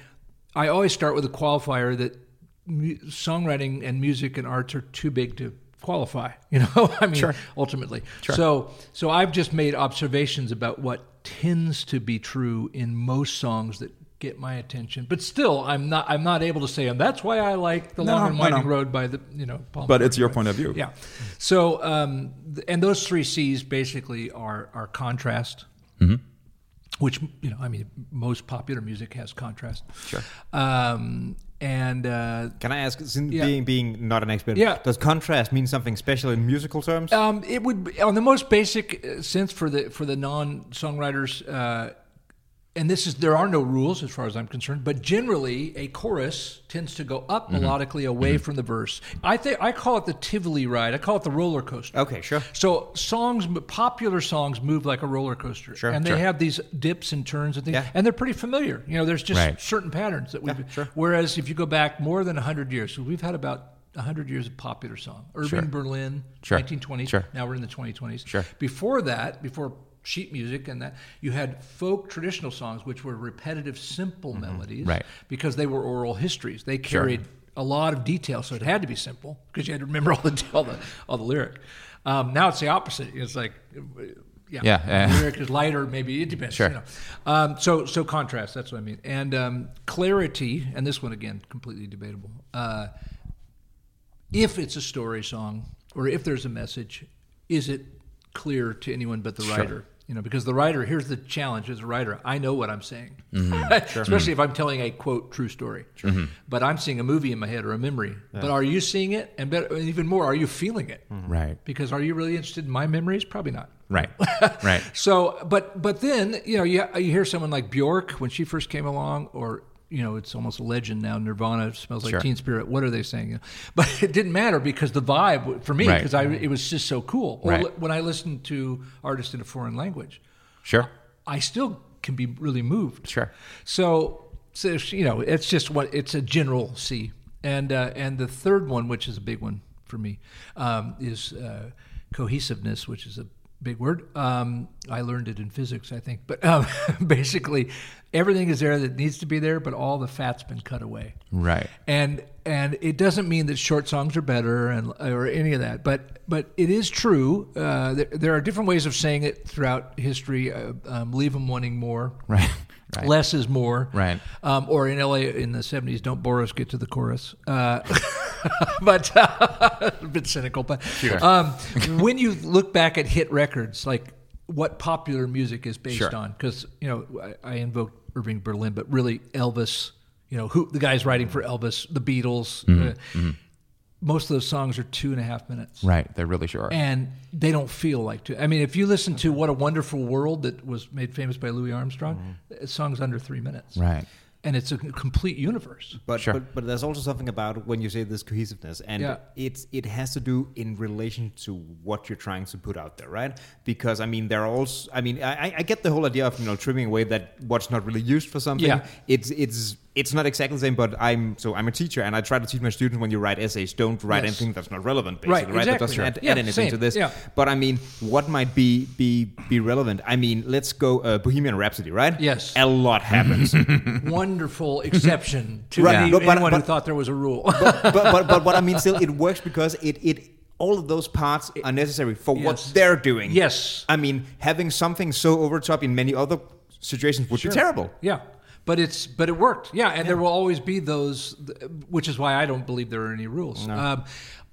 I 0.55 0.67
always 0.69 0.93
start 0.93 1.15
with 1.15 1.25
a 1.25 1.29
qualifier 1.29 1.95
that 1.97 2.17
mu- 2.65 2.97
songwriting 3.09 3.83
and 3.87 4.01
music 4.01 4.37
and 4.37 4.47
arts 4.47 4.73
are 4.75 4.81
too 4.81 5.11
big 5.11 5.37
to 5.37 5.53
qualify. 5.81 6.31
You 6.51 6.59
know, 6.59 6.95
I 7.01 7.05
mean, 7.07 7.15
Sure. 7.15 7.35
ultimately. 7.57 8.01
So, 8.23 8.71
so 8.93 9.09
I've 9.09 9.31
just 9.33 9.51
made 9.53 9.75
observations 9.75 10.51
about 10.53 10.79
what 10.79 11.23
tends 11.25 11.83
to 11.85 11.99
be 11.99 12.17
true 12.17 12.69
in 12.73 12.95
most 12.95 13.35
songs 13.37 13.79
that 13.79 13.91
get 14.19 14.39
my 14.39 14.55
attention. 14.55 15.05
But 15.09 15.21
still, 15.21 15.61
I'm 15.63 15.89
not 15.89 16.05
I'm 16.09 16.23
not 16.23 16.41
able 16.43 16.61
to 16.61 16.67
say, 16.67 16.87
and 16.87 16.99
that's 16.99 17.23
why 17.23 17.37
I 17.39 17.55
like 17.55 17.95
the 17.95 18.03
No, 18.03 18.13
long 18.15 18.29
and 18.29 18.39
winding 18.39 18.61
no. 18.63 18.67
road 18.67 18.91
by 18.91 19.07
the 19.07 19.19
you 19.35 19.45
know. 19.45 19.59
Paul 19.71 19.87
But 19.87 20.01
it's 20.01 20.17
your 20.17 20.29
McCartney. 20.29 20.33
point 20.33 20.47
of 20.49 20.55
view. 20.55 20.73
Yeah. 20.75 20.89
So, 21.37 21.83
um, 21.83 22.33
and 22.67 22.81
those 22.81 23.05
three 23.07 23.23
C's 23.23 23.63
basically 23.63 24.31
are 24.31 24.69
are 24.73 24.87
contrast. 24.87 25.65
Mm-hmm. 26.01 26.15
Which 26.99 27.19
you 27.41 27.49
know, 27.49 27.57
I 27.59 27.67
mean, 27.67 27.87
most 28.11 28.47
popular 28.47 28.79
music 28.81 29.13
has 29.15 29.33
contrast. 29.33 29.83
Sure. 30.07 30.21
Um, 30.53 31.35
and 31.61 32.05
uh, 32.05 32.49
Can 32.59 32.71
I 32.71 32.79
ask, 32.79 32.99
since 33.01 33.33
Yeah. 33.33 33.45
being 33.45 33.65
being 33.65 34.07
not 34.07 34.23
an 34.23 34.29
expert, 34.29 34.55
Yeah. 34.57 34.77
does 34.83 34.97
contrast 34.97 35.51
mean 35.51 35.67
something 35.67 35.95
special 35.97 36.31
in 36.31 36.45
musical 36.47 36.81
terms? 36.81 37.11
Um, 37.11 37.43
it 37.45 37.63
would 37.63 37.83
be, 37.85 38.01
on 38.01 38.15
the 38.15 38.21
most 38.21 38.49
basic 38.49 39.05
uh, 39.05 39.21
sense 39.21 39.51
for 39.51 39.69
the 39.69 39.89
for 39.89 40.05
the 40.05 40.15
non 40.15 40.65
songwriters, 40.71 41.43
uh, 41.47 41.93
and 42.75 42.89
this 42.89 43.07
is 43.07 43.15
there 43.15 43.37
are 43.37 43.47
no 43.47 43.61
rules 43.61 44.03
as 44.03 44.11
far 44.11 44.25
as 44.25 44.35
I'm 44.35 44.47
concerned. 44.47 44.83
But 44.83 45.01
generally, 45.01 45.75
a 45.77 45.87
chorus 45.87 46.61
tends 46.67 46.95
to 46.95 47.03
go 47.03 47.23
up 47.29 47.49
mm-hmm. 47.49 47.63
melodically 47.63 48.07
away 48.07 48.35
mm-hmm. 48.35 48.43
from 48.43 48.55
the 48.55 48.63
verse. 48.63 48.99
I 49.23 49.37
think 49.37 49.57
I 49.61 49.71
call 49.71 49.97
it 49.97 50.05
the 50.05 50.13
Tivoli 50.13 50.67
ride. 50.67 50.93
I 50.93 50.97
call 50.97 51.15
it 51.15 51.23
the 51.23 51.31
roller 51.31 51.61
coaster. 51.61 51.97
okay, 51.99 52.21
sure. 52.21 52.41
So 52.53 52.91
songs, 52.93 53.47
popular 53.67 54.19
songs, 54.19 54.61
move 54.61 54.85
like 54.85 55.03
a 55.03 55.07
roller 55.07 55.35
coaster, 55.35 55.75
Sure, 55.75 55.91
and 55.91 56.03
they 56.05 56.11
sure. 56.11 56.17
have 56.17 56.37
these 56.37 56.59
dips 56.77 57.13
and 57.13 57.25
turns 57.25 57.55
and 57.55 57.65
things, 57.65 57.75
Yeah. 57.75 57.85
and 57.93 58.05
they're 58.05 58.13
pretty 58.13 58.33
familiar. 58.33 58.83
You 58.87 58.97
know, 58.97 59.05
there's 59.05 59.23
just 59.23 59.39
Right. 59.39 59.59
certain 59.59 59.91
patterns 59.91 60.33
that 60.33 60.43
we've. 60.43 60.65
sure. 60.69 60.89
Whereas 60.95 61.37
if 61.37 61.47
you 61.47 61.55
go 61.55 61.65
back 61.65 61.99
more 61.99 62.23
than 62.23 62.35
hundred 62.35 62.71
years, 62.71 62.93
so 62.93 63.01
we've 63.01 63.21
had 63.21 63.35
about 63.35 63.71
hundred 63.95 64.29
years 64.29 64.47
of 64.47 64.57
popular 64.57 64.97
song, 64.97 65.25
Irving 65.35 65.61
Sure. 65.61 65.61
Berlin, 65.69 66.23
Sure. 66.43 66.57
1920s. 66.59 67.07
Sure. 67.07 67.25
Now 67.33 67.47
we're 67.47 67.55
in 67.55 67.61
the 67.61 67.67
2020s. 67.67 68.27
Sure. 68.27 68.43
Before 68.59 69.01
that, 69.03 69.41
before 69.41 69.73
sheet 70.05 70.31
music 70.31 70.67
and 70.67 70.81
that, 70.81 70.95
you 71.19 71.31
had 71.31 71.63
folk 71.63 72.09
traditional 72.09 72.51
songs, 72.51 72.85
which 72.85 73.03
were 73.03 73.15
repetitive, 73.15 73.77
simple 73.77 74.33
melodies, 74.33 74.81
Mm-hmm. 74.81 74.89
Right. 74.89 75.05
Because 75.27 75.55
they 75.55 75.65
were 75.67 75.81
oral 75.83 76.13
histories. 76.13 76.63
They 76.63 76.77
carried 76.77 77.21
a 77.57 77.63
lot 77.63 77.93
of 77.93 78.03
detail, 78.03 78.43
so 78.43 78.55
it 78.55 78.61
had 78.61 78.81
to 78.81 78.87
be 78.87 78.95
simple 78.95 79.39
because 79.51 79.67
you 79.67 79.73
had 79.73 79.79
to 79.79 79.85
remember 79.85 80.13
all 80.13 80.21
the 80.21 80.43
all 80.53 80.63
the 80.63 80.77
all 81.09 81.17
the 81.17 81.23
lyric. 81.23 81.55
Um, 82.05 82.33
now 82.33 82.49
it's 82.49 82.59
the 82.59 82.67
opposite. 82.69 83.09
It's 83.15 83.35
like. 83.35 83.53
Yeah, 84.51 84.61
Yeah, 84.63 85.11
lyric 85.19 85.37
is 85.37 85.49
lighter. 85.49 85.87
Maybe 85.87 86.21
it 86.21 86.29
depends. 86.29 86.53
Sure. 86.53 86.67
You 86.67 86.73
know. 86.75 86.83
um, 87.25 87.55
so, 87.59 87.85
so 87.85 88.03
contrast. 88.03 88.53
That's 88.53 88.71
what 88.71 88.77
I 88.77 88.81
mean. 88.81 88.99
And 89.03 89.33
um, 89.33 89.69
clarity. 89.87 90.67
And 90.75 90.85
this 90.85 91.01
one 91.01 91.13
again, 91.13 91.41
completely 91.49 91.87
debatable. 91.87 92.29
Uh, 92.53 92.87
if 94.31 94.59
it's 94.59 94.75
a 94.75 94.81
story 94.81 95.23
song 95.23 95.65
or 95.95 96.07
if 96.07 96.23
there's 96.23 96.45
a 96.45 96.49
message, 96.49 97.05
is 97.49 97.69
it 97.69 97.85
clear 98.33 98.73
to 98.73 98.93
anyone 98.93 99.21
but 99.21 99.35
the 99.35 99.43
Sure. 99.43 99.57
writer? 99.57 99.85
You 100.07 100.13
know, 100.13 100.21
because 100.21 100.45
the 100.45 100.53
writer, 100.53 100.85
here's 100.85 101.07
the 101.07 101.17
challenge 101.17 101.67
as 101.69 101.79
a 101.79 101.85
writer. 101.85 102.19
I 102.23 102.37
know 102.37 102.53
what 102.53 102.69
I'm 102.69 102.83
saying, 102.83 103.15
Mm-hmm. 103.33 103.71
especially 104.01 104.33
if 104.33 104.39
I'm 104.39 104.53
telling 104.53 104.79
a 104.81 104.91
quote 104.91 105.31
true 105.31 105.49
story. 105.49 105.85
But 106.47 106.61
I'm 106.63 106.77
seeing 106.77 106.99
a 106.99 107.03
movie 107.03 107.31
in 107.31 107.39
my 107.39 107.47
head 107.47 107.65
or 107.65 107.73
a 107.73 107.77
memory. 107.79 108.15
But 108.31 108.51
are 108.51 108.61
you 108.63 108.81
seeing 108.81 109.13
it? 109.13 109.33
And 109.37 109.49
better, 109.49 109.75
even 109.75 110.07
more, 110.07 110.25
are 110.25 110.35
you 110.35 110.47
feeling 110.47 110.89
it? 110.89 111.05
Right. 111.09 111.57
Because 111.65 111.91
are 111.91 112.01
you 112.01 112.13
really 112.13 112.35
interested 112.35 112.65
in 112.65 112.71
my 112.71 112.85
memories? 112.87 113.25
Probably 113.25 113.51
not. 113.51 113.69
Right. 113.89 114.09
right. 114.63 114.81
So, 114.93 115.37
but 115.47 115.81
but 115.81 116.01
then 116.01 116.41
you 116.45 116.57
know 116.57 116.63
you 116.63 116.83
you 116.95 117.11
hear 117.11 117.25
someone 117.25 117.49
like 117.51 117.69
Bjork 117.69 118.11
when 118.13 118.29
she 118.29 118.43
first 118.43 118.69
came 118.69 118.85
along, 118.85 119.29
or 119.33 119.63
you 119.89 120.01
know 120.03 120.15
it's 120.15 120.33
almost 120.35 120.59
a 120.59 120.63
legend 120.63 121.01
now. 121.01 121.17
Nirvana 121.17 121.73
smells 121.73 122.03
like 122.03 122.11
Sure. 122.11 122.19
Teen 122.19 122.35
Spirit. 122.35 122.67
What 122.67 122.83
are 122.83 122.89
they 122.89 123.03
saying? 123.03 123.39
But 123.75 124.03
it 124.03 124.11
didn't 124.11 124.31
matter 124.31 124.59
because 124.59 124.91
the 124.91 125.01
vibe 125.01 125.63
for 125.63 125.73
me 125.73 125.87
Right. 125.87 125.97
because 125.97 126.13
I 126.13 126.23
it 126.25 126.49
was 126.49 126.69
just 126.69 126.87
so 126.87 127.01
cool. 127.01 127.39
Or 127.43 127.51
Right. 127.51 127.79
when 127.79 127.91
I 127.91 127.99
listen 128.01 128.39
to 128.43 128.83
artists 129.03 129.33
in 129.33 129.41
a 129.41 129.45
foreign 129.45 129.75
language, 129.75 130.21
Sure. 130.63 130.89
I 131.27 131.39
still 131.39 131.81
can 132.01 132.15
be 132.15 132.25
really 132.25 132.61
moved. 132.61 133.07
Sure. 133.09 133.31
So, 133.63 134.25
so 134.53 134.69
you 134.95 135.03
know, 135.03 135.21
it's 135.21 135.47
just 135.49 135.69
what 135.71 135.93
it's 135.93 136.13
a 136.15 136.21
general 136.21 136.75
C, 136.75 137.11
and 137.43 137.71
uh, 137.71 137.91
and 137.95 138.17
the 138.17 138.27
third 138.27 138.67
one, 138.69 138.87
which 138.87 139.07
is 139.07 139.17
a 139.17 139.21
big 139.21 139.39
one 139.41 139.61
for 139.85 139.97
me, 139.97 140.19
um, 140.55 140.95
is 140.99 141.33
uh, 141.33 141.71
cohesiveness, 142.13 142.87
which 142.87 143.05
is 143.05 143.17
a 143.17 143.25
big 143.61 143.79
word. 143.79 144.07
Um, 144.15 144.67
I 144.89 145.01
learned 145.01 145.27
it 145.27 145.39
in 145.39 145.49
physics, 145.49 145.91
I 145.91 145.99
think, 145.99 146.21
but 146.27 146.43
um, 146.43 146.65
basically, 147.05 147.69
everything 148.13 148.49
is 148.49 148.59
there 148.59 148.79
that 148.79 148.95
needs 148.95 149.19
to 149.19 149.25
be 149.25 149.39
there, 149.39 149.59
but 149.59 149.73
all 149.73 149.97
the 149.97 150.07
fat's 150.07 150.43
been 150.43 150.61
cut 150.61 150.81
away. 150.81 151.15
Right. 151.31 151.67
And 151.87 152.23
and 152.45 152.77
it 152.81 152.97
doesn't 152.97 153.27
mean 153.27 153.47
that 153.47 153.57
short 153.57 153.87
songs 153.87 154.15
are 154.15 154.21
better 154.21 154.69
and 154.69 154.93
or 154.99 155.27
any 155.27 155.53
of 155.53 155.61
that, 155.61 155.83
but 155.83 156.19
but 156.27 156.51
it 156.57 156.69
is 156.69 156.89
true. 156.89 157.51
Uh, 157.55 157.93
there, 157.93 158.05
there 158.11 158.35
are 158.35 158.41
different 158.41 158.67
ways 158.67 158.85
of 158.85 158.95
saying 158.95 159.23
it 159.23 159.47
throughout 159.47 159.99
history. 159.99 160.53
Uh, 160.53 160.73
um, 160.87 161.11
leave 161.11 161.33
them 161.33 161.47
wanting 161.47 161.77
more. 161.77 162.13
Right. 162.27 162.49
Right. 162.95 163.07
Less 163.07 163.33
is 163.33 163.47
more. 163.49 163.89
Right. 163.93 164.19
Um, 164.43 164.67
or 164.69 164.87
in 164.87 164.99
LA 164.99 165.15
in 165.15 165.51
the 165.51 165.59
70s, 165.59 166.01
don't 166.01 166.21
bore 166.23 166.41
us, 166.43 166.51
get 166.51 166.69
to 166.69 166.77
the 166.77 166.85
chorus. 166.85 167.35
Uh, 167.47 167.79
but 168.81 169.11
a 169.15 169.93
bit 170.11 170.27
cynical. 170.27 170.63
But 170.63 170.81
um, 171.21 171.47
when 171.99 172.17
you 172.17 172.33
look 172.33 172.73
back 172.73 172.97
at 172.97 173.05
hit 173.07 173.31
records, 173.31 173.85
like 173.87 174.13
what 174.45 174.77
popular 174.79 175.27
music 175.27 175.65
is 175.65 175.77
based 175.77 175.97
Sure. 175.97 176.15
on, 176.15 176.31
because, 176.33 176.65
you 176.79 176.87
know, 176.87 177.35
I, 177.43 177.51
I 177.51 177.55
invoked 177.55 177.99
Irving 178.15 178.39
Berlin, 178.41 178.73
but 178.73 178.89
really 178.91 179.19
Elvis, 179.33 179.91
you 180.29 180.37
know, 180.37 180.47
who 180.47 180.69
the 180.71 180.79
guys 180.79 181.05
writing 181.05 181.27
for 181.27 181.41
Elvis, 181.43 181.87
the 181.91 182.01
Beatles. 182.01 182.63
uh, 182.69 182.93
Most 184.13 184.29
of 184.29 184.35
those 184.35 184.47
songs 184.47 184.77
are 184.79 184.83
two 184.83 185.11
and 185.11 185.19
a 185.19 185.23
half 185.31 185.49
minutes 185.49 185.83
Right. 185.83 186.07
They're 186.15 186.27
really 186.35 186.47
sure. 186.47 186.69
and 186.71 187.07
they 187.33 187.51
don't 187.51 187.69
feel 187.69 187.99
like 188.09 188.23
two. 188.23 188.37
I 188.37 188.47
mean, 188.47 188.61
if 188.61 188.75
you 188.75 188.85
listen 188.87 189.15
to 189.23 189.31
"What 189.39 189.49
a 189.49 189.53
Wonderful 189.65 190.01
World" 190.13 190.43
that 190.43 190.65
was 190.65 190.81
made 190.93 191.13
famous 191.13 191.37
by 191.37 191.49
Louis 191.49 191.71
Armstrong, 191.73 192.15
mm-hmm. 192.15 192.61
the 192.61 192.67
song's 192.67 193.01
under 193.01 193.19
three 193.19 193.41
minutes, 193.41 193.75
Right. 193.77 194.05
And 194.47 194.55
it's 194.55 194.71
a 194.71 194.77
complete 194.77 195.37
universe. 195.37 195.97
But, 196.05 196.21
Sure. 196.21 196.33
but 196.35 196.43
but 196.55 196.63
there's 196.67 196.83
also 196.83 197.01
something 197.01 197.29
about 197.29 197.65
when 197.65 197.81
you 197.81 197.89
say 197.89 198.03
this 198.03 198.21
cohesiveness, 198.21 198.79
and 198.81 199.01
Yeah. 199.01 199.17
it's 199.35 199.61
it 199.71 199.85
has 199.87 200.13
to 200.13 200.19
do 200.19 200.35
in 200.55 200.75
relation 200.87 201.31
to 201.45 201.55
what 201.87 201.99
you're 202.07 202.21
trying 202.27 202.45
to 202.53 202.57
put 202.67 202.77
out 202.77 202.93
there, 202.99 203.09
right? 203.09 203.33
Because 203.63 203.97
I 203.99 204.05
mean, 204.05 204.27
there 204.27 204.41
are 204.45 204.53
also, 204.59 204.87
I 204.93 205.01
mean, 205.01 205.15
I, 205.23 205.51
I 205.59 205.63
get 205.63 205.81
the 205.81 205.89
whole 205.89 206.05
idea 206.05 206.27
of 206.27 206.39
you 206.39 206.45
know 206.45 206.55
trimming 206.55 206.85
away 206.91 207.05
that 207.05 207.23
what's 207.51 207.69
not 207.71 207.81
really 207.87 208.01
used 208.15 208.29
for 208.29 208.39
something. 208.39 208.67
Yeah. 208.67 208.85
It's 209.07 209.31
it's 209.31 209.77
it's 209.95 210.13
not 210.13 210.25
exactly 210.25 210.57
the 210.57 210.61
same, 210.61 210.75
but 210.75 210.93
I'm 211.01 211.37
so 211.37 211.55
I'm 211.55 211.67
a 211.67 211.71
teacher, 211.71 212.01
and 212.01 212.15
I 212.15 212.21
try 212.21 212.37
to 212.37 212.45
teach 212.45 212.61
my 212.61 212.69
students 212.69 212.99
when 212.99 213.11
you 213.11 213.19
write 213.19 213.39
essays, 213.39 213.73
don't 213.73 214.03
write 214.03 214.23
Yes. 214.25 214.31
anything 214.41 214.53
that's 214.53 214.69
not 214.69 214.83
relevant, 214.83 215.19
Right, 215.19 215.47
basically, 215.47 215.53
right? 215.53 215.65
That 215.65 215.75
exactly. 215.75 215.83
doesn't 215.85 215.95
Sure. 215.95 216.05
add, 216.05 216.19
Yeah, 216.21 216.31
add 216.31 216.37
anything 216.37 216.53
same. 216.65 216.71
to 216.71 216.77
this. 216.77 216.95
Yeah. 216.95 217.11
But 217.35 217.47
I 217.47 217.55
mean, 217.55 217.79
what 218.01 218.27
might 218.27 218.53
be 218.53 218.87
be 218.97 219.31
be 219.49 219.59
relevant? 219.61 220.01
I 220.05 220.15
mean, 220.17 220.43
let's 220.45 220.73
go 220.73 220.99
uh, 220.99 221.17
Bohemian 221.19 221.55
Rhapsody, 221.57 221.91
right? 221.91 222.19
Yes. 222.19 222.53
a 222.57 222.65
lot 222.65 223.01
happens. 223.03 223.55
Wonderful 224.03 224.81
exception 224.81 225.65
to 225.71 225.83
Right, 225.83 225.95
any, 225.95 226.11
but- 226.11 226.23
but- 226.25 226.31
anyone 226.37 226.53
who 226.53 226.61
thought 226.61 226.85
there 226.85 226.95
was 226.95 227.07
a 227.07 227.13
rule. 227.13 227.43
but, 227.61 227.93
but 227.93 228.27
but 228.27 228.43
what 228.45 228.55
I 228.55 228.61
mean 228.61 228.79
still 228.79 228.95
it 228.97 229.09
works 229.09 229.41
because 229.41 229.75
it 229.75 229.97
it 230.03 230.29
all 230.57 230.77
of 230.79 230.87
those 230.87 231.07
parts 231.07 231.51
are 231.63 231.71
necessary 231.71 232.15
for 232.15 232.35
what 232.35 232.57
they're 232.73 232.95
doing. 232.95 233.31
Yes. 233.31 233.85
I 233.89 233.95
mean 233.97 234.25
having 234.39 234.69
something 234.71 235.11
so 235.11 235.39
over 235.41 235.59
top 235.59 235.83
in 235.83 235.95
many 235.95 236.13
other 236.15 236.39
situations 236.79 237.29
would 237.29 237.39
Sure. 237.39 237.51
be 237.51 237.55
terrible. 237.55 237.91
Yeah, 238.01 238.19
but 238.65 238.79
it's 238.79 239.07
but 239.07 239.29
it 239.29 239.37
worked. 239.37 239.71
Yeah, 239.73 239.89
and 239.89 240.07
there 240.07 240.17
will 240.17 240.27
always 240.27 240.59
be 240.59 240.79
those, 240.79 241.35
which 241.89 242.07
is 242.07 242.17
why 242.17 242.35
I 242.35 242.45
don't 242.45 242.65
believe 242.65 242.89
there 242.89 243.03
are 243.05 243.13
any 243.13 243.27
rules. 243.27 243.67
Um, 243.67 244.03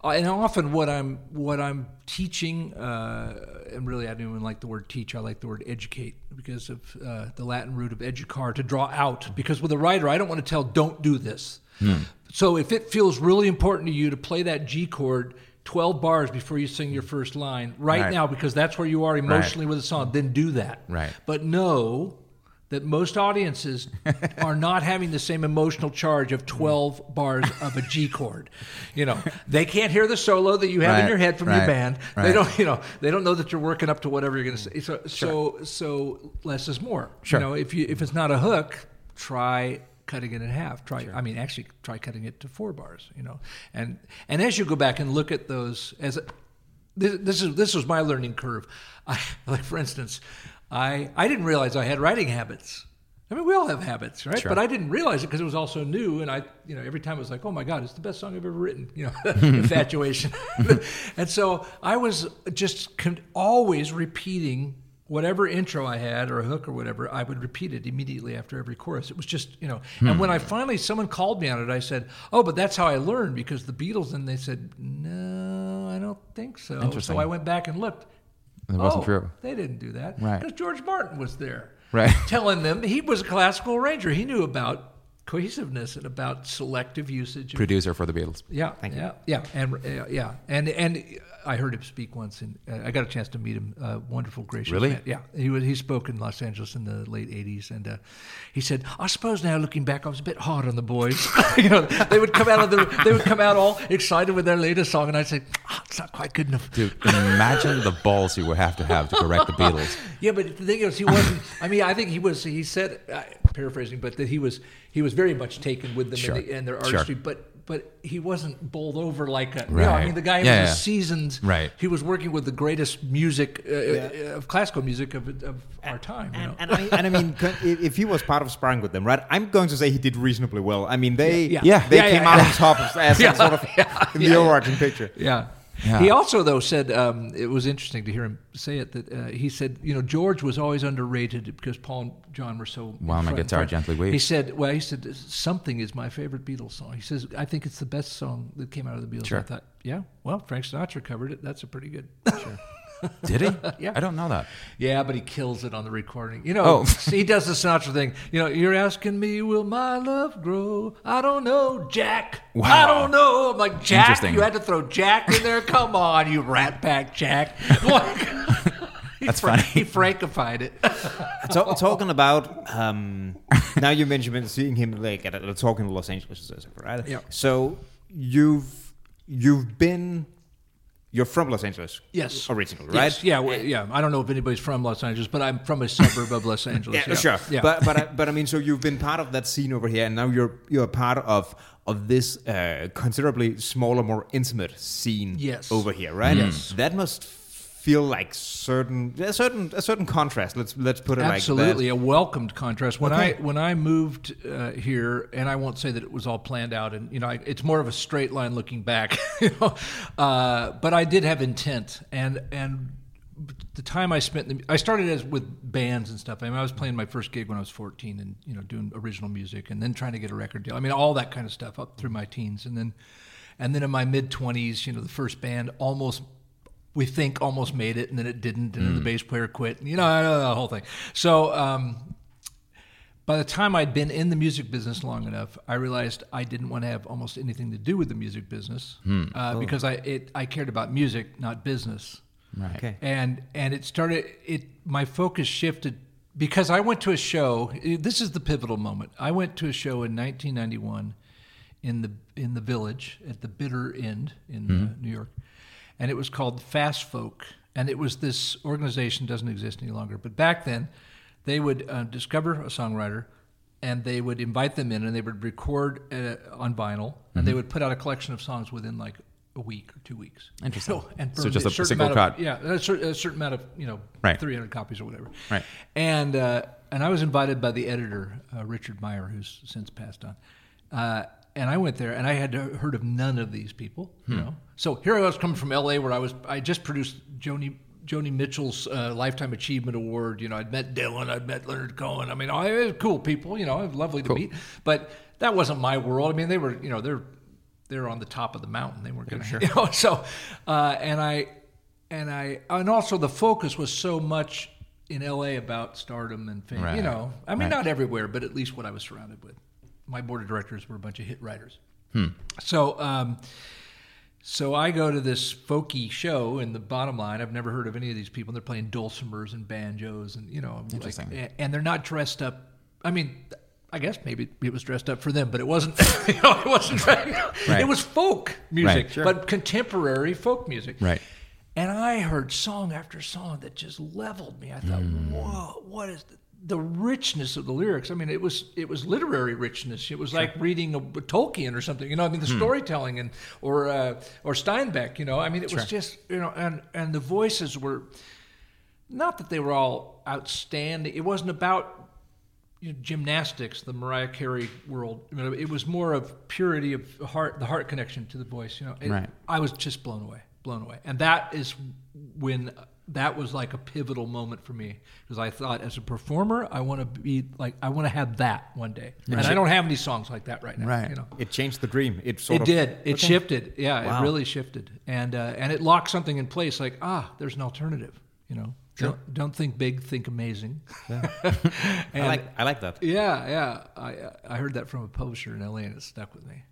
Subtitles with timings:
[0.05, 4.67] and often what I'm what I'm teaching, uh, and really I don't even like the
[4.67, 5.15] word teach.
[5.15, 8.87] I like the word educate because of uh, the Latin root of educar to draw
[8.93, 9.35] out.
[9.37, 11.61] Because with a writer, I don't want to tell don't do this.
[12.33, 15.35] So if it feels really important to you to play that G chord.
[15.65, 18.13] 12 bars before you sing your first line right, Right.
[18.13, 21.13] now because that's where you are emotionally with the song then do that Right.
[21.25, 22.19] but know
[22.73, 23.89] that most audiences
[24.39, 28.51] are not having the same emotional charge of 12 bars of a G chord.
[28.95, 31.59] You know, they can't hear the solo that you have in your head from your
[31.59, 31.99] right, band.
[32.17, 34.57] They don't, you know, they don't know that you're working up to whatever you're going
[34.57, 34.81] to say.
[34.81, 37.11] So, so, so less is more.
[37.23, 37.41] Sure.
[37.41, 40.85] You know, if you if it's not a hook, try cutting it in half.
[40.85, 41.15] Try, sure.
[41.15, 43.11] I mean, actually, try cutting it to four bars.
[43.17, 43.41] You know,
[43.75, 43.99] and
[44.29, 46.19] and as you go back and look at those as
[46.97, 48.67] this, this is this was my learning curve.
[49.07, 50.21] I, like for instance,
[50.73, 52.87] I I didn't realize I had writing habits.
[53.31, 54.39] I mean, we all have habits, right?
[54.39, 54.51] Sure.
[54.51, 56.83] But I didn't realize it because it was all so new, and I, you know,
[56.83, 58.91] every time I was like, "Oh my God, it's the best song I've ever written,"
[58.95, 59.13] you know,
[59.43, 60.33] infatuation.
[61.17, 64.75] and so I was just con- always repeating
[65.07, 67.11] whatever intro I had or a hook or whatever.
[67.13, 69.11] I would repeat it immediately after every chorus.
[69.11, 69.81] It was just, you know.
[70.01, 70.19] And hmm.
[70.19, 72.97] when I finally someone called me on it, I said, "Oh, but that's how I
[72.97, 77.45] learned because the Beatles." And they said, "No, I don't think so." So I went
[77.47, 78.07] back and looked.
[78.69, 79.31] It wasn't Oh, true.
[79.43, 80.21] They didn't do that.
[80.21, 80.41] Right.
[80.41, 81.71] Because George Martin was there.
[81.93, 82.15] Right.
[82.27, 84.11] Telling them he was a classical arranger.
[84.11, 84.95] He knew about
[85.27, 87.53] cohesiveness and about selective usage.
[87.55, 88.43] Of, Producer for the Beatles.
[88.51, 91.05] yeah, Thank yeah, yeah, and uh, yeah, and and
[91.45, 93.75] I heard him speak once, and uh, I got a chance to meet him.
[93.81, 94.73] Uh, wonderful, gracious.
[94.73, 94.91] Really?
[94.91, 95.03] man.
[95.05, 95.65] Yeah, he was.
[95.65, 97.97] He spoke in Los Angeles in the late '80s, and uh,
[98.53, 101.27] he said, "I suppose now looking back, I was a bit hard on the boys.
[101.57, 104.45] you know, they would come out of the, they would come out all excited with
[104.45, 107.97] their latest song, and I'd say, "Ah, it's not quite good enough." Dude, imagine the
[108.03, 109.97] balls you would have to have to correct the Beatles.
[110.23, 111.43] Yeah, but the thing is, he wasn't.
[111.61, 112.45] I mean, I think he was.
[112.45, 113.23] He said, uh,
[113.55, 114.61] paraphrasing, but that he was.
[114.93, 116.37] He was very much taken with them Sure.
[116.37, 116.99] and, the, and their Sure.
[116.99, 117.17] artistry.
[117.17, 119.67] But but he wasn't bowled over like a.
[119.71, 120.75] You know, I mean, the guy Yeah, was yeah.
[120.75, 121.39] seasoned.
[121.43, 121.71] Right.
[121.79, 126.35] He was working with the greatest music uh, of classical music of, of our time.
[126.35, 126.57] You know?
[126.59, 129.05] And, and, I, and I mean, if if he was part of sparring with them,
[129.07, 129.21] right?
[129.31, 130.87] I'm going to say he did reasonably well.
[130.87, 131.89] I mean, they Yeah, yeah.
[131.89, 132.47] they Yeah, came yeah, out yeah.
[132.47, 134.37] on top of, as Yeah, sort of yeah, in the yeah.
[134.37, 135.11] overarching picture.
[135.17, 135.47] Yeah.
[135.85, 135.99] Yeah.
[135.99, 138.93] He also, though, said um, it was interesting to hear him say it.
[138.93, 142.67] That uh, he said, you know, George was always underrated because Paul and John were
[142.67, 142.95] so.
[143.01, 144.13] While my guitar gently weeps.
[144.13, 146.93] He said, well, he said something is my favorite Beatles song.
[146.93, 149.27] He says, I think it's the best song that came out of the Beatles.
[149.27, 149.41] Sure.
[149.41, 151.43] I thought, yeah, well, Frank Sinatra covered it.
[151.43, 152.09] That's a pretty good.
[152.29, 152.59] Sure.
[153.25, 153.49] Did he?
[153.79, 153.93] Yeah.
[153.97, 154.47] I don't know that.
[154.79, 156.47] Yeah, but he kills it on the recording.
[156.47, 156.85] You know, Oh.
[157.11, 158.15] he does the Sinatra thing.
[158.31, 160.95] You know, you're asking me, will my love grow?
[161.05, 162.43] I don't know, Jack.
[162.55, 162.71] Wow.
[162.71, 163.51] I don't know.
[163.53, 164.35] I'm like, Jack, Interesting.
[164.35, 165.61] you had to throw Jack in there?
[165.61, 167.57] Come on, you rat pack Jack.
[167.83, 168.29] Like,
[169.19, 169.63] he That's fra- funny.
[169.63, 170.73] He frankified it.
[171.51, 173.37] Ta- talking about um,
[173.81, 176.51] now you mentioned seeing him like at a, talking in Los Angeles,
[176.83, 177.07] right?
[177.07, 177.21] Yeah.
[177.31, 177.79] So
[178.09, 178.93] you've
[179.29, 180.27] you've been
[181.15, 182.49] you're from Los Angeles, Yes.
[182.51, 183.05] originally, right?
[183.13, 183.87] Yes, yeah, well, yeah.
[183.93, 186.67] I don't know if anybody's from Los Angeles, but I'm from a suburb of Los
[186.75, 187.07] Angeles.
[187.07, 187.39] Yeah, sure.
[187.51, 187.61] Yeah.
[187.61, 190.07] But but I, but I mean, so you've been part of that scene over here,
[190.07, 191.55] and now you're you're part of
[191.87, 195.71] of this uh, considerably smaller, more intimate scene Yes.
[195.71, 196.37] over here, right?
[196.37, 196.73] Yes.
[196.77, 197.25] That must
[197.83, 200.57] feel like certain a certain a certain contrast.
[200.57, 203.01] Let's let's put it Absolutely, like a welcomed contrast.
[203.01, 203.35] When Okay.
[203.35, 206.73] I when I moved uh, here, and I won't say that it was all planned
[206.73, 209.19] out, and you know, I, it's more of a straight line looking back.
[209.41, 209.75] You know,
[210.17, 212.93] uh, but I did have intent, and and
[213.75, 216.45] the time I spent, the, I started as with bands and stuff.
[216.45, 218.61] I mean, I was playing my first gig when I was 14, and you know,
[218.61, 220.77] doing original music, and then trying to get a record deal.
[220.77, 222.95] I mean, all that kind of stuff up through my teens, and then
[223.59, 226.23] and then in my mid 20s, you know, the first band almost
[226.95, 229.81] we think almost made it and then it didn't and then the bass player quit
[229.83, 230.83] you know the whole thing.
[231.15, 231.97] So um,
[233.25, 236.69] by the time i'd been in the music business long enough i realized i didn't
[236.69, 238.99] want to have almost anything to do with the music business
[239.35, 242.21] uh, because i it, i cared about music not business.
[242.57, 242.77] Right.
[242.77, 242.97] Okay.
[243.01, 245.99] and and it started it my focus shifted
[246.37, 249.13] because I went to a show this is the pivotal moment.
[249.19, 251.15] I went to a show in 1991
[251.83, 255.29] in the in the village at the bitter end in uh, New York
[255.99, 260.19] and it was called Fast Folk and it was this organization doesn't exist any longer
[260.19, 260.89] but back then
[261.45, 263.25] they would uh, discover a songwriter
[263.83, 267.55] and they would invite them in and they would record uh, on vinyl and they
[267.55, 269.17] would put out a collection of songs within like
[269.57, 271.01] a week or two weeks Interesting.
[271.01, 272.39] So- and So just a a single of- cut.
[272.41, 274.39] yeah, a certain, a certain amount of you know, Right.
[274.41, 275.31] 300 copies or whatever.
[275.51, 275.63] Right.
[275.97, 280.25] And uh, and I was invited by the editor, uh, Richard Meyer, who's since passed
[280.25, 280.37] on.
[281.55, 284.11] And I went there, and I had heard of none of these people.
[284.27, 286.35] You know, so here I was coming from L.A., where I was.
[286.49, 287.77] I just produced Joni.
[288.07, 290.41] Joni Mitchell's uh, Lifetime Achievement Award.
[290.41, 292.31] You know, I'd met Dylan, I'd met Leonard Cohen.
[292.31, 293.57] I mean, I was cool people.
[293.57, 294.53] You know, lovely to meet.
[294.83, 296.33] But that wasn't my world.
[296.33, 297.23] I mean, they were, you know, they're
[297.89, 299.05] they're on the top of the mountain.
[299.05, 299.89] They weren't going to, you know.
[299.93, 300.25] So,
[300.67, 301.47] uh, and I,
[302.11, 304.69] and I, and also the focus was so much
[305.11, 305.57] in L.A.
[305.57, 306.97] about stardom and fame.
[306.97, 307.71] You know, I mean, Right.
[307.71, 309.55] not everywhere, but at least what I was surrounded with.
[310.13, 311.79] My board of directors were a bunch of hit writers.
[312.13, 312.27] Hmm.
[312.61, 313.39] So, um,
[314.43, 317.97] so I go to this folky show, and the bottom line, I've never heard of
[317.97, 318.53] any of these people.
[318.53, 321.15] They're playing dulcimers and banjos, and you know, like,
[321.59, 322.69] and they're not dressed up.
[323.05, 323.37] I mean,
[323.93, 325.99] I guess maybe it was dressed up for them, but it wasn't.
[326.29, 327.05] You know, it wasn't.
[327.07, 327.81] Right.
[327.81, 329.25] It was folk music, Right, sure.
[329.25, 330.97] but contemporary folk music.
[331.01, 331.21] Right.
[331.75, 334.73] And I heard song after song that just leveled me.
[334.73, 335.33] I thought, Hmm.
[335.33, 338.11] whoa, what is the, the richness of the lyrics?
[338.11, 340.11] I mean, it was it was literary richness.
[340.11, 342.09] It was like reading a, Tolkien or something.
[342.09, 342.57] You know, I mean, the Hmm.
[342.59, 345.19] storytelling and or uh, or Steinbeck.
[345.19, 348.03] You know, I mean, it was just you know, and and the voices were
[349.09, 351.15] not that they were all outstanding.
[351.15, 352.09] It wasn't about
[352.81, 355.21] you know, gymnastics, the Mariah Carey world.
[355.31, 358.81] I mean, it was more of purity of heart, the heart connection to the voice.
[358.81, 359.31] You know, It- Right.
[359.49, 361.75] I was just blown away, blown away, and that is
[362.39, 362.73] when
[363.09, 366.81] that was like a pivotal moment for me because I thought, as a performer, I
[366.83, 369.85] want to be like, I want to have that one day, and I don't have
[369.85, 370.87] any songs like that right now.
[370.87, 371.11] Right.
[371.11, 371.27] You know.
[371.39, 372.21] It changed the dream.
[372.25, 372.97] It sort It of did.
[373.05, 373.75] It shifted.
[373.77, 374.21] Yeah, Wow.
[374.21, 376.79] it really shifted, and uh, and it locked something in place.
[376.81, 378.19] Like ah, there's an alternative.
[378.49, 380.83] You know, don't, don't think big, think amazing.
[381.09, 383.03] I And- like I like that.
[383.03, 383.85] yeah, yeah.
[383.97, 386.65] I I heard that from a publisher in LA, and it stuck with me.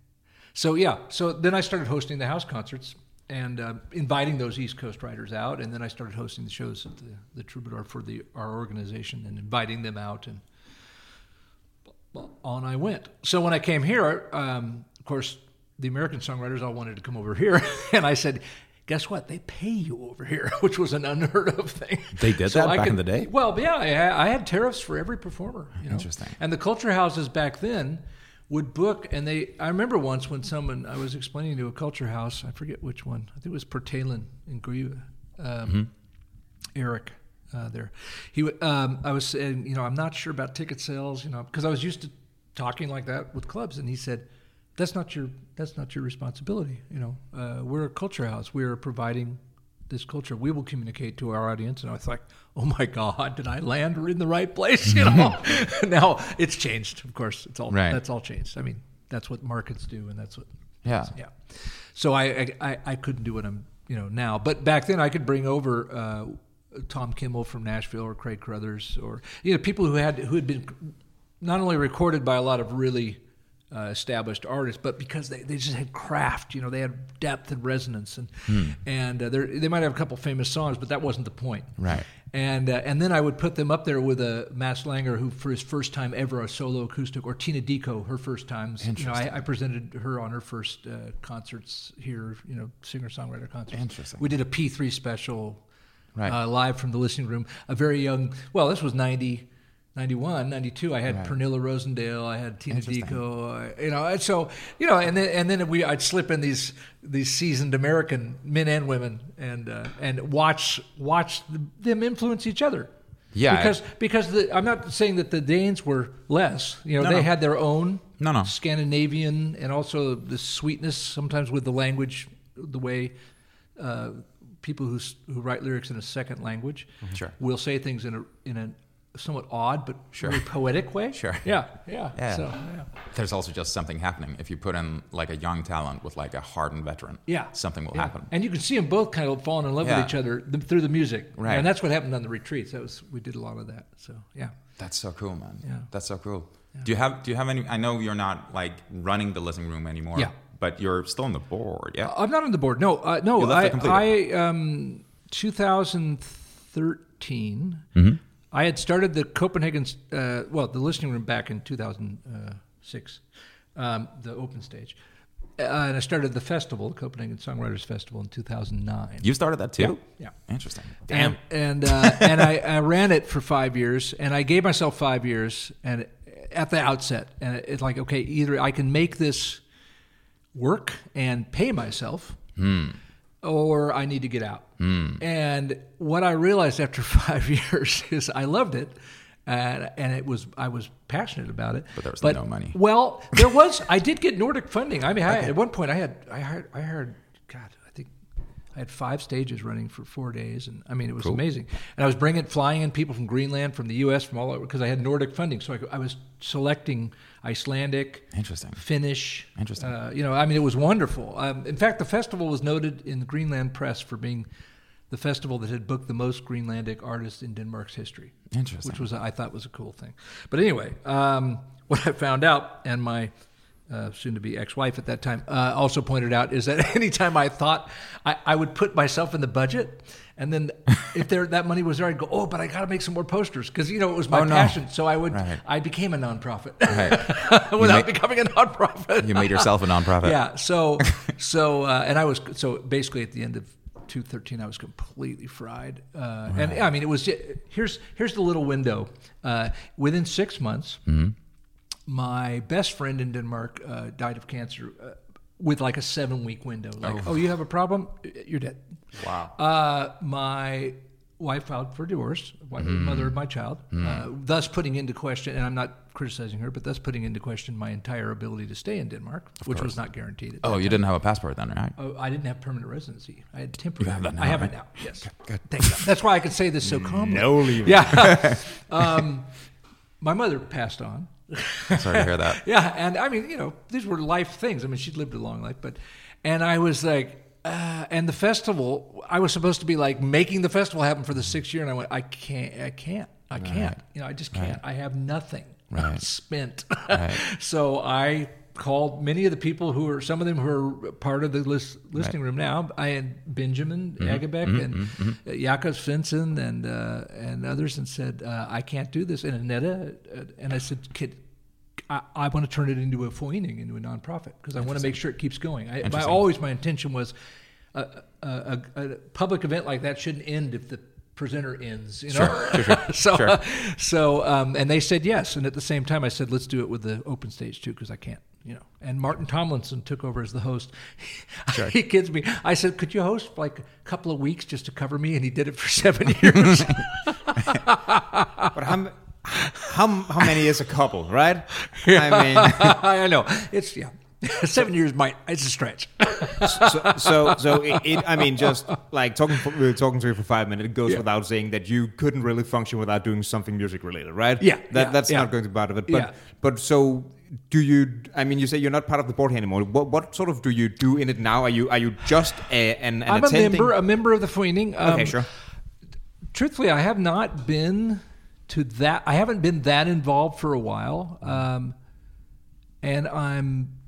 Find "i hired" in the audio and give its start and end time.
196.31-196.69, 196.73-197.15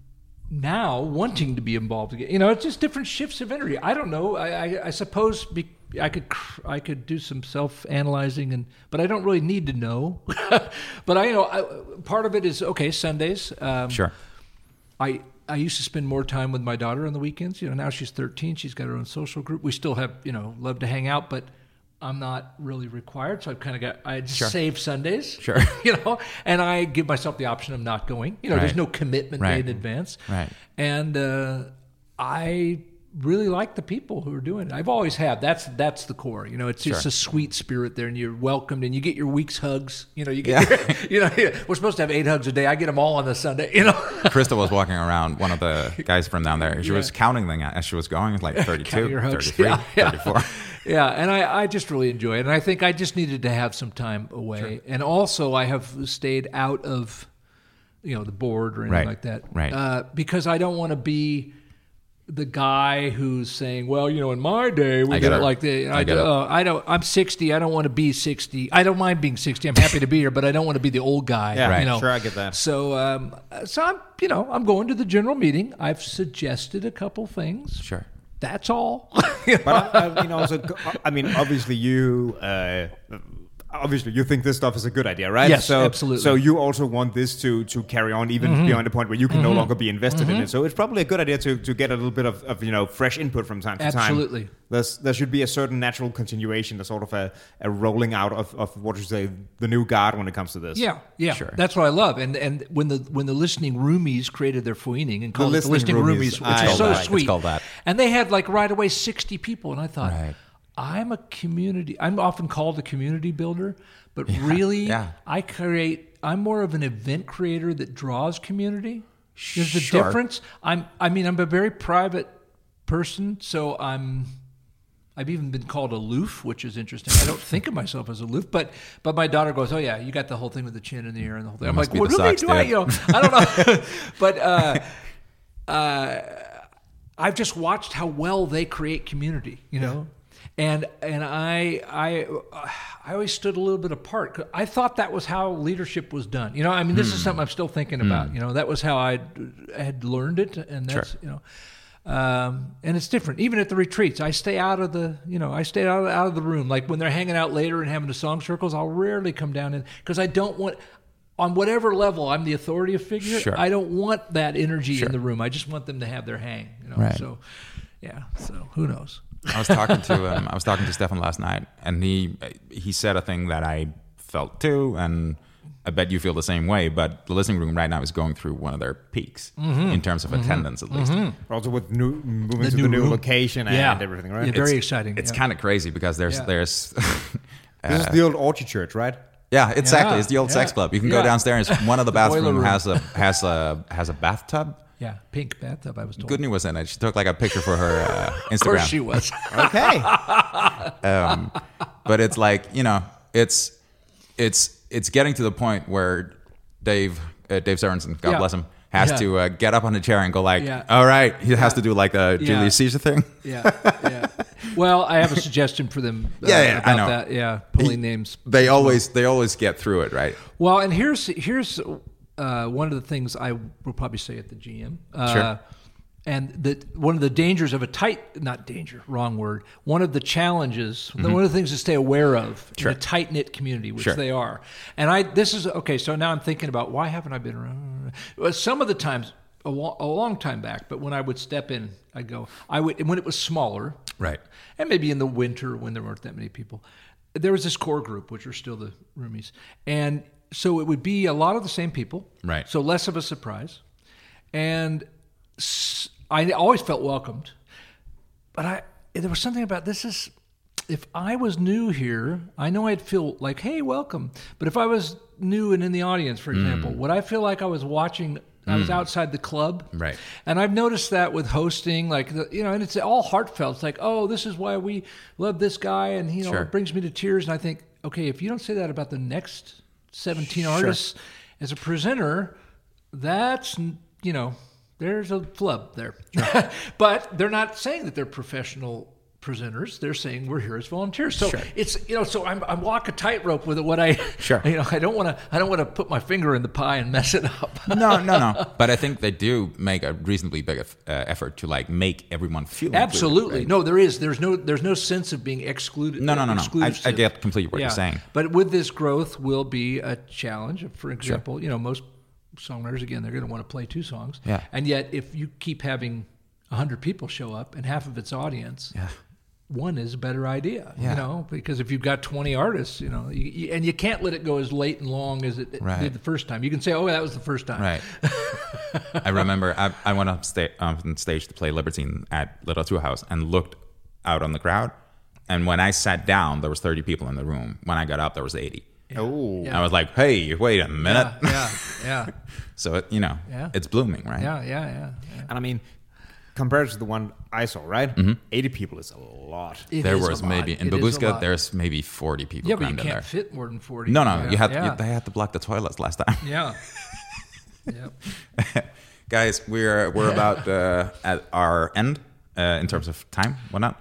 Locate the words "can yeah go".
190.99-191.23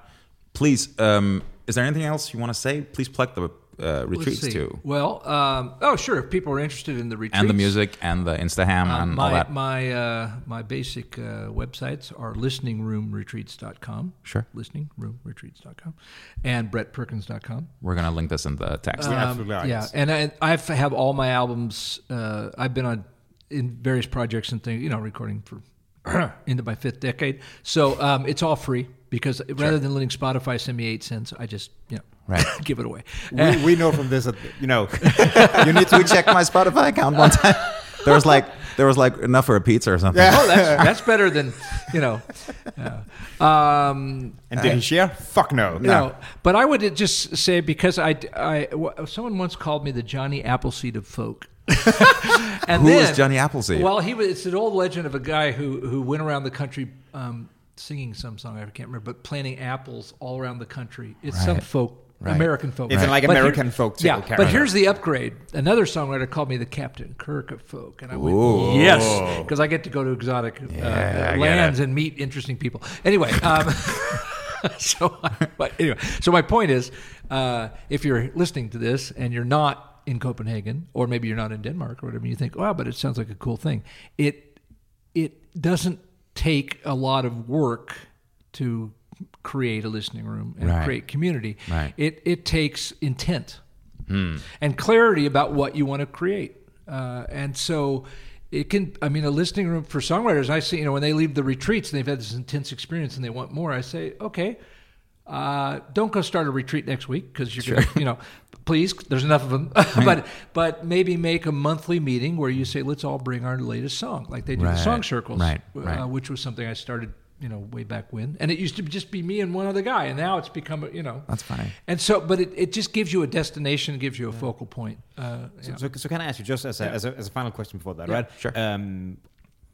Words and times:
Please, 0.53 0.89
um, 0.99 1.43
is 1.67 1.75
there 1.75 1.85
anything 1.85 2.05
else 2.05 2.33
you 2.35 2.39
want 2.41 2.51
to 2.53 2.59
say? 2.61 2.83
Please 2.83 3.09
plug 3.09 3.35
the 3.35 3.49
uh, 3.83 4.07
retreats 4.07 4.41
see. 4.41 4.51
too, 4.53 4.79
Well, 4.85 5.27
um, 5.29 5.75
oh, 5.81 5.97
sure. 5.97 6.19
If 6.19 6.31
people 6.31 6.53
are 6.53 6.61
interested 6.61 6.99
in 6.99 7.09
the 7.09 7.17
retreats. 7.17 7.41
and 7.41 7.49
the 7.51 7.55
music, 7.55 7.99
and 8.01 8.27
the 8.27 8.37
Instaham, 8.37 8.89
uh, 8.89 9.03
and 9.03 9.19
all 9.19 9.31
that. 9.31 9.51
my 9.53 9.91
uh, 9.93 10.31
my 10.47 10.63
basic 10.63 11.19
uh, 11.19 11.49
websites 11.49 12.13
are 12.19 12.35
listeningroomretreats.com. 12.35 14.13
Sure. 14.23 14.47
Listeningroomretreats.com 14.55 15.95
and 16.45 16.71
brettperkins.com. 16.71 17.69
We're 17.81 17.95
gonna 17.95 18.11
link 18.11 18.31
this 18.31 18.47
in 18.47 18.57
the 18.57 18.79
text. 18.79 19.09
Yeah, 19.09 19.23
Um, 19.23 19.29
absolutely. 19.41 19.69
Yeah, 19.69 19.87
and 19.95 20.11
I 20.11 20.33
I 20.41 20.57
have 20.57 20.93
all 20.93 21.13
my 21.13 21.29
albums. 21.31 22.01
Uh, 22.09 22.51
I've 22.57 22.75
been 22.75 22.87
on 22.87 23.05
in 23.51 23.79
various 23.83 24.07
projects 24.07 24.53
and 24.53 24.63
things. 24.63 24.83
You 24.83 24.89
know, 24.91 24.99
recording 24.99 25.43
for 25.43 25.63
into 26.47 26.63
my 26.63 26.75
fifth 26.75 27.01
decade. 27.01 27.41
So 27.63 28.01
um, 28.01 28.27
it's 28.27 28.43
all 28.43 28.57
free 28.57 28.89
because 29.11 29.41
rather 29.49 29.79
than 29.79 29.95
letting 29.95 30.09
Spotify 30.09 30.61
send 30.61 30.77
me 30.77 30.87
eight 30.87 31.03
cents, 31.03 31.33
I 31.39 31.47
just 31.47 31.71
you 31.89 31.97
know 31.99 32.03
Right. 32.29 32.45
give 32.65 32.79
it 32.79 32.87
away. 32.87 33.05
we, 33.33 33.65
we 33.65 33.77
know 33.77 33.93
from 33.93 34.09
this 34.09 34.25
that, 34.25 34.37
you 34.61 34.67
know, 34.67 34.83
you 35.67 35.73
need 35.73 35.89
to 35.89 36.05
check 36.05 36.27
my 36.27 36.43
Spotify 36.43 36.89
account 36.89 37.17
one 37.17 37.31
time. 37.31 37.55
There 38.05 38.15
was 38.15 38.27
like 38.27 38.47
there 38.77 38.87
was 38.87 38.99
like 38.99 39.17
enough 39.19 39.47
for 39.47 39.55
a 39.55 39.61
pizza 39.61 39.93
or 39.93 39.99
something. 39.99 40.21
oh, 40.21 40.47
that's 40.49 40.85
that's 40.85 41.01
better 41.03 41.31
than 41.31 41.53
you 41.95 42.01
know. 42.01 42.21
yeah. 42.77 43.03
Um, 43.41 44.39
And 44.51 44.61
did 44.61 44.73
he 44.75 44.81
share? 44.81 45.09
Fuck 45.09 45.53
no. 45.53 45.75
you 45.75 45.87
know, 45.87 46.17
but 46.43 46.57
I 46.57 46.65
would 46.65 46.97
just 46.97 47.37
say 47.37 47.61
because 47.61 48.01
I, 48.01 48.17
I 48.35 48.65
w- 48.73 49.07
someone 49.07 49.39
once 49.39 49.55
called 49.55 49.85
me 49.85 49.93
the 49.93 50.03
Johnny 50.03 50.43
Appleseed 50.43 50.97
of 50.97 51.07
folk. 51.07 51.47
and 51.69 52.83
Who 52.83 52.89
then, 52.89 53.11
is 53.11 53.17
Johnny 53.17 53.39
Appleseed? 53.39 53.83
Well, 53.83 54.01
he 54.01 54.15
was. 54.15 54.27
It's 54.27 54.47
an 54.47 54.57
old 54.57 54.75
legend 54.75 55.07
of 55.07 55.15
a 55.15 55.21
guy 55.21 55.53
who 55.53 55.81
who 55.81 56.03
went 56.03 56.23
around 56.23 56.43
the 56.43 56.51
country 56.51 56.91
um, 57.15 57.49
singing 57.77 58.15
some 58.15 58.37
song 58.39 58.59
I 58.59 58.65
can't 58.67 58.89
remember, 58.89 59.13
but 59.13 59.23
planting 59.23 59.59
apples 59.61 60.15
all 60.19 60.41
around 60.41 60.59
the 60.59 60.67
country. 60.67 61.15
It's 61.23 61.43
some 61.45 61.61
folk. 61.61 61.99
Right. 62.23 62.37
American 62.37 62.71
folk. 62.73 62.93
It's 62.93 63.07
like 63.07 63.27
But 63.27 63.37
American 63.37 63.71
folk 63.71 63.97
tale 63.99 64.07
Yeah, 64.07 64.21
character. 64.21 64.37
but 64.37 64.49
here's 64.49 64.73
the 64.73 64.87
upgrade. 64.89 65.35
Another 65.55 65.85
songwriter 65.87 66.29
called 66.31 66.49
me 66.49 66.57
the 66.57 66.67
Captain 66.67 67.15
Kirk 67.19 67.51
of 67.51 67.63
folk, 67.63 68.01
and 68.03 68.13
I 68.13 68.17
went, 68.17 68.37
Ooh. 68.37 68.79
yes, 68.79 69.03
because 69.43 69.59
I 69.61 69.67
get 69.67 69.83
to 69.85 69.91
go 69.91 70.05
to 70.05 70.11
exotic 70.13 70.63
uh, 70.63 70.67
Yeah, 70.71 71.31
get 71.33 71.39
lands 71.39 71.81
and 71.81 71.95
meet 71.95 72.19
interesting 72.19 72.57
people. 72.57 72.81
Anyway, 73.05 73.31
um, 73.43 73.69
so 74.79 75.19
but 75.59 75.73
anyway, 75.81 75.99
so 76.21 76.31
my 76.31 76.43
point 76.43 76.71
is, 76.71 76.93
uh, 77.31 77.69
if 77.91 78.05
you're 78.05 78.31
listening 78.35 78.71
to 78.71 78.79
this 78.79 79.11
and 79.11 79.33
you're 79.33 79.45
not 79.45 80.03
in 80.07 80.19
Copenhagen, 80.19 80.87
or 80.95 81.07
maybe 81.07 81.29
you're 81.29 81.37
not 81.37 81.53
in 81.53 81.63
Denmark 81.63 82.03
or 82.03 82.07
whatever, 82.07 82.27
you 82.27 82.37
think, 82.37 82.57
wow, 82.57 82.73
but 82.73 82.87
it 82.89 82.95
sounds 82.95 83.19
like 83.19 83.31
a 83.31 83.35
cool 83.37 83.57
thing. 83.57 83.83
It 84.19 84.61
it 85.15 85.61
doesn't 85.61 85.99
take 86.35 86.81
a 86.85 86.95
lot 86.95 87.25
of 87.25 87.49
work 87.49 87.95
to 88.53 88.93
create 89.43 89.85
a 89.85 89.89
listening 89.89 90.25
room 90.25 90.55
and 90.59 90.69
Right. 90.71 90.85
create 90.85 91.09
community. 91.09 91.57
Right. 91.71 91.95
It 91.97 92.23
it 92.25 92.45
takes 92.45 92.93
intent 93.01 93.61
and 94.61 94.77
clarity 94.77 95.25
about 95.25 95.53
what 95.55 95.75
you 95.75 95.87
want 95.87 96.01
to 96.01 96.07
create. 96.07 96.57
Uh, 96.87 97.25
and 97.31 97.57
so 97.57 98.05
it 98.51 98.69
can, 98.69 98.95
I 99.01 99.09
mean, 99.09 99.25
a 99.25 99.31
listening 99.31 99.69
room 99.69 99.85
for 99.85 100.01
songwriters, 100.01 100.51
I 100.51 100.61
see, 100.61 100.77
you 100.79 100.85
know, 100.85 100.93
when 100.93 101.01
they 101.01 101.15
leave 101.15 101.35
the 101.35 101.43
retreats 101.43 101.91
and 101.91 101.99
they've 101.99 102.07
had 102.07 102.19
this 102.21 102.35
intense 102.35 102.73
experience 102.73 103.17
and 103.17 103.25
they 103.25 103.31
want 103.31 103.53
more, 103.53 103.73
I 103.73 103.81
say, 103.81 104.13
okay, 104.21 104.59
uh, 105.27 105.81
don't 105.95 106.13
go 106.13 106.21
start 106.21 106.47
a 106.47 106.51
retreat 106.51 106.87
next 106.87 107.09
week 107.09 107.33
because 107.33 107.57
you're 107.57 107.77
going 107.77 107.87
to, 107.89 107.99
you 108.01 108.05
know, 108.05 108.19
please, 108.67 108.93
there's 109.09 109.25
enough 109.25 109.45
of 109.45 109.51
them. 109.51 109.73
but, 110.05 110.27
but 110.53 110.85
maybe 110.85 111.17
make 111.17 111.47
a 111.47 111.53
monthly 111.53 111.99
meeting 111.99 112.37
where 112.37 112.51
you 112.51 112.67
say, 112.67 112.83
let's 112.83 113.05
all 113.05 113.19
bring 113.19 113.47
our 113.47 113.59
latest 113.59 113.97
song, 113.97 114.27
like 114.29 114.45
they 114.45 114.57
do 114.57 114.65
Right. 114.65 114.73
the 114.73 114.83
song 114.83 115.03
circles, 115.03 115.41
Right. 115.41 115.63
uh, 115.75 116.07
which 116.07 116.29
was 116.29 116.41
something 116.41 116.67
I 116.67 116.75
started, 116.75 117.15
you 117.43 117.49
know, 117.49 117.59
way 117.73 117.83
back 117.85 118.13
when. 118.13 118.37
And 118.41 118.51
it 118.51 118.59
used 118.59 118.77
to 118.77 118.83
just 118.83 119.11
be 119.11 119.21
me 119.23 119.41
and 119.41 119.53
one 119.53 119.67
other 119.67 119.83
guy. 119.83 120.05
And 120.05 120.17
now 120.17 120.39
it's 120.39 120.49
become, 120.49 120.85
a, 120.85 120.89
you 120.91 121.03
know, 121.03 121.23
That's 121.29 121.43
funny. 121.43 121.71
and 121.89 122.01
so, 122.01 122.21
but 122.21 122.39
it, 122.41 122.51
it 122.57 122.73
just 122.73 122.93
gives 122.93 123.13
you 123.13 123.23
a 123.23 123.27
destination, 123.27 123.99
gives 123.99 124.19
you 124.19 124.29
a 124.29 124.33
focal 124.33 124.65
point. 124.67 124.99
Uh, 125.19 125.49
yeah. 125.63 125.77
So, 125.77 125.91
so 125.95 126.09
can 126.09 126.21
I 126.21 126.27
ask 126.27 126.39
you 126.39 126.45
just 126.45 126.65
as 126.65 126.81
a, 126.81 126.89
as 126.89 127.05
a, 127.05 127.15
as 127.17 127.27
a 127.27 127.31
final 127.31 127.51
question 127.51 127.79
before 127.79 127.95
that, 127.97 128.09
Yeah, 128.09 128.15
right? 128.15 128.31
sure. 128.39 128.53
Um, 128.59 129.19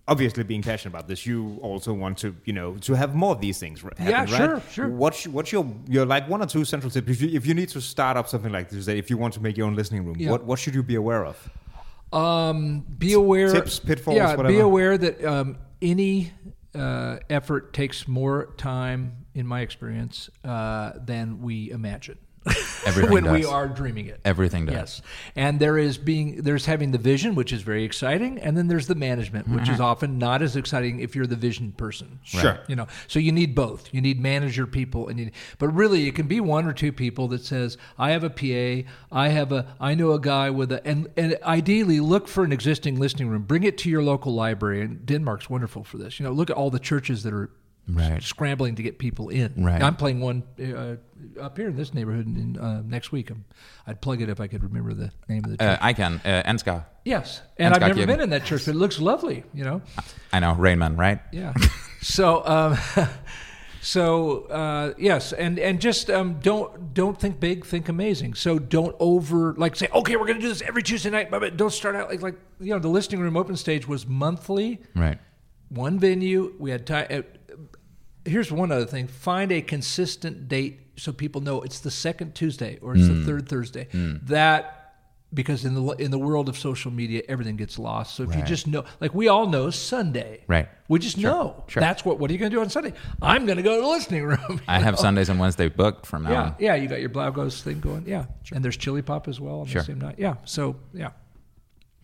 obviously, 0.08 0.42
being 0.44 0.62
passionate 0.62 0.94
about 0.94 1.06
this, 1.08 1.26
you 1.26 1.58
also 1.60 1.92
want 1.92 2.16
to, 2.18 2.34
you 2.46 2.54
know, 2.54 2.76
to 2.78 2.94
have 2.94 3.14
more 3.14 3.32
of 3.32 3.40
these 3.42 3.58
things. 3.58 3.82
Happen, 3.82 4.06
Yeah, 4.06 4.20
right? 4.20 4.28
sure, 4.30 4.62
sure. 4.72 4.88
What's 4.88 5.26
what's 5.28 5.52
your 5.52 5.70
your 5.86 6.06
like 6.06 6.26
one 6.28 6.40
or 6.42 6.46
two 6.46 6.64
central 6.64 6.90
tips 6.90 7.06
if 7.08 7.20
you, 7.20 7.28
if 7.36 7.46
you 7.46 7.52
need 7.52 7.68
to 7.70 7.80
start 7.82 8.16
up 8.16 8.28
something 8.28 8.50
like 8.50 8.70
this? 8.70 8.86
That 8.86 8.96
if 8.96 9.10
you 9.10 9.18
want 9.18 9.34
to 9.34 9.42
make 9.42 9.58
your 9.58 9.66
own 9.66 9.74
listening 9.76 10.06
room, 10.06 10.16
Yeah. 10.18 10.30
what 10.30 10.44
what 10.44 10.58
should 10.58 10.74
you 10.74 10.82
be 10.82 10.94
aware 10.94 11.26
of? 11.26 11.36
Um, 12.12 12.80
be 12.98 13.12
aware. 13.12 13.52
tips, 13.52 13.78
pitfalls, 13.78 14.16
Yeah, 14.16 14.34
be 14.36 14.60
aware 14.60 14.96
that 14.96 15.22
um, 15.22 15.58
any 15.82 16.32
uh, 16.74 17.18
effort 17.30 17.72
takes 17.72 18.06
more 18.06 18.54
time, 18.56 19.26
in 19.34 19.46
my 19.46 19.60
experience, 19.60 20.30
uh, 20.44 20.92
than 20.96 21.40
we 21.40 21.70
imagine. 21.70 22.18
Everything 22.86 23.12
when 23.12 23.32
we 23.32 23.44
are 23.44 23.68
dreaming 23.68 24.06
it. 24.06 24.20
Everything 24.24 24.66
does. 24.66 24.74
Yes, 24.74 25.02
and 25.36 25.60
there 25.60 25.78
is 25.78 25.98
being 25.98 26.42
there's 26.42 26.66
having 26.66 26.90
the 26.92 26.98
vision, 26.98 27.34
which 27.34 27.52
is 27.52 27.62
very 27.62 27.84
exciting, 27.84 28.38
and 28.38 28.56
then 28.56 28.68
there's 28.68 28.86
the 28.86 28.94
management, 28.94 29.48
which 29.48 29.64
Mm-hmm. 29.64 29.74
is 29.74 29.80
often 29.80 30.18
not 30.18 30.42
as 30.42 30.56
exciting 30.56 31.00
if 31.00 31.14
you're 31.16 31.26
the 31.26 31.36
vision 31.36 31.72
person. 31.72 32.18
Sure. 32.22 32.58
you 32.68 32.76
know, 32.76 32.86
so 33.06 33.18
you 33.18 33.32
need 33.32 33.54
both. 33.54 33.92
You 33.92 34.00
need 34.00 34.20
manager 34.20 34.66
people, 34.66 35.08
and 35.08 35.18
you, 35.20 35.30
but 35.58 35.68
really 35.68 36.06
it 36.08 36.14
can 36.14 36.26
be 36.26 36.40
one 36.40 36.66
or 36.66 36.72
two 36.72 36.92
people 36.92 37.28
that 37.28 37.42
says, 37.44 37.76
"I 37.98 38.10
have 38.10 38.24
a 38.24 38.30
PA, 38.30 38.88
I 39.12 39.28
have 39.28 39.52
a, 39.52 39.66
I 39.80 39.94
know 39.94 40.12
a 40.12 40.20
guy 40.20 40.50
with 40.50 40.72
a," 40.72 40.86
and 40.86 41.08
and 41.16 41.36
ideally 41.42 42.00
look 42.00 42.28
for 42.28 42.44
an 42.44 42.52
existing 42.52 42.98
listening 42.98 43.28
room, 43.28 43.42
bring 43.42 43.64
it 43.64 43.76
to 43.78 43.90
your 43.90 44.02
local 44.02 44.32
library, 44.34 44.80
and 44.82 45.04
Denmark's 45.04 45.50
wonderful 45.50 45.84
for 45.84 45.98
this. 45.98 46.18
You 46.18 46.24
know, 46.24 46.32
look 46.32 46.50
at 46.50 46.56
all 46.56 46.70
the 46.70 46.78
churches 46.80 47.22
that 47.24 47.32
are. 47.32 47.50
Right. 47.90 48.22
Scrambling 48.22 48.74
to 48.76 48.82
get 48.82 48.98
people 48.98 49.30
in. 49.30 49.54
Right. 49.64 49.82
I'm 49.82 49.96
playing 49.96 50.20
one 50.20 50.42
uh, 50.60 50.96
up 51.40 51.56
here 51.56 51.68
in 51.68 51.76
this 51.76 51.94
neighborhood 51.94 52.26
in, 52.26 52.58
uh, 52.58 52.82
next 52.84 53.12
week. 53.12 53.30
I'm, 53.30 53.44
I'd 53.86 54.00
plug 54.02 54.20
it 54.20 54.28
if 54.28 54.40
I 54.40 54.46
could 54.46 54.62
remember 54.62 54.92
the 54.92 55.10
name 55.28 55.44
of 55.44 55.50
the 55.52 55.56
church. 55.56 55.66
Uh, 55.66 55.78
I 55.80 55.92
can. 55.94 56.20
Uh, 56.24 56.42
Ansgar. 56.44 56.84
yes, 57.04 57.40
and 57.56 57.72
I've 57.72 57.80
never 57.80 57.94
Kirken. 57.94 58.06
been 58.06 58.20
in 58.20 58.30
that 58.30 58.44
church, 58.44 58.66
but 58.66 58.74
it 58.74 58.78
looks 58.78 59.00
lovely. 59.00 59.44
You 59.54 59.64
know, 59.64 59.82
I 60.32 60.40
know. 60.40 60.54
Rain 60.54 60.78
Man, 60.78 60.96
right? 60.96 61.20
yeah. 61.32 61.54
so, 62.02 62.46
um, 62.46 62.76
So 63.80 64.42
uh, 64.46 64.92
yes, 64.98 65.32
and 65.32 65.58
and 65.58 65.80
just 65.80 66.10
um, 66.10 66.40
don't 66.40 66.92
don't 66.94 67.18
think 67.18 67.38
big, 67.40 67.64
think 67.64 67.88
amazing. 67.88 68.34
So 68.34 68.58
don't 68.58 68.94
over 68.98 69.54
like 69.56 69.76
say, 69.76 69.88
okay, 69.94 70.16
we're 70.16 70.26
going 70.26 70.36
to 70.38 70.42
do 70.42 70.48
this 70.48 70.62
every 70.62 70.82
Tuesday 70.82 71.10
night, 71.10 71.30
but 71.30 71.56
don't 71.56 71.72
start 71.72 71.94
out 71.94 72.10
like 72.10 72.20
like 72.20 72.34
you 72.60 72.72
know 72.74 72.80
the 72.80 72.88
listening 72.88 73.20
room 73.20 73.36
open 73.36 73.56
stage 73.56 73.86
was 73.86 74.04
monthly, 74.06 74.80
Right. 74.96 75.18
one 75.68 75.98
venue. 76.00 76.54
We 76.58 76.70
had 76.72 76.86
time. 76.86 77.24
Here's 78.24 78.50
one 78.52 78.72
other 78.72 78.86
thing: 78.86 79.06
find 79.06 79.50
a 79.52 79.60
consistent 79.62 80.48
date 80.48 80.80
so 80.96 81.12
people 81.12 81.40
know 81.40 81.62
it's 81.62 81.80
the 81.80 81.90
second 81.90 82.34
Tuesday 82.34 82.78
or 82.82 82.94
it's 82.96 83.06
Hmm. 83.06 83.20
the 83.20 83.24
third 83.26 83.48
Thursday. 83.48 83.88
That 84.24 84.74
because 85.32 85.64
in 85.66 85.74
the 85.74 85.82
in 85.92 86.10
the 86.10 86.18
world 86.18 86.48
of 86.48 86.56
social 86.58 86.90
media, 86.90 87.22
everything 87.28 87.56
gets 87.56 87.78
lost. 87.78 88.14
So 88.16 88.22
if 88.24 88.34
you 88.34 88.42
just 88.42 88.66
know, 88.66 88.84
like 89.00 89.14
we 89.14 89.28
all 89.28 89.46
know 89.46 89.68
Sunday, 89.70 90.42
Right. 90.46 90.68
We 90.88 90.98
just 90.98 91.18
know 91.18 91.64
sure. 91.68 91.80
that's 91.82 92.02
what. 92.04 92.18
What 92.18 92.30
are 92.30 92.32
you 92.32 92.38
going 92.38 92.50
to 92.50 92.56
do 92.56 92.62
on 92.62 92.70
Sunday? 92.70 92.94
I'm 93.20 93.44
going 93.44 93.58
to 93.58 93.62
go 93.62 93.76
to 93.76 93.82
the 93.82 93.88
listening 93.88 94.24
room. 94.24 94.60
I 94.68 94.80
have 94.80 94.98
Sundays 94.98 95.28
and 95.28 95.38
Wednesday 95.38 95.68
booked 95.68 96.06
from 96.06 96.22
now 96.24 96.30
Yeah, 96.30 96.42
on. 96.44 96.54
yeah, 96.58 96.74
you 96.76 96.88
got 96.88 97.00
your 97.00 97.10
Blågårds 97.10 97.60
thing 97.60 97.78
going. 97.80 98.04
Yeah, 98.06 98.24
and 98.52 98.64
there's 98.64 98.76
Chili 98.78 99.02
Pop 99.02 99.28
as 99.28 99.38
well 99.38 99.60
on 99.60 99.66
Sure. 99.66 99.82
the 99.82 99.86
same 99.86 99.98
night. 100.00 100.14
Yeah, 100.18 100.36
so 100.46 100.76
yeah, 100.94 101.10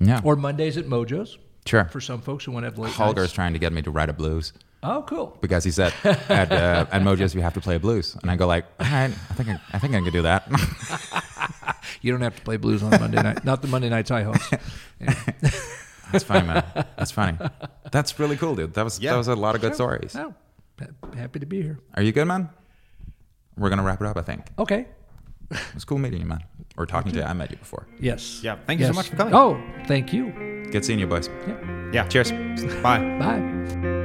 Yeah. 0.01 0.21
or 0.23 0.37
Mondays 0.37 0.77
at 0.77 0.85
Mojo's 0.87 1.39
sure. 1.67 1.87
for 1.87 2.01
some 2.03 2.21
folks 2.21 2.45
who 2.45 2.53
want 2.53 2.65
to 2.65 2.71
have 2.71 2.79
late 2.79 2.93
Holger's 2.93 3.17
nights. 3.25 3.33
trying 3.33 3.55
to 3.55 3.59
get 3.59 3.73
me 3.73 3.81
to 3.83 3.91
write 3.91 4.11
a 4.11 4.13
blues 4.13 4.53
Oh, 4.87 5.03
cool. 5.07 5.37
because 5.41 5.65
he 5.65 5.71
said 5.71 5.93
at 6.05 6.53
uh, 6.53 6.87
at 6.93 7.03
Mojo's 7.03 7.35
you 7.35 7.41
have 7.41 7.55
to 7.55 7.61
play 7.61 7.79
blues, 7.79 8.17
and 8.21 8.31
I 8.31 8.37
go 8.37 8.47
like, 8.47 8.67
all 8.79 8.87
right, 8.87 9.11
I 9.31 9.35
think 9.35 9.49
I, 9.49 9.59
I 9.73 9.79
think 9.79 9.95
I 9.95 10.01
can 10.01 10.13
do 10.13 10.23
that. 10.23 10.45
You 12.01 12.13
don't 12.13 12.21
have 12.21 12.37
to 12.37 12.43
play 12.43 12.59
blues 12.59 12.83
on 12.83 12.91
Monday 12.91 13.23
night. 13.23 13.45
Not 13.47 13.63
the 13.63 13.69
Monday 13.69 13.89
nights 13.89 14.11
I 14.11 14.23
host. 14.25 14.53
Yeah. 15.01 15.15
That's 16.13 16.25
funny, 16.25 16.47
man. 16.47 16.63
That's 16.99 17.11
funny. 17.11 17.39
That's 17.91 18.19
really 18.19 18.37
cool, 18.37 18.55
dude. 18.57 18.75
That 18.75 18.85
was 18.85 19.01
Yeah. 19.01 19.13
that 19.13 19.17
was 19.17 19.29
a 19.29 19.35
lot 19.35 19.55
of 19.55 19.63
good 19.63 19.75
stories. 19.75 20.15
Oh, 20.15 20.35
happy 21.17 21.39
to 21.41 21.47
be 21.47 21.63
here. 21.63 21.79
Are 21.95 22.03
you 22.03 22.13
good, 22.13 22.27
man? 22.27 22.51
We're 23.57 23.71
gonna 23.71 23.83
wrap 23.83 24.01
it 24.03 24.07
up. 24.07 24.19
I 24.19 24.23
think 24.23 24.43
Okay. 24.59 24.87
it 25.51 25.75
was 25.75 25.85
cool 25.85 25.99
meeting 25.99 26.21
you, 26.21 26.27
man. 26.27 26.45
Or 26.77 26.85
talking 26.85 27.13
to 27.13 27.19
you. 27.19 27.25
I 27.25 27.33
met 27.33 27.51
you 27.51 27.57
before. 27.57 27.87
Yes. 28.01 28.41
Yeah, 28.43 28.57
thank 28.67 28.81
you 28.81 28.87
so 28.87 28.93
much 28.93 29.09
for 29.09 29.17
coming. 29.17 29.35
Oh, 29.35 29.59
thank 29.87 30.13
you. 30.13 30.31
Good 30.73 30.85
seeing 30.85 30.99
you, 30.99 31.07
boys. 31.07 31.29
Yeah. 31.47 31.91
Yeah. 31.93 32.09
Cheers. 32.09 32.33
Bye. 32.83 33.01
Bye. 33.19 34.04